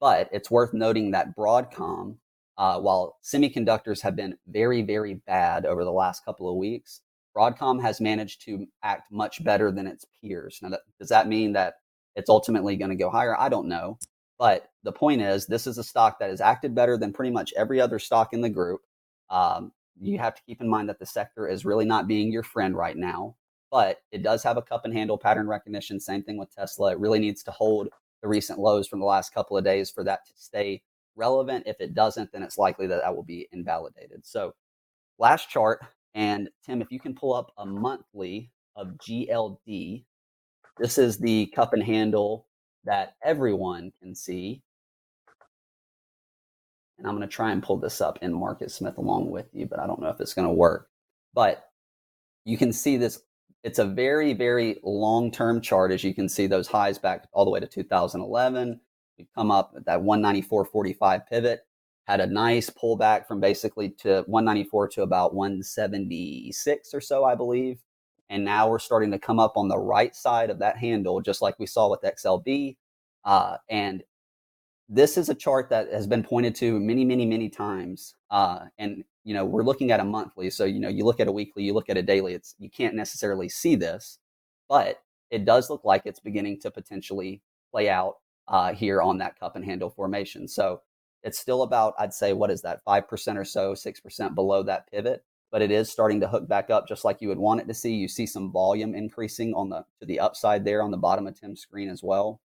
But 0.00 0.28
it's 0.32 0.50
worth 0.50 0.74
noting 0.74 1.12
that 1.12 1.36
Broadcom, 1.36 2.16
uh, 2.58 2.80
while 2.80 3.16
semiconductors 3.22 4.00
have 4.02 4.16
been 4.16 4.38
very, 4.48 4.82
very 4.82 5.14
bad 5.14 5.64
over 5.64 5.84
the 5.84 5.92
last 5.92 6.24
couple 6.24 6.50
of 6.50 6.56
weeks, 6.56 7.02
Broadcom 7.36 7.80
has 7.82 8.00
managed 8.00 8.42
to 8.46 8.66
act 8.82 9.12
much 9.12 9.44
better 9.44 9.70
than 9.70 9.86
its 9.86 10.06
peers. 10.20 10.58
Now, 10.62 10.70
that, 10.70 10.80
does 10.98 11.08
that 11.10 11.28
mean 11.28 11.52
that 11.52 11.74
it's 12.14 12.30
ultimately 12.30 12.76
going 12.76 12.90
to 12.90 12.96
go 12.96 13.10
higher? 13.10 13.38
I 13.38 13.48
don't 13.48 13.68
know. 13.68 13.98
But 14.38 14.70
the 14.82 14.92
point 14.92 15.22
is, 15.22 15.46
this 15.46 15.66
is 15.66 15.78
a 15.78 15.84
stock 15.84 16.18
that 16.18 16.30
has 16.30 16.40
acted 16.40 16.74
better 16.74 16.96
than 16.96 17.12
pretty 17.12 17.30
much 17.30 17.52
every 17.56 17.80
other 17.80 17.98
stock 17.98 18.32
in 18.32 18.40
the 18.40 18.50
group. 18.50 18.82
Um, 19.30 19.72
you 20.00 20.18
have 20.18 20.34
to 20.34 20.42
keep 20.42 20.60
in 20.60 20.68
mind 20.68 20.88
that 20.88 20.98
the 20.98 21.06
sector 21.06 21.48
is 21.48 21.64
really 21.64 21.84
not 21.84 22.06
being 22.06 22.30
your 22.30 22.42
friend 22.42 22.76
right 22.76 22.96
now, 22.96 23.36
but 23.70 23.98
it 24.12 24.22
does 24.22 24.42
have 24.42 24.56
a 24.56 24.62
cup 24.62 24.84
and 24.84 24.92
handle 24.92 25.18
pattern 25.18 25.48
recognition. 25.48 25.98
Same 25.98 26.22
thing 26.22 26.38
with 26.38 26.54
Tesla. 26.54 26.92
It 26.92 27.00
really 27.00 27.18
needs 27.18 27.42
to 27.44 27.50
hold 27.50 27.88
the 28.22 28.28
recent 28.28 28.58
lows 28.58 28.86
from 28.86 29.00
the 29.00 29.06
last 29.06 29.32
couple 29.32 29.56
of 29.56 29.64
days 29.64 29.90
for 29.90 30.04
that 30.04 30.26
to 30.26 30.32
stay 30.36 30.82
relevant. 31.16 31.64
If 31.66 31.80
it 31.80 31.94
doesn't, 31.94 32.32
then 32.32 32.42
it's 32.42 32.58
likely 32.58 32.86
that 32.88 33.00
that 33.02 33.14
will 33.14 33.22
be 33.22 33.48
invalidated. 33.52 34.26
So, 34.26 34.54
last 35.18 35.48
chart. 35.48 35.80
And 36.16 36.48
Tim, 36.64 36.80
if 36.80 36.90
you 36.90 36.98
can 36.98 37.14
pull 37.14 37.34
up 37.34 37.52
a 37.58 37.66
monthly 37.66 38.50
of 38.74 38.96
GLD, 38.96 40.04
this 40.78 40.96
is 40.96 41.18
the 41.18 41.52
cup 41.54 41.74
and 41.74 41.82
handle 41.82 42.46
that 42.84 43.16
everyone 43.22 43.92
can 44.00 44.14
see. 44.14 44.62
And 46.96 47.06
I'm 47.06 47.14
going 47.14 47.28
to 47.28 47.32
try 47.32 47.52
and 47.52 47.62
pull 47.62 47.76
this 47.76 48.00
up 48.00 48.18
in 48.22 48.32
MarketSmith 48.32 48.96
along 48.96 49.30
with 49.30 49.46
you, 49.52 49.66
but 49.66 49.78
I 49.78 49.86
don't 49.86 50.00
know 50.00 50.08
if 50.08 50.18
it's 50.18 50.32
going 50.32 50.48
to 50.48 50.54
work. 50.54 50.88
But 51.34 51.68
you 52.46 52.56
can 52.56 52.72
see 52.72 52.96
this. 52.96 53.20
it's 53.62 53.78
a 53.78 53.84
very, 53.84 54.32
very 54.32 54.80
long 54.82 55.30
term 55.30 55.60
chart. 55.60 55.92
As 55.92 56.02
you 56.02 56.14
can 56.14 56.30
see, 56.30 56.46
those 56.46 56.66
highs 56.66 56.98
back 56.98 57.28
all 57.32 57.44
the 57.44 57.50
way 57.50 57.60
to 57.60 57.66
2011. 57.66 58.80
We 59.18 59.28
come 59.34 59.50
up 59.50 59.74
at 59.76 59.84
that 59.84 60.00
194.45 60.00 61.26
pivot, 61.26 61.66
had 62.06 62.20
a 62.20 62.26
nice 62.26 62.70
pullback 62.70 63.26
from 63.26 63.40
basically 63.40 63.90
to 63.90 64.22
194 64.26 64.88
to 64.88 65.02
about 65.02 65.34
176 65.34 66.94
or 66.94 67.00
so, 67.00 67.24
I 67.24 67.34
believe. 67.34 67.80
And 68.28 68.44
now 68.44 68.68
we're 68.68 68.78
starting 68.78 69.10
to 69.12 69.18
come 69.18 69.38
up 69.38 69.56
on 69.56 69.68
the 69.68 69.78
right 69.78 70.14
side 70.14 70.50
of 70.50 70.58
that 70.60 70.76
handle, 70.76 71.20
just 71.20 71.42
like 71.42 71.58
we 71.58 71.66
saw 71.66 71.90
with 71.90 72.02
XLB. 72.02 72.76
Uh, 73.24 73.56
and 73.68 74.04
this 74.88 75.16
is 75.16 75.28
a 75.28 75.34
chart 75.34 75.68
that 75.70 75.92
has 75.92 76.06
been 76.06 76.22
pointed 76.22 76.54
to 76.56 76.78
many, 76.78 77.04
many, 77.04 77.26
many 77.26 77.48
times. 77.48 78.14
Uh, 78.30 78.66
and 78.78 79.04
you 79.24 79.34
know, 79.34 79.44
we're 79.44 79.64
looking 79.64 79.90
at 79.90 79.98
a 79.98 80.04
monthly. 80.04 80.48
So 80.50 80.64
you 80.64 80.78
know, 80.78 80.88
you 80.88 81.04
look 81.04 81.18
at 81.18 81.26
a 81.26 81.32
weekly, 81.32 81.64
you 81.64 81.74
look 81.74 81.90
at 81.90 81.96
a 81.96 82.02
daily. 82.02 82.34
It's 82.34 82.54
you 82.60 82.70
can't 82.70 82.94
necessarily 82.94 83.48
see 83.48 83.74
this, 83.74 84.18
but 84.68 85.00
it 85.30 85.44
does 85.44 85.70
look 85.70 85.84
like 85.84 86.02
it's 86.04 86.20
beginning 86.20 86.60
to 86.60 86.70
potentially 86.70 87.42
play 87.72 87.88
out 87.88 88.18
uh, 88.46 88.72
here 88.72 89.02
on 89.02 89.18
that 89.18 89.38
cup 89.38 89.56
and 89.56 89.64
handle 89.64 89.90
formation. 89.90 90.46
So 90.46 90.82
it's 91.26 91.38
still 91.38 91.62
about, 91.62 91.94
I'd 91.98 92.14
say, 92.14 92.32
what 92.32 92.50
is 92.50 92.62
that, 92.62 92.84
five 92.84 93.08
percent 93.08 93.36
or 93.36 93.44
so, 93.44 93.74
six 93.74 94.00
percent 94.00 94.34
below 94.34 94.62
that 94.62 94.90
pivot, 94.90 95.24
but 95.50 95.62
it 95.62 95.70
is 95.70 95.90
starting 95.90 96.20
to 96.20 96.28
hook 96.28 96.48
back 96.48 96.70
up, 96.70 96.86
just 96.88 97.04
like 97.04 97.20
you 97.20 97.28
would 97.28 97.38
want 97.38 97.60
it 97.60 97.68
to 97.68 97.74
see. 97.74 97.94
You 97.94 98.08
see 98.08 98.26
some 98.26 98.52
volume 98.52 98.94
increasing 98.94 99.52
on 99.54 99.68
the 99.68 99.84
to 100.00 100.06
the 100.06 100.20
upside 100.20 100.64
there 100.64 100.82
on 100.82 100.92
the 100.92 100.96
bottom 100.96 101.26
of 101.26 101.38
Tim's 101.38 101.60
screen 101.60 101.88
as 101.88 102.02
well. 102.02 102.40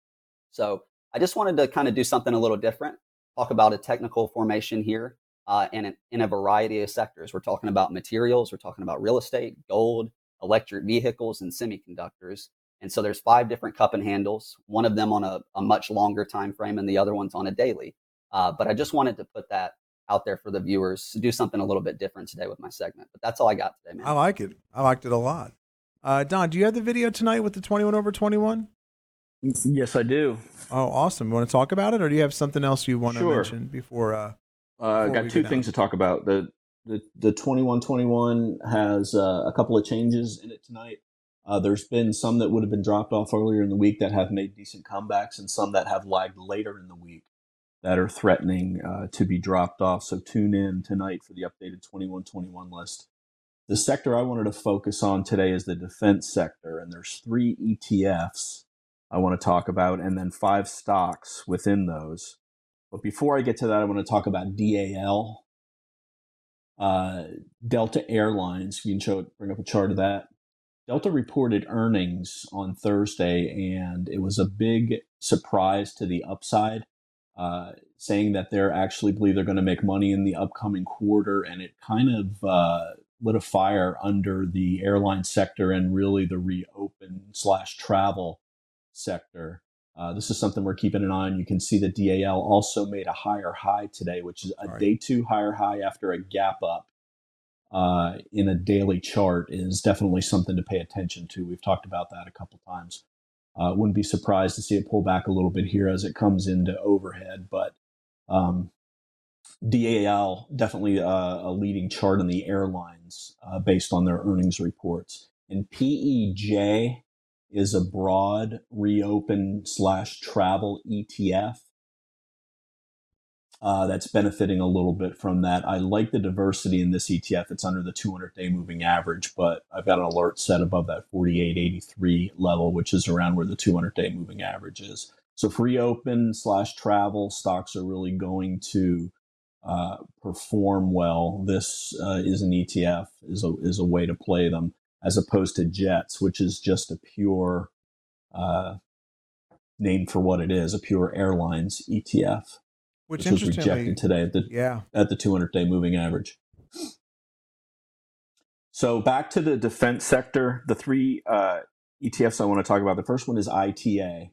So 0.50 0.84
I 1.14 1.18
just 1.18 1.36
wanted 1.36 1.56
to 1.56 1.68
kind 1.68 1.88
of 1.88 1.94
do 1.94 2.04
something 2.04 2.34
a 2.34 2.38
little 2.38 2.56
different, 2.56 2.96
talk 3.36 3.50
about 3.50 3.72
a 3.72 3.78
technical 3.78 4.28
formation 4.28 4.82
here 4.82 5.16
uh, 5.46 5.68
in, 5.72 5.94
in 6.12 6.20
a 6.20 6.26
variety 6.26 6.82
of 6.82 6.90
sectors. 6.90 7.32
We're 7.32 7.40
talking 7.40 7.70
about 7.70 7.92
materials, 7.92 8.52
we're 8.52 8.58
talking 8.58 8.82
about 8.82 9.02
real 9.02 9.18
estate, 9.18 9.56
gold, 9.68 10.10
electric 10.42 10.84
vehicles, 10.84 11.40
and 11.40 11.50
semiconductors. 11.50 12.48
And 12.82 12.92
so 12.92 13.00
there's 13.00 13.20
five 13.20 13.48
different 13.48 13.76
cup 13.76 13.94
and 13.94 14.04
handles, 14.04 14.56
one 14.66 14.84
of 14.84 14.96
them 14.96 15.12
on 15.12 15.24
a, 15.24 15.40
a 15.54 15.62
much 15.62 15.90
longer 15.90 16.26
time 16.26 16.52
frame 16.52 16.78
and 16.78 16.88
the 16.88 16.98
other 16.98 17.14
one's 17.14 17.34
on 17.34 17.46
a 17.46 17.50
daily. 17.50 17.94
Uh, 18.36 18.52
but 18.52 18.68
I 18.68 18.74
just 18.74 18.92
wanted 18.92 19.16
to 19.16 19.24
put 19.24 19.48
that 19.48 19.72
out 20.10 20.26
there 20.26 20.36
for 20.36 20.50
the 20.50 20.60
viewers 20.60 21.10
to 21.12 21.18
do 21.18 21.32
something 21.32 21.58
a 21.58 21.64
little 21.64 21.82
bit 21.82 21.98
different 21.98 22.28
today 22.28 22.46
with 22.46 22.60
my 22.60 22.68
segment. 22.68 23.08
But 23.12 23.22
that's 23.22 23.40
all 23.40 23.48
I 23.48 23.54
got 23.54 23.74
today, 23.82 23.96
man. 23.96 24.06
I 24.06 24.12
like 24.12 24.40
it. 24.40 24.52
I 24.74 24.82
liked 24.82 25.06
it 25.06 25.12
a 25.12 25.16
lot. 25.16 25.52
Uh, 26.04 26.22
Don, 26.22 26.50
do 26.50 26.58
you 26.58 26.66
have 26.66 26.74
the 26.74 26.82
video 26.82 27.08
tonight 27.08 27.40
with 27.40 27.54
the 27.54 27.62
21 27.62 27.94
over 27.94 28.12
21? 28.12 28.68
Yes, 29.64 29.96
I 29.96 30.02
do. 30.02 30.36
Oh, 30.70 30.88
awesome. 30.90 31.28
You 31.28 31.34
want 31.34 31.48
to 31.48 31.52
talk 31.52 31.72
about 31.72 31.94
it, 31.94 32.02
or 32.02 32.08
do 32.10 32.14
you 32.14 32.20
have 32.20 32.34
something 32.34 32.62
else 32.62 32.86
you 32.86 32.98
want 32.98 33.16
Sure. 33.16 33.30
to 33.30 33.36
mention 33.52 33.68
before? 33.68 34.14
Uh, 34.14 34.32
Uh, 34.78 34.84
I 34.84 35.06
Before 35.08 35.22
got 35.22 35.30
two 35.30 35.42
go 35.42 35.48
things 35.48 35.64
down. 35.66 35.72
to 35.72 35.76
talk 35.76 35.92
about. 35.94 36.26
The 36.26 36.48
the 36.84 37.00
the 37.16 37.32
twenty 37.32 37.62
one 37.62 37.80
twenty 37.80 38.04
one 38.04 38.58
has 38.70 39.14
uh, 39.14 39.44
a 39.46 39.52
couple 39.56 39.76
of 39.78 39.84
changes 39.86 40.38
in 40.44 40.50
it 40.50 40.62
tonight. 40.62 40.98
Uh, 41.46 41.58
there's 41.58 41.84
been 41.88 42.12
some 42.12 42.38
that 42.40 42.50
would 42.50 42.62
have 42.62 42.70
been 42.70 42.82
dropped 42.82 43.12
off 43.12 43.32
earlier 43.32 43.62
in 43.62 43.70
the 43.70 43.76
week 43.76 43.98
that 44.00 44.12
have 44.12 44.30
made 44.30 44.54
decent 44.54 44.84
comebacks, 44.84 45.38
and 45.38 45.50
some 45.50 45.72
that 45.72 45.86
have 45.88 46.04
lagged 46.06 46.36
later 46.36 46.78
in 46.78 46.88
the 46.88 46.94
week 46.94 47.24
that 47.86 48.00
are 48.00 48.08
threatening 48.08 48.80
uh, 48.84 49.06
to 49.12 49.24
be 49.24 49.38
dropped 49.38 49.80
off. 49.80 50.02
So 50.02 50.18
tune 50.18 50.54
in 50.54 50.82
tonight 50.82 51.20
for 51.24 51.34
the 51.34 51.42
updated 51.42 51.88
twenty 51.88 52.08
one 52.08 52.24
twenty 52.24 52.48
one 52.48 52.68
list. 52.68 53.06
The 53.68 53.76
sector 53.76 54.18
I 54.18 54.22
wanted 54.22 54.44
to 54.44 54.52
focus 54.52 55.04
on 55.04 55.22
today 55.22 55.52
is 55.52 55.66
the 55.66 55.76
defense 55.76 56.28
sector, 56.34 56.80
and 56.80 56.92
there's 56.92 57.22
three 57.24 57.56
ETFs 57.56 58.64
I 59.08 59.18
want 59.18 59.40
to 59.40 59.44
talk 59.44 59.68
about, 59.68 60.00
and 60.00 60.18
then 60.18 60.32
five 60.32 60.66
stocks 60.66 61.44
within 61.46 61.86
those. 61.86 62.38
But 62.90 63.02
before 63.02 63.38
I 63.38 63.42
get 63.42 63.56
to 63.58 63.68
that, 63.68 63.80
I 63.80 63.84
want 63.84 64.04
to 64.04 64.10
talk 64.10 64.26
about 64.26 64.56
DAL, 64.56 65.44
uh, 66.80 67.22
Delta 67.64 68.08
Airlines. 68.10 68.80
You 68.84 68.94
can 68.94 69.00
show 69.00 69.26
bring 69.38 69.52
up 69.52 69.60
a 69.60 69.64
chart 69.64 69.92
of 69.92 69.96
that. 69.98 70.24
Delta 70.88 71.08
reported 71.12 71.64
earnings 71.68 72.46
on 72.52 72.74
Thursday, 72.74 73.76
and 73.78 74.08
it 74.08 74.22
was 74.22 74.40
a 74.40 74.44
big 74.44 74.96
surprise 75.20 75.94
to 75.94 76.06
the 76.06 76.24
upside, 76.28 76.82
uh, 77.36 77.72
saying 77.98 78.32
that 78.32 78.50
they're 78.50 78.72
actually 78.72 79.12
believe 79.12 79.34
they're 79.34 79.44
going 79.44 79.56
to 79.56 79.62
make 79.62 79.84
money 79.84 80.12
in 80.12 80.24
the 80.24 80.34
upcoming 80.34 80.84
quarter, 80.84 81.42
and 81.42 81.60
it 81.62 81.74
kind 81.86 82.08
of 82.14 82.44
uh, 82.44 82.84
lit 83.22 83.36
a 83.36 83.40
fire 83.40 83.96
under 84.02 84.46
the 84.46 84.82
airline 84.82 85.24
sector 85.24 85.72
and 85.72 85.94
really 85.94 86.26
the 86.26 86.38
reopen 86.38 87.22
slash 87.32 87.76
travel 87.76 88.40
sector. 88.92 89.62
Uh, 89.96 90.12
this 90.12 90.30
is 90.30 90.38
something 90.38 90.62
we're 90.64 90.74
keeping 90.74 91.02
an 91.02 91.10
eye 91.10 91.26
on. 91.26 91.38
You 91.38 91.46
can 91.46 91.58
see 91.58 91.78
that 91.78 91.96
DAL 91.96 92.38
also 92.38 92.84
made 92.86 93.06
a 93.06 93.12
higher 93.12 93.52
high 93.52 93.88
today, 93.92 94.20
which 94.20 94.44
is 94.44 94.52
a 94.58 94.68
Right. 94.68 94.80
day 94.80 94.96
two 94.96 95.24
higher 95.24 95.52
high 95.52 95.80
after 95.80 96.12
a 96.12 96.22
gap 96.22 96.62
up 96.62 96.86
uh, 97.72 98.18
in 98.32 98.48
a 98.48 98.54
daily 98.54 99.00
chart 99.00 99.46
is 99.50 99.80
definitely 99.80 100.20
something 100.20 100.56
to 100.56 100.62
pay 100.62 100.78
attention 100.78 101.26
to. 101.28 101.46
We've 101.46 101.62
talked 101.62 101.86
about 101.86 102.10
that 102.10 102.26
a 102.26 102.30
couple 102.30 102.60
times. 102.66 103.04
Uh, 103.58 103.72
wouldn't 103.74 103.94
be 103.94 104.02
surprised 104.02 104.54
to 104.54 104.62
see 104.62 104.76
it 104.76 104.88
pull 104.88 105.02
back 105.02 105.26
a 105.26 105.32
little 105.32 105.50
bit 105.50 105.64
here 105.66 105.88
as 105.88 106.04
it 106.04 106.14
comes 106.14 106.46
into 106.46 106.78
overhead, 106.80 107.48
but 107.50 107.74
um, 108.28 108.70
DAL 109.66 110.48
definitely 110.54 111.00
uh, 111.00 111.40
a 111.40 111.52
leading 111.52 111.88
chart 111.88 112.20
in 112.20 112.26
the 112.26 112.46
airlines 112.46 113.36
uh, 113.46 113.58
based 113.58 113.92
on 113.92 114.04
their 114.04 114.18
earnings 114.18 114.60
reports. 114.60 115.28
And 115.48 115.70
PEJ 115.70 117.02
is 117.50 117.74
a 117.74 117.80
broad 117.80 118.60
reopen 118.70 119.62
slash 119.64 120.20
travel 120.20 120.80
ETF 120.90 121.58
uh, 123.62 123.86
that's 123.86 124.06
benefiting 124.06 124.60
a 124.60 124.66
little 124.66 124.92
bit 124.92 125.16
from 125.16 125.42
that. 125.42 125.66
I 125.66 125.78
like 125.78 126.10
the 126.10 126.18
diversity 126.18 126.80
in 126.80 126.90
this 126.90 127.10
ETF. 127.10 127.50
It's 127.50 127.64
under 127.64 127.82
the 127.82 127.92
200 127.92 128.34
day 128.34 128.48
moving 128.48 128.82
average, 128.82 129.34
but 129.34 129.62
I've 129.72 129.86
got 129.86 129.98
an 129.98 130.04
alert 130.04 130.38
set 130.38 130.60
above 130.60 130.86
that 130.88 131.04
4883 131.10 132.32
level, 132.36 132.72
which 132.72 132.92
is 132.92 133.08
around 133.08 133.36
where 133.36 133.46
the 133.46 133.56
200 133.56 133.94
day 133.94 134.10
moving 134.10 134.42
average 134.42 134.80
is. 134.80 135.12
So 135.34 135.50
free 135.50 135.78
open 135.78 136.32
slash 136.34 136.74
travel, 136.76 137.30
stocks 137.30 137.76
are 137.76 137.84
really 137.84 138.12
going 138.12 138.60
to 138.72 139.10
uh, 139.64 139.96
perform 140.22 140.92
well. 140.92 141.42
This 141.46 141.94
uh, 142.02 142.22
is 142.24 142.42
an 142.42 142.50
ETF, 142.50 143.06
is 143.28 143.42
a, 143.42 143.52
is 143.62 143.78
a 143.78 143.84
way 143.84 144.06
to 144.06 144.14
play 144.14 144.48
them 144.48 144.74
as 145.04 145.16
opposed 145.16 145.56
to 145.56 145.64
Jets, 145.64 146.20
which 146.20 146.40
is 146.40 146.60
just 146.60 146.90
a 146.90 146.96
pure 146.96 147.70
uh, 148.34 148.76
name 149.78 150.06
for 150.06 150.20
what 150.20 150.40
it 150.40 150.50
is, 150.50 150.74
a 150.74 150.78
pure 150.78 151.12
airlines 151.14 151.82
ETF, 151.90 152.58
which, 153.06 153.24
which 153.24 153.30
was 153.32 153.44
rejected 153.44 153.96
today 153.96 154.22
at 154.22 154.32
the 154.32 154.42
yeah, 154.50 154.82
at 154.94 155.08
the 155.08 155.16
200 155.16 155.52
day 155.52 155.64
moving 155.64 155.96
average. 155.96 156.38
So 158.70 159.00
back 159.00 159.30
to 159.30 159.40
the 159.40 159.56
defense 159.56 160.04
sector, 160.04 160.62
the 160.68 160.74
three 160.74 161.22
uh, 161.26 161.60
ETFs 162.04 162.40
I 162.40 162.44
want 162.44 162.64
to 162.64 162.68
talk 162.68 162.82
about. 162.82 162.96
The 162.96 163.04
first 163.04 163.26
one 163.26 163.38
is 163.38 163.48
ITA. 163.48 164.32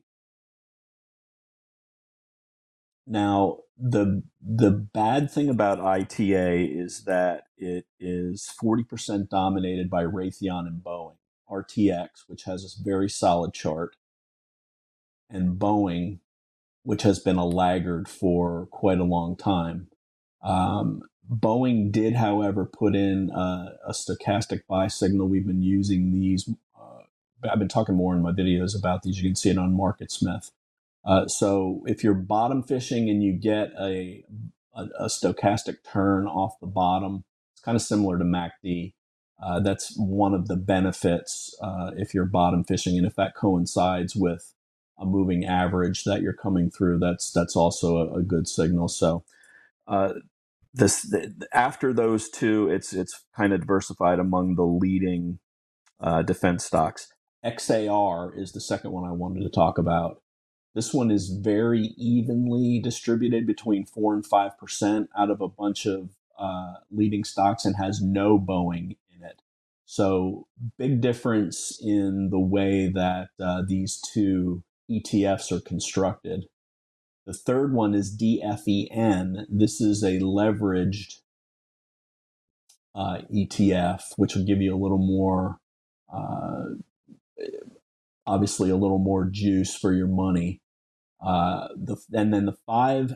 Now, 3.07 3.59
the 3.78 4.24
the 4.41 4.71
bad 4.71 5.32
thing 5.32 5.49
about 5.49 5.80
ITA 5.80 6.65
is 6.65 7.03
that 7.05 7.43
it 7.57 7.86
is 7.99 8.49
40% 8.61 9.30
dominated 9.30 9.89
by 9.89 10.03
Raytheon 10.03 10.67
and 10.67 10.84
Boeing. 10.84 11.15
RTX, 11.49 12.24
which 12.28 12.43
has 12.43 12.63
a 12.63 12.84
very 12.84 13.09
solid 13.09 13.53
chart, 13.53 13.95
and 15.30 15.60
Boeing, 15.60 16.19
which 16.84 17.03
has 17.03 17.19
been 17.19 17.38
a 17.38 17.45
laggard 17.45 18.07
for 18.07 18.68
quite 18.68 18.99
a 18.99 19.05
long 19.05 19.35
time. 19.35 19.88
Um, 20.43 21.03
Boeing 21.30 21.91
did, 21.91 22.15
however, 22.15 22.65
put 22.65 22.95
in 22.95 23.30
a 23.31 23.91
stochastic 23.91 24.61
buy 24.68 24.88
signal. 24.88 25.27
We've 25.27 25.47
been 25.47 25.64
using 25.64 26.11
these. 26.11 26.49
Uh, 26.77 27.03
I've 27.49 27.60
been 27.60 27.69
talking 27.69 27.95
more 27.95 28.14
in 28.14 28.22
my 28.22 28.31
videos 28.31 28.77
about 28.77 29.03
these. 29.03 29.18
You 29.18 29.30
can 29.30 29.35
see 29.35 29.49
it 29.49 29.57
on 29.57 29.77
MarketSmith. 29.77 30.51
Uh, 31.05 31.27
so 31.27 31.84
if 31.85 32.03
you're 32.03 32.14
bottom 32.14 32.64
fishing 32.64 33.10
and 33.10 33.23
you 33.23 33.34
get 33.34 33.72
a, 33.80 34.23
a, 34.73 34.84
a 34.99 35.05
stochastic 35.05 35.77
turn 35.89 36.27
off 36.27 36.60
the 36.60 36.68
bottom, 36.68 37.23
it's 37.53 37.61
kind 37.61 37.76
of 37.76 37.81
similar 37.81 38.18
to 38.18 38.26
MACD. 38.26 38.93
Uh, 39.41 39.60
that's 39.60 39.95
one 39.97 40.34
of 40.34 40.47
the 40.47 40.55
benefits 40.55 41.55
uh, 41.61 41.91
if 41.97 42.14
you're 42.14 42.26
bottom 42.26 42.64
fishing, 42.64 42.97
and 42.97 43.05
if 43.05 43.15
that 43.15 43.35
coincides 43.35 44.15
with 44.15 44.53
a 44.99 45.06
moving 45.06 45.45
average 45.45 46.03
that 46.03 46.22
you're 46.22 46.34
coming 46.34 46.70
through, 46.70 46.99
that's 46.99 47.32
that's 47.32 47.56
also 47.56 47.98
a, 47.98 48.20
a 48.20 48.22
good 48.24 48.48
signal. 48.48 48.88
So 48.88 49.24
uh, 49.88 50.14
this 50.74 51.02
the, 51.02 51.34
after 51.53 51.94
those 51.94 52.30
two, 52.30 52.70
it's 52.70 52.94
it's 52.94 53.26
kind 53.36 53.53
of 53.53 53.61
diversified 53.61 54.20
among 54.20 54.56
the 54.56 54.65
leading 54.65 55.40
uh, 55.99 56.22
defense 56.22 56.65
stocks. 56.65 57.14
XAR 57.44 58.38
is 58.38 58.52
the 58.53 58.61
second 58.61 58.91
one 58.91 59.07
I 59.07 59.11
wanted 59.11 59.44
to 59.44 59.49
talk 59.49 59.78
about. 59.78 60.22
This 60.76 60.94
one 60.94 61.11
is 61.11 61.30
very 61.30 61.94
evenly 61.98 62.80
distributed 62.80 63.45
between 63.45 63.86
four 63.86 64.14
and 64.14 64.26
five 64.26 64.57
percent 64.57 65.10
out 65.18 65.30
of 65.30 65.41
a 65.41 65.48
bunch 65.48 65.86
of 65.86 66.10
uh, 66.40 66.76
leading 66.90 67.24
stocks 67.24 67.65
and 67.65 67.76
has 67.76 68.02
no 68.02 68.40
Boeing 68.40 68.98
in 69.15 69.24
it. 69.24 69.41
So 69.86 70.48
big 70.78 71.02
difference 71.02 71.78
in 71.82 72.30
the 72.32 72.40
way 72.40 72.88
that 72.88 73.30
uh, 73.40 73.61
these 73.68 74.02
two 74.02 74.64
ETFs 74.89 75.51
are 75.51 75.61
constructed. 75.61 76.45
The 77.26 77.34
third 77.34 77.73
one 77.73 77.93
is 77.93 78.15
DFEN. 78.15 79.45
This 79.49 79.80
is 79.80 80.03
a 80.03 80.19
leveraged 80.19 81.19
uh, 82.95 83.19
ETF, 83.34 84.01
which 84.18 84.35
will 84.35 84.45
give 84.45 84.61
you 84.61 84.76
a 84.76 84.81
little 84.81 84.97
more 84.97 85.57
uh, 86.14 86.76
obviously 88.26 88.69
a 88.69 88.76
little 88.76 88.99
more 88.99 89.27
juice 89.30 89.76
for 89.76 89.93
your 89.93 90.07
money. 90.07 90.61
Uh, 91.26 91.68
the, 91.76 91.97
and 92.14 92.34
then 92.34 92.45
the 92.45 92.57
five 92.65 93.15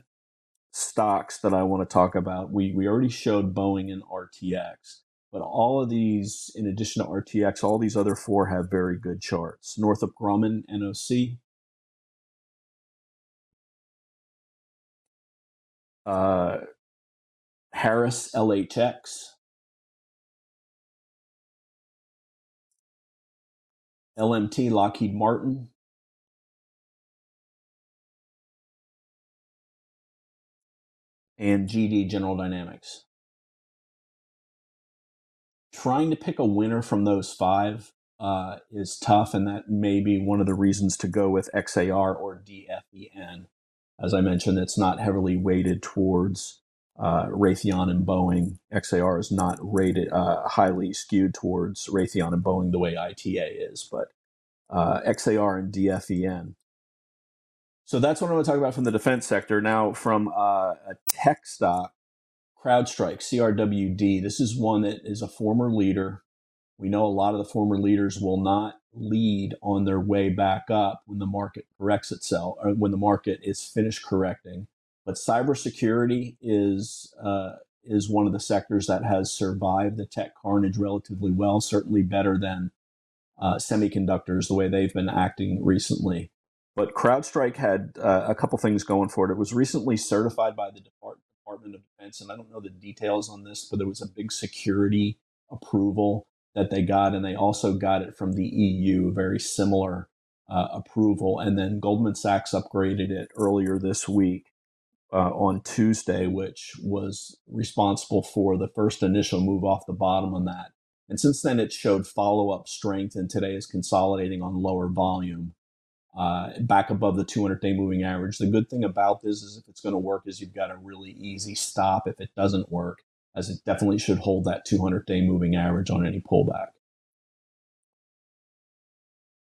stocks 0.72 1.40
that 1.40 1.54
I 1.54 1.64
want 1.64 1.88
to 1.88 1.94
talk 1.94 2.16
about, 2.16 2.52
we, 2.52 2.74
we 2.74 2.88
already 2.88 3.10
showed 3.10 3.56
Boeing 3.56 3.92
and 3.92 4.04
RTX, 4.04 5.02
but 5.32 5.42
all 5.42 5.82
of 5.82 5.90
these, 5.90 6.52
in 6.56 6.68
addition 6.68 7.04
to 7.04 7.10
RTX, 7.10 7.64
all 7.64 7.78
these 7.78 7.98
other 7.98 8.16
four 8.16 8.48
have 8.48 8.70
very 8.70 8.98
good 8.98 9.22
charts. 9.22 9.78
Northrop 9.78 10.12
Grumman, 10.20 10.62
NOC, 10.72 11.38
uh, 16.08 16.60
Harris, 17.74 18.32
LHX, 18.34 19.26
LMT, 24.18 24.72
Lockheed 24.72 25.14
Martin, 25.14 25.70
and 31.38 31.70
GD 31.70 32.10
General 32.10 32.38
Dynamics. 32.38 33.04
Trying 35.74 36.10
to 36.10 36.16
pick 36.16 36.40
a 36.40 36.46
winner 36.46 36.82
from 36.82 37.04
those 37.04 37.34
five 37.34 37.92
uh, 38.20 38.56
is 38.72 38.98
tough, 38.98 39.34
and 39.34 39.46
that 39.46 39.70
may 39.70 40.00
be 40.00 40.20
one 40.20 40.40
of 40.40 40.48
the 40.48 40.56
reasons 40.56 40.98
to 40.98 41.08
go 41.08 41.30
with 41.30 41.50
XAR 41.54 42.16
or 42.16 42.42
DFEN. 42.44 43.46
As 44.02 44.14
I 44.14 44.22
mentioned, 44.22 44.60
it's 44.60 44.78
not 44.78 45.00
heavily 45.00 45.36
weighted 45.36 45.82
towards 45.82 46.62
uh, 47.00 47.28
Raytheon 47.28 47.90
and 47.90 48.06
Boeing. 48.06 48.60
XAR 48.74 49.20
is 49.20 49.32
not 49.32 49.58
rated 49.62 50.12
uh, 50.12 50.48
highly 50.48 50.94
skewed 50.94 51.34
towards 51.34 51.88
Raytheon 51.88 52.34
and 52.34 52.44
Boeing 52.44 52.72
the 52.72 52.80
way 52.80 52.96
ITA 52.96 53.48
is, 53.72 53.88
but 53.92 54.10
uh, 54.70 55.02
XAR 55.02 55.60
and 55.60 55.74
DFEN. 55.74 56.56
So 57.86 58.00
that's 58.00 58.20
what 58.20 58.28
I'm 58.28 58.34
going 58.34 58.44
to 58.44 58.52
talk 58.52 58.58
about 58.58 58.74
from 58.74 58.84
the 58.84 58.92
defense 58.92 59.26
sector. 59.26 59.62
Now, 59.62 59.94
from 59.94 60.28
uh, 60.28 60.74
a 60.90 60.98
tech 61.08 61.46
stock, 61.46 61.94
CrowdStrike, 62.64 63.20
CRWD. 63.20 64.22
This 64.22 64.40
is 64.40 64.60
one 64.60 64.82
that 64.82 65.00
is 65.06 65.22
a 65.22 65.28
former 65.28 65.72
leader. 65.72 66.24
We 66.78 66.90
know 66.90 67.06
a 67.06 67.08
lot 67.08 67.34
of 67.34 67.38
the 67.38 67.50
former 67.50 67.78
leaders 67.78 68.20
will 68.20 68.42
not 68.42 68.76
lead 69.00 69.56
on 69.62 69.86
their 69.86 70.00
way 70.00 70.30
back 70.30 70.70
up 70.70 71.04
when 71.06 71.20
the 71.20 71.26
market 71.26 71.66
corrects 71.78 72.12
itself 72.12 72.58
or 72.64 72.72
when 72.72 72.92
the 72.92 72.98
market 72.98 73.40
is 73.44 73.64
finished 73.64 74.06
correcting. 74.06 74.68
But 75.06 75.16
cybersecurity 75.16 76.36
is 76.42 77.14
uh, 77.24 77.54
is 77.84 78.10
one 78.10 78.28
of 78.28 78.34
the 78.34 78.40
sectors 78.40 78.88
that 78.88 79.06
has 79.06 79.32
survived 79.32 79.98
the 79.98 80.06
tech 80.06 80.34
carnage 80.36 80.78
relatively 80.78 81.32
well, 81.32 81.62
certainly 81.62 82.02
better 82.02 82.38
than 82.38 82.72
uh, 83.40 83.56
semiconductors 83.56 84.48
the 84.48 84.54
way 84.54 84.68
they've 84.68 84.94
been 84.94 85.10
acting 85.10 85.64
recently. 85.64 86.32
But 86.76 86.94
CrowdStrike 86.94 87.56
had 87.56 87.94
uh, 88.00 88.26
a 88.28 88.36
couple 88.36 88.58
things 88.58 88.84
going 88.84 89.10
for 89.10 89.28
it. 89.28 89.32
It 89.32 89.38
was 89.38 89.54
recently 89.54 89.98
certified 89.98 90.56
by 90.56 90.70
the 90.70 90.82
Depart- 90.82 91.20
Department 91.40 91.76
of 91.76 91.82
Defense, 91.98 92.22
and 92.22 92.32
I 92.32 92.36
don't 92.36 92.52
know 92.52 92.60
the 92.60 92.70
details 92.70 93.30
on 93.30 93.44
this, 93.44 93.66
but 93.66 93.80
there 93.80 93.88
was 93.88 94.02
a 94.02 94.08
big 94.08 94.32
security 94.32 95.18
approval 95.50 96.27
that 96.58 96.72
they 96.72 96.82
got, 96.82 97.14
and 97.14 97.24
they 97.24 97.36
also 97.36 97.74
got 97.74 98.02
it 98.02 98.18
from 98.18 98.34
the 98.34 98.48
EU, 98.48 99.14
very 99.14 99.40
similar 99.40 100.10
uh, 100.50 100.68
approval. 100.72 101.40
And 101.40 101.56
then 101.56 101.80
Goldman 101.80 102.16
Sachs 102.16 102.52
upgraded 102.52 103.12
it 103.12 103.30
earlier 103.38 103.78
this 103.78 104.10
week 104.10 104.48
uh, 105.14 105.30
on 105.30 105.62
Tuesday, 105.62 106.26
which 106.26 106.72
was 106.82 107.38
responsible 107.48 108.24
for 108.24 108.58
the 108.58 108.70
first 108.74 109.04
initial 109.04 109.40
move 109.40 109.64
off 109.64 109.86
the 109.86 109.94
bottom 109.94 110.34
on 110.34 110.46
that. 110.46 110.72
And 111.08 111.20
since 111.20 111.44
then, 111.44 111.60
it 111.60 111.72
showed 111.72 112.08
follow 112.08 112.50
up 112.50 112.68
strength, 112.68 113.16
and 113.16 113.30
today 113.30 113.54
is 113.54 113.68
consolidating 113.68 114.42
on 114.42 114.64
lower 114.64 114.90
volume. 114.90 115.54
Uh, 116.18 116.60
back 116.62 116.90
above 116.90 117.18
the 117.18 117.24
200 117.24 117.62
day 117.62 117.74
moving 117.74 118.02
average. 118.02 118.40
The 118.40 118.48
good 118.48 118.68
thing 118.68 118.84
about 118.84 119.22
this 119.22 119.44
is 119.44 119.58
if 119.62 119.70
it's 119.70 119.82
going 119.82 119.94
to 119.94 120.00
work 120.00 120.24
is 120.26 120.42
you've 120.42 120.56
got 120.56 120.72
a 120.72 120.78
really 120.82 121.12
easy 121.12 121.54
stop 121.54 122.08
if 122.08 122.20
it 122.20 122.32
doesn't 122.36 122.72
work, 122.72 123.04
as 123.38 123.50
it 123.50 123.60
definitely 123.66 124.00
should 124.00 124.18
hold 124.18 124.46
that 124.46 124.66
200 124.66 125.06
day 125.06 125.22
moving 125.22 125.56
average 125.56 125.92
on 125.92 126.06
any 126.06 126.20
pullback. 126.20 126.70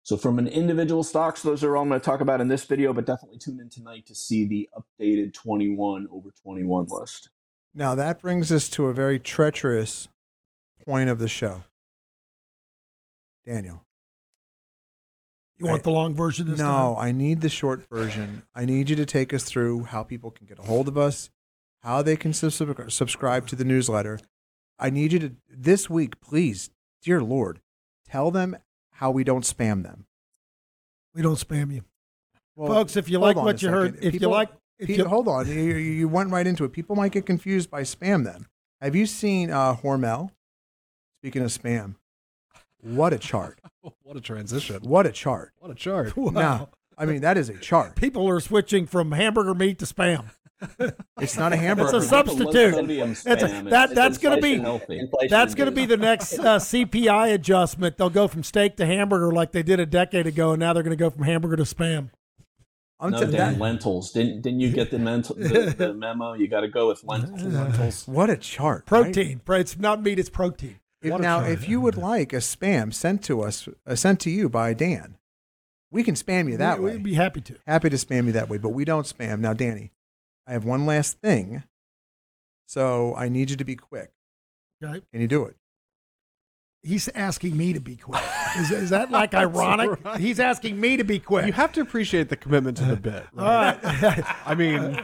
So 0.02 0.16
from 0.16 0.38
an 0.38 0.48
individual 0.48 1.02
stocks, 1.02 1.42
those 1.42 1.62
are 1.62 1.76
all 1.76 1.82
I'm 1.82 1.88
going 1.88 2.00
to 2.00 2.04
talk 2.04 2.20
about 2.20 2.40
in 2.40 2.48
this 2.48 2.64
video, 2.64 2.92
but 2.92 3.06
definitely 3.06 3.38
tune 3.38 3.60
in 3.60 3.68
tonight 3.68 4.06
to 4.06 4.14
see 4.14 4.46
the 4.46 4.68
updated 4.76 5.34
21 5.34 6.08
over 6.10 6.30
21 6.42 6.86
list. 6.88 7.30
Now 7.74 7.94
that 7.94 8.20
brings 8.20 8.50
us 8.50 8.68
to 8.70 8.86
a 8.86 8.94
very 8.94 9.18
treacherous 9.18 10.08
point 10.84 11.10
of 11.10 11.18
the 11.18 11.28
show. 11.28 11.64
Daniel. 13.46 13.84
You 15.58 15.66
want 15.66 15.82
the 15.82 15.90
long 15.90 16.14
version 16.14 16.48
this 16.48 16.58
no, 16.58 16.94
time? 16.96 16.96
I 16.98 17.12
need 17.12 17.42
the 17.42 17.50
short 17.50 17.86
version. 17.90 18.44
I 18.54 18.64
need 18.64 18.88
you 18.88 18.96
to 18.96 19.04
take 19.04 19.34
us 19.34 19.44
through 19.44 19.84
how 19.84 20.02
people 20.02 20.30
can 20.30 20.46
get 20.46 20.58
a 20.58 20.62
hold 20.62 20.88
of 20.88 20.96
us, 20.96 21.28
how 21.82 22.02
they 22.02 22.16
can 22.16 22.32
sub- 22.32 22.90
subscribe 22.90 23.46
to 23.48 23.56
the 23.56 23.64
newsletter. 23.64 24.20
I 24.78 24.90
need 24.90 25.12
you 25.12 25.18
to 25.20 25.32
this 25.48 25.90
week, 25.90 26.20
please, 26.20 26.70
dear 27.02 27.22
Lord, 27.22 27.60
tell 28.06 28.30
them 28.30 28.56
how 28.92 29.10
we 29.10 29.24
don't 29.24 29.44
spam 29.44 29.82
them. 29.82 30.06
We 31.14 31.22
don't 31.22 31.36
spam 31.36 31.72
you. 31.72 31.82
Well, 32.56 32.68
Folks, 32.68 32.96
if 32.96 33.08
you 33.08 33.18
like 33.18 33.36
what 33.36 33.62
you 33.62 33.68
heard, 33.68 33.96
if 33.96 34.04
you 34.14 34.20
People- 34.20 34.30
like, 34.30 34.50
if 34.78 34.86
Pe- 34.88 34.96
you, 34.96 35.04
hold 35.04 35.28
on, 35.28 35.46
you, 35.46 35.54
you 35.54 35.74
you 35.76 36.08
went 36.08 36.30
right 36.30 36.46
into 36.46 36.64
it. 36.64 36.72
People 36.72 36.96
might 36.96 37.12
get 37.12 37.26
confused 37.26 37.70
by 37.70 37.82
spam. 37.82 38.24
Then, 38.24 38.46
have 38.80 38.96
you 38.96 39.04
seen 39.04 39.50
uh, 39.50 39.76
Hormel? 39.76 40.30
Speaking 41.20 41.42
of 41.42 41.50
spam, 41.50 41.96
what 42.80 43.12
a 43.12 43.18
chart! 43.18 43.58
What 44.02 44.16
a 44.16 44.20
transition. 44.20 44.80
What 44.82 45.06
a 45.06 45.12
chart! 45.12 45.52
What 45.58 45.70
a 45.70 45.74
chart. 45.74 46.16
wow. 46.16 46.30
Now, 46.32 46.68
I 46.98 47.06
mean, 47.06 47.20
that 47.20 47.36
is 47.38 47.48
a 47.48 47.56
chart. 47.58 47.94
people 47.94 48.26
are 48.28 48.40
switching 48.40 48.86
from 48.86 49.12
hamburger 49.12 49.54
meat 49.54 49.78
to 49.78 49.84
spam. 49.84 50.30
It's 51.20 51.36
not 51.36 51.52
a 51.52 51.56
hamburger. 51.56 51.96
It's 51.96 52.06
a 52.06 52.08
substitute. 52.08 52.74
It's 52.90 53.24
a- 53.26 53.62
that- 53.70 53.94
that's 53.94 54.18
gonna 54.18 54.40
be- 54.40 54.58
That's 55.28 55.54
going 55.54 55.68
to 55.70 55.74
be 55.74 55.86
the 55.86 55.96
next 55.96 56.38
uh, 56.38 56.58
CPI 56.58 57.32
adjustment. 57.34 57.96
They'll 57.96 58.10
go 58.10 58.28
from 58.28 58.42
steak 58.42 58.76
to 58.76 58.86
hamburger 58.86 59.32
like 59.32 59.52
they 59.52 59.62
did 59.62 59.80
a 59.80 59.86
decade 59.86 60.26
ago, 60.26 60.52
and 60.52 60.60
now 60.60 60.72
they're 60.72 60.82
going 60.82 60.96
to 60.96 61.02
go 61.02 61.10
from 61.10 61.24
hamburger 61.24 61.56
to 61.56 61.62
spam. 61.62 62.10
I'm 63.02 63.12
No, 63.12 63.20
t- 63.20 63.24
Dan, 63.32 63.52
that- 63.54 63.58
lentils. 63.58 64.12
Didn't 64.12 64.42
didn't 64.42 64.60
you 64.60 64.70
get 64.72 64.90
the, 64.90 64.98
mental, 64.98 65.34
the, 65.36 65.74
the 65.76 65.94
memo? 66.04 66.34
You 66.34 66.48
got 66.48 66.60
to 66.60 66.68
go 66.68 66.88
with 66.88 67.02
lentils. 67.04 68.06
what 68.06 68.28
a 68.28 68.36
chart! 68.36 68.84
Protein. 68.86 69.40
Pro- 69.44 69.58
It's 69.58 69.78
not 69.78 70.02
meat, 70.02 70.18
it's 70.18 70.28
protein. 70.30 70.78
If- 71.00 71.18
now, 71.18 71.40
chart. 71.40 71.52
if 71.52 71.66
you 71.68 71.80
would 71.80 71.96
like 71.96 72.34
a 72.34 72.36
spam 72.36 72.92
sent 72.92 73.24
to 73.24 73.40
us, 73.40 73.66
uh, 73.86 73.94
sent 73.94 74.20
to 74.20 74.30
you 74.30 74.50
by 74.50 74.74
Dan, 74.74 75.16
we 75.90 76.02
can 76.02 76.14
spam 76.14 76.50
you 76.50 76.58
that 76.58 76.78
we, 76.78 76.84
way. 76.84 76.92
We'd 76.92 77.02
be 77.02 77.14
happy 77.14 77.40
to. 77.40 77.56
Happy 77.66 77.88
to 77.88 77.96
spam 77.96 78.26
you 78.26 78.32
that 78.32 78.50
way, 78.50 78.58
but 78.58 78.68
we 78.70 78.84
don't 78.84 79.06
spam. 79.06 79.40
Now, 79.40 79.54
Danny, 79.54 79.92
I 80.46 80.52
have 80.52 80.64
one 80.64 80.86
last 80.86 81.20
thing, 81.20 81.62
so 82.66 83.14
I 83.14 83.28
need 83.28 83.50
you 83.50 83.56
to 83.56 83.64
be 83.64 83.76
quick. 83.76 84.10
Okay. 84.82 85.02
Can 85.12 85.20
you 85.20 85.28
do 85.28 85.44
it? 85.44 85.54
He's 86.82 87.08
asking 87.14 87.54
me 87.56 87.72
to 87.74 87.80
be 87.80 87.94
quick. 87.96 88.22
Is, 88.58 88.70
is 88.72 88.90
that 88.90 89.10
like 89.12 89.32
ironic? 89.34 90.02
right. 90.04 90.18
He's 90.18 90.40
asking 90.40 90.80
me 90.80 90.96
to 90.96 91.04
be 91.04 91.20
quick. 91.20 91.46
You 91.46 91.52
have 91.52 91.72
to 91.74 91.80
appreciate 91.82 92.30
the 92.30 92.36
commitment 92.36 92.76
to 92.78 92.84
the 92.84 92.96
bit. 93.10 93.24
All 93.38 93.44
Right? 93.44 93.80
right. 94.02 94.24
I 94.44 94.56
mean, 94.56 95.00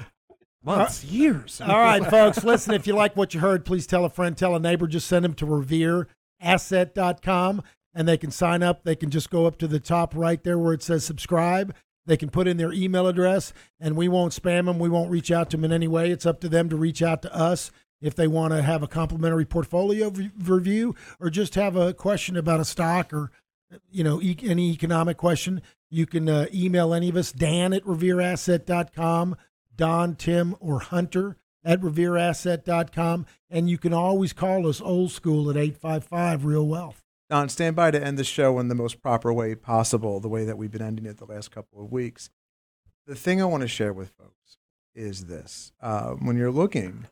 months, 0.64 1.04
uh, 1.04 1.08
years. 1.08 1.60
All 1.60 1.78
right, 1.78 2.04
folks, 2.04 2.42
listen, 2.42 2.74
if 2.74 2.88
you 2.88 2.94
like 2.94 3.14
what 3.14 3.34
you 3.34 3.40
heard, 3.40 3.64
please 3.64 3.86
tell 3.86 4.04
a 4.04 4.10
friend, 4.10 4.36
tell 4.36 4.56
a 4.56 4.58
neighbor, 4.58 4.88
just 4.88 5.06
send 5.06 5.24
them 5.24 5.34
to 5.34 5.46
revereasset.com 5.46 7.62
and 7.94 8.08
they 8.08 8.16
can 8.18 8.32
sign 8.32 8.64
up. 8.64 8.82
They 8.82 8.96
can 8.96 9.10
just 9.10 9.30
go 9.30 9.46
up 9.46 9.58
to 9.58 9.68
the 9.68 9.78
top 9.80 10.12
right 10.16 10.42
there 10.42 10.58
where 10.58 10.72
it 10.72 10.82
says 10.82 11.04
subscribe. 11.04 11.72
They 12.06 12.16
can 12.16 12.30
put 12.30 12.48
in 12.48 12.56
their 12.56 12.72
email 12.72 13.06
address 13.06 13.52
and 13.80 13.96
we 13.96 14.08
won't 14.08 14.32
spam 14.32 14.66
them. 14.66 14.78
We 14.78 14.88
won't 14.88 15.10
reach 15.10 15.30
out 15.30 15.50
to 15.50 15.56
them 15.56 15.64
in 15.64 15.72
any 15.72 15.88
way. 15.88 16.10
It's 16.10 16.26
up 16.26 16.40
to 16.40 16.48
them 16.48 16.68
to 16.70 16.76
reach 16.76 17.02
out 17.02 17.22
to 17.22 17.34
us 17.34 17.70
if 18.00 18.14
they 18.14 18.28
want 18.28 18.52
to 18.52 18.62
have 18.62 18.82
a 18.82 18.88
complimentary 18.88 19.44
portfolio 19.44 20.10
re- 20.10 20.30
review 20.38 20.94
or 21.20 21.30
just 21.30 21.54
have 21.54 21.76
a 21.76 21.92
question 21.92 22.36
about 22.36 22.60
a 22.60 22.64
stock 22.64 23.12
or 23.12 23.30
you 23.90 24.04
know 24.04 24.22
e- 24.22 24.38
any 24.42 24.70
economic 24.70 25.16
question. 25.16 25.62
You 25.90 26.06
can 26.06 26.28
uh, 26.28 26.46
email 26.52 26.92
any 26.92 27.08
of 27.08 27.16
us, 27.16 27.32
Dan 27.32 27.72
at 27.72 27.84
revereasset.com, 27.84 29.36
Don, 29.74 30.16
Tim, 30.16 30.56
or 30.60 30.80
Hunter 30.80 31.36
at 31.64 31.80
revereasset.com. 31.80 33.26
And 33.50 33.70
you 33.70 33.78
can 33.78 33.92
always 33.92 34.32
call 34.32 34.66
us 34.66 34.80
old 34.80 35.12
school 35.12 35.48
at 35.50 35.56
855 35.56 36.44
Real 36.44 36.66
Wealth. 36.66 37.05
Don, 37.28 37.48
stand 37.48 37.74
by 37.74 37.90
to 37.90 38.02
end 38.02 38.18
the 38.18 38.24
show 38.24 38.58
in 38.60 38.68
the 38.68 38.74
most 38.74 39.02
proper 39.02 39.32
way 39.32 39.54
possible, 39.56 40.20
the 40.20 40.28
way 40.28 40.44
that 40.44 40.56
we've 40.56 40.70
been 40.70 40.82
ending 40.82 41.06
it 41.06 41.18
the 41.18 41.24
last 41.24 41.50
couple 41.50 41.82
of 41.82 41.90
weeks. 41.90 42.30
The 43.06 43.16
thing 43.16 43.42
I 43.42 43.46
want 43.46 43.62
to 43.62 43.68
share 43.68 43.92
with 43.92 44.10
folks 44.10 44.58
is 44.94 45.24
this: 45.24 45.72
uh, 45.80 46.10
when 46.10 46.36
you're 46.36 46.52
looking, 46.52 47.06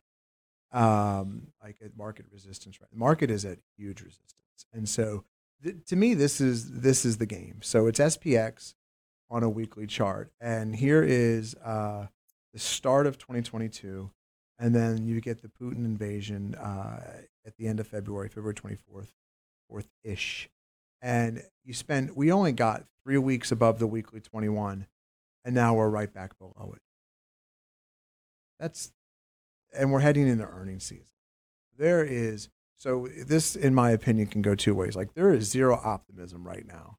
um, 0.72 1.48
like 1.62 1.76
at 1.84 1.96
market 1.96 2.26
resistance, 2.30 2.80
right? 2.80 2.90
The 2.90 2.98
market 2.98 3.30
is 3.30 3.44
at 3.44 3.58
huge 3.76 4.02
resistance, 4.02 4.66
and 4.72 4.88
so 4.88 5.24
th- 5.62 5.84
to 5.86 5.96
me, 5.96 6.14
this 6.14 6.40
is 6.40 6.70
this 6.80 7.04
is 7.04 7.18
the 7.18 7.26
game. 7.26 7.58
So 7.62 7.88
it's 7.88 7.98
SPX 7.98 8.74
on 9.30 9.42
a 9.42 9.48
weekly 9.48 9.86
chart, 9.86 10.30
and 10.40 10.76
here 10.76 11.02
is 11.02 11.56
uh, 11.56 12.06
the 12.52 12.60
start 12.60 13.08
of 13.08 13.18
2022, 13.18 14.10
and 14.60 14.74
then 14.76 15.06
you 15.08 15.20
get 15.20 15.42
the 15.42 15.48
Putin 15.48 15.84
invasion 15.84 16.54
uh, 16.54 17.00
at 17.44 17.56
the 17.56 17.66
end 17.66 17.80
of 17.80 17.88
February, 17.88 18.28
February 18.28 18.54
24th 18.54 19.08
fourth 19.74 19.88
ish. 20.04 20.48
and 21.02 21.42
you 21.64 21.74
spend. 21.74 22.14
We 22.14 22.30
only 22.30 22.52
got 22.52 22.84
three 23.02 23.18
weeks 23.18 23.50
above 23.50 23.80
the 23.80 23.88
weekly 23.88 24.20
21, 24.20 24.86
and 25.44 25.54
now 25.54 25.74
we're 25.74 25.88
right 25.88 26.12
back 26.12 26.38
below 26.38 26.72
it. 26.76 26.82
That's, 28.60 28.92
and 29.76 29.90
we're 29.90 30.00
heading 30.00 30.28
into 30.28 30.46
earnings 30.46 30.84
season. 30.84 31.06
There 31.76 32.04
is 32.04 32.48
so 32.76 33.08
this, 33.26 33.56
in 33.56 33.74
my 33.74 33.90
opinion, 33.90 34.28
can 34.28 34.42
go 34.42 34.54
two 34.54 34.74
ways. 34.74 34.94
Like 34.94 35.14
there 35.14 35.34
is 35.34 35.50
zero 35.50 35.80
optimism 35.82 36.46
right 36.46 36.66
now, 36.66 36.98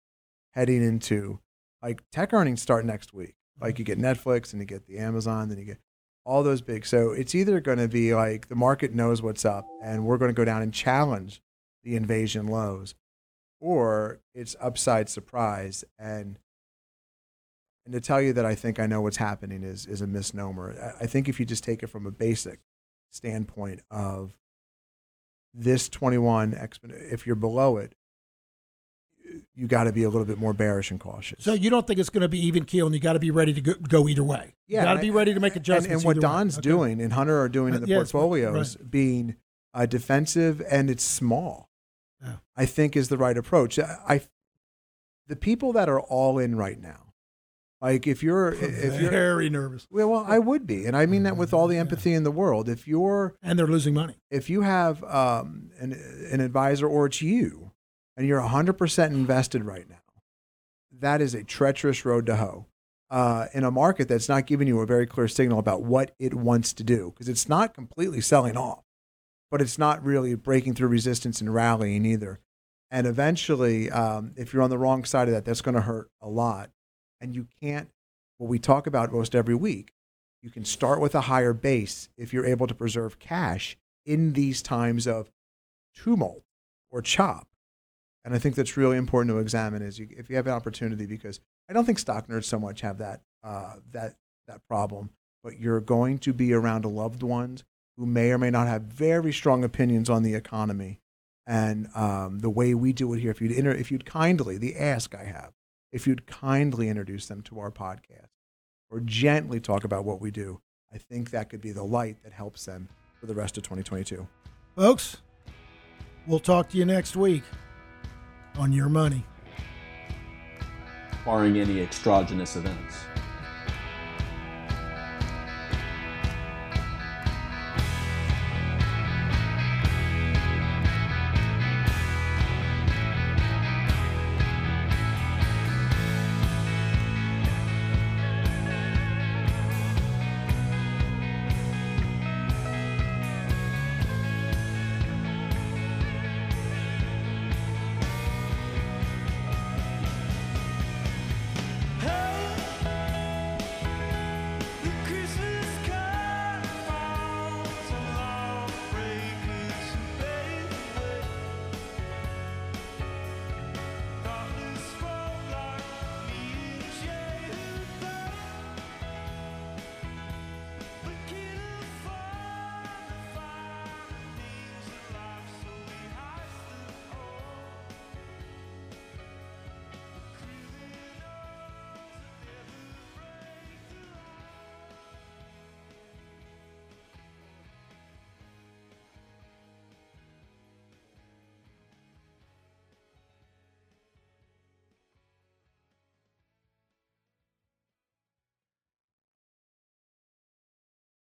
heading 0.52 0.84
into 0.84 1.40
like 1.82 2.04
tech 2.12 2.34
earnings 2.34 2.62
start 2.62 2.86
next 2.86 3.14
week. 3.14 3.36
Like 3.62 3.80
you 3.80 3.86
get 3.86 3.98
Netflix 4.00 4.52
and 4.52 4.62
you 4.62 4.66
get 4.66 4.86
the 4.86 4.98
Amazon, 4.98 5.48
then 5.48 5.58
you 5.58 5.64
get 5.64 5.80
all 6.26 6.44
those 6.44 6.62
big. 6.62 6.86
So 6.86 7.12
it's 7.12 7.34
either 7.34 7.62
going 7.62 7.78
to 7.78 7.88
be 7.88 8.14
like 8.14 8.50
the 8.50 8.56
market 8.56 8.94
knows 8.94 9.22
what's 9.22 9.46
up 9.46 9.66
and 9.82 10.06
we're 10.06 10.18
going 10.18 10.30
to 10.30 10.36
go 10.36 10.44
down 10.44 10.62
and 10.62 10.74
challenge 10.74 11.42
the 11.86 11.96
invasion 11.96 12.48
lows, 12.48 12.96
or 13.62 14.20
it's 14.34 14.58
upside 14.60 15.08
surprise. 15.08 15.86
And 15.98 16.38
and 17.86 17.94
to 17.94 18.02
tell 18.02 18.20
you 18.22 18.34
that 18.34 18.46
I 18.46 18.56
think 18.56 18.80
I 18.80 18.88
know 18.88 19.00
what's 19.02 19.18
happening 19.18 19.64
is 19.64 19.86
is 19.86 20.02
a 20.02 20.08
misnomer. 20.08 20.94
I 21.00 21.06
think 21.06 21.30
if 21.30 21.40
you 21.40 21.46
just 21.46 21.64
take 21.64 21.82
it 21.84 21.88
from 21.88 22.06
a 22.06 22.12
basic 22.12 22.60
standpoint 23.12 23.80
of 23.90 24.34
this 25.54 25.88
21 25.88 26.54
exponent, 26.54 27.02
if 27.14 27.26
you're 27.26 27.38
below 27.38 27.78
it, 27.78 27.94
you 29.56 29.68
got 29.68 29.86
to 29.86 29.94
be 29.94 30.04
a 30.04 30.10
little 30.10 30.26
bit 30.26 30.38
more 30.38 30.54
bearish 30.54 30.92
and 30.92 31.00
cautious. 31.00 31.44
So 31.44 31.54
you 31.54 31.70
don't 31.70 31.88
think 31.88 32.00
it's 32.00 32.10
going 32.10 32.22
to 32.22 32.28
be 32.28 32.40
even 32.46 32.66
keel, 32.66 32.86
and 32.88 32.94
you 32.96 33.00
got 33.02 33.14
to 33.14 33.20
be 33.20 33.32
ready 33.32 33.54
to 33.54 33.62
go, 33.62 33.74
go 33.76 34.08
either 34.10 34.24
way. 34.24 34.54
you 34.68 34.82
got 34.82 34.96
to 34.96 35.00
be 35.00 35.12
ready 35.12 35.34
to 35.34 35.40
make 35.40 35.54
and- 35.54 35.62
adjustments. 35.62 36.04
And, 36.04 36.06
what 36.06 36.18
either 36.18 36.28
way. 36.28 36.34
Don's 36.34 36.58
Okay. 36.58 36.70
doing 36.70 37.02
and 37.02 37.14
Hunter 37.14 37.40
are 37.40 37.50
doing 37.50 37.74
in 37.74 37.82
the 37.82 37.88
portfolios, 37.96 38.76
right. 38.78 38.92
being 38.92 39.36
uh, 39.74 39.86
defensive 39.86 40.62
and 40.70 40.90
it's 40.90 41.04
small, 41.04 41.70
Yeah. 42.24 42.38
I 42.56 42.66
think 42.66 42.96
is 42.96 43.10
the 43.10 43.18
right 43.18 43.38
approach. 43.38 43.78
I, 43.80 43.98
I, 44.08 44.22
the 45.28 45.36
people 45.36 45.74
that 45.74 45.90
are 45.90 46.00
all 46.00 46.40
in 46.40 46.56
right 46.56 46.80
now, 46.80 47.14
like 47.82 48.08
if 48.08 48.24
you're 48.24 48.54
if 48.54 49.00
you're 49.00 49.12
very 49.12 49.50
nervous, 49.50 49.86
well, 49.92 50.10
well, 50.10 50.26
I 50.28 50.40
would 50.40 50.66
be, 50.66 50.86
and 50.86 50.96
I 50.96 51.06
mean 51.06 51.24
that 51.24 51.38
with 51.38 51.54
all 51.54 51.68
the 51.68 51.78
empathy 51.78 52.14
in 52.14 52.24
the 52.24 52.32
world. 52.32 52.70
If 52.70 52.88
you're 52.88 53.36
and 53.44 53.60
they're 53.60 53.68
losing 53.68 53.94
money. 53.94 54.16
if 54.32 54.50
you 54.50 54.62
have 54.62 55.04
um, 55.04 55.72
an, 55.80 55.92
an 56.32 56.40
advisor 56.40 56.88
or 56.88 57.08
it's 57.08 57.22
you 57.22 57.72
and 58.18 58.26
you're 58.26 58.42
100% 58.42 59.08
invested 59.08 59.66
right 59.66 59.90
now, 59.90 59.98
that 61.00 61.22
is 61.22 61.36
a 61.36 61.44
treacherous 61.44 62.06
road 62.06 62.26
to 62.28 62.38
hoe 62.38 62.66
uh, 63.10 63.48
in 63.54 63.64
a 63.64 63.72
market 63.72 64.08
that's 64.08 64.30
not 64.30 64.48
giving 64.48 64.68
you 64.68 64.80
a 64.80 64.86
very 64.86 65.06
clear 65.06 65.28
signal 65.28 65.60
about 65.60 65.84
what 65.84 66.16
it 66.18 66.34
wants 66.34 66.74
to 66.74 66.84
do 66.84 67.12
because 67.12 67.30
it's 67.30 67.50
not 67.50 67.74
completely 67.74 68.22
selling 68.22 68.58
off, 68.58 68.85
but 69.52 69.62
it's 69.62 69.78
not 69.78 70.04
really 70.04 70.36
breaking 70.36 70.74
through 70.74 70.88
resistance 70.88 71.42
and 71.42 71.54
rallying 71.54 72.06
either. 72.06 72.40
And 72.92 73.08
eventually, 73.08 73.90
um, 73.92 74.34
if 74.36 74.54
you're 74.54 74.64
on 74.64 74.70
the 74.70 74.78
wrong 74.78 75.04
side 75.06 75.28
of 75.28 75.34
that, 75.34 75.46
that's 75.46 75.62
going 75.62 75.76
to 75.76 75.82
hurt 75.82 76.10
a 76.22 76.30
lot. 76.30 76.70
And 77.20 77.36
you 77.36 77.48
can't, 77.62 77.90
what 78.38 78.50
we 78.50 78.60
talk 78.60 78.88
about 78.88 79.12
most 79.12 79.36
every 79.36 79.56
week, 79.56 79.92
you 80.42 80.50
can 80.50 80.66
start 80.66 81.02
with 81.02 81.16
a 81.16 81.22
higher 81.22 81.54
base 81.54 82.10
if 82.18 82.32
you're 82.32 82.46
able 82.46 82.68
to 82.68 82.76
preserve 82.76 83.18
cash 83.20 83.78
in 84.06 84.34
these 84.34 84.62
times 84.62 85.08
of 85.08 85.32
tumult 85.96 86.44
or 86.92 87.02
chop. 87.02 87.48
And 88.24 88.34
I 88.34 88.40
think 88.40 88.56
that's 88.56 88.78
really 88.78 88.98
important 88.98 89.34
to 89.34 89.40
examine 89.40 89.82
is 89.82 90.00
you, 90.00 90.08
if 90.12 90.30
you 90.30 90.36
have 90.36 90.48
an 90.48 90.54
opportunity 90.54 91.06
because 91.06 91.40
I 91.70 91.74
don't 91.74 91.86
think 91.86 92.00
stock 92.00 92.28
nerds 92.28 92.46
so 92.46 92.60
much 92.60 92.82
have 92.82 92.98
that 93.00 93.22
uh, 93.44 93.76
that 93.92 94.16
that 94.48 94.62
problem, 94.68 95.12
but 95.44 95.60
you're 95.60 95.80
going 95.80 96.20
to 96.20 96.34
be 96.34 96.54
around 96.54 96.86
loved 96.86 97.24
ones 97.24 97.64
who 97.98 98.06
may 98.06 98.32
or 98.32 98.38
may 98.38 98.50
not 98.50 98.68
have 98.68 98.84
very 98.84 99.32
strong 99.32 99.64
opinions 99.64 100.10
on 100.10 100.24
the 100.24 100.34
economy 100.34 101.00
and 101.48 101.88
um, 101.96 102.40
the 102.40 102.50
way 102.50 102.74
we 102.74 102.92
do 102.92 103.14
it 103.14 103.20
here. 103.20 103.32
If 103.32 103.42
you'd 103.42 103.52
inter- 103.52 103.72
if 103.72 103.92
you'd 103.92 104.06
kindly 104.06 104.58
the 104.58 104.76
ask 104.78 105.14
I 105.16 105.26
have, 105.26 105.54
if 105.92 106.08
you'd 106.08 106.28
kindly 106.28 106.90
introduce 106.90 107.28
them 107.28 107.42
to 107.44 107.60
our 107.60 107.72
podcast 107.72 108.30
or 108.90 109.00
gently 109.00 109.60
talk 109.60 109.84
about 109.84 110.06
what 110.06 110.20
we 110.20 110.32
do, 110.32 110.62
I 110.94 110.98
think 110.98 111.32
that 111.32 111.50
could 111.50 111.62
be 111.62 111.72
the 111.72 111.84
light 111.84 112.18
that 112.24 112.34
helps 112.34 112.66
them 112.66 112.90
for 113.20 113.28
the 113.28 113.36
rest 113.36 113.58
of 113.58 113.64
2022. 113.64 114.28
Folks, 114.76 115.18
we'll 116.28 116.40
talk 116.40 116.70
to 116.70 116.78
you 116.78 116.86
next 116.86 117.16
week 117.16 117.44
on 118.58 118.72
your 118.72 118.90
money. 118.90 119.26
barring 121.24 121.58
any 121.58 121.82
extragenous 121.82 122.56
events. 122.56 122.96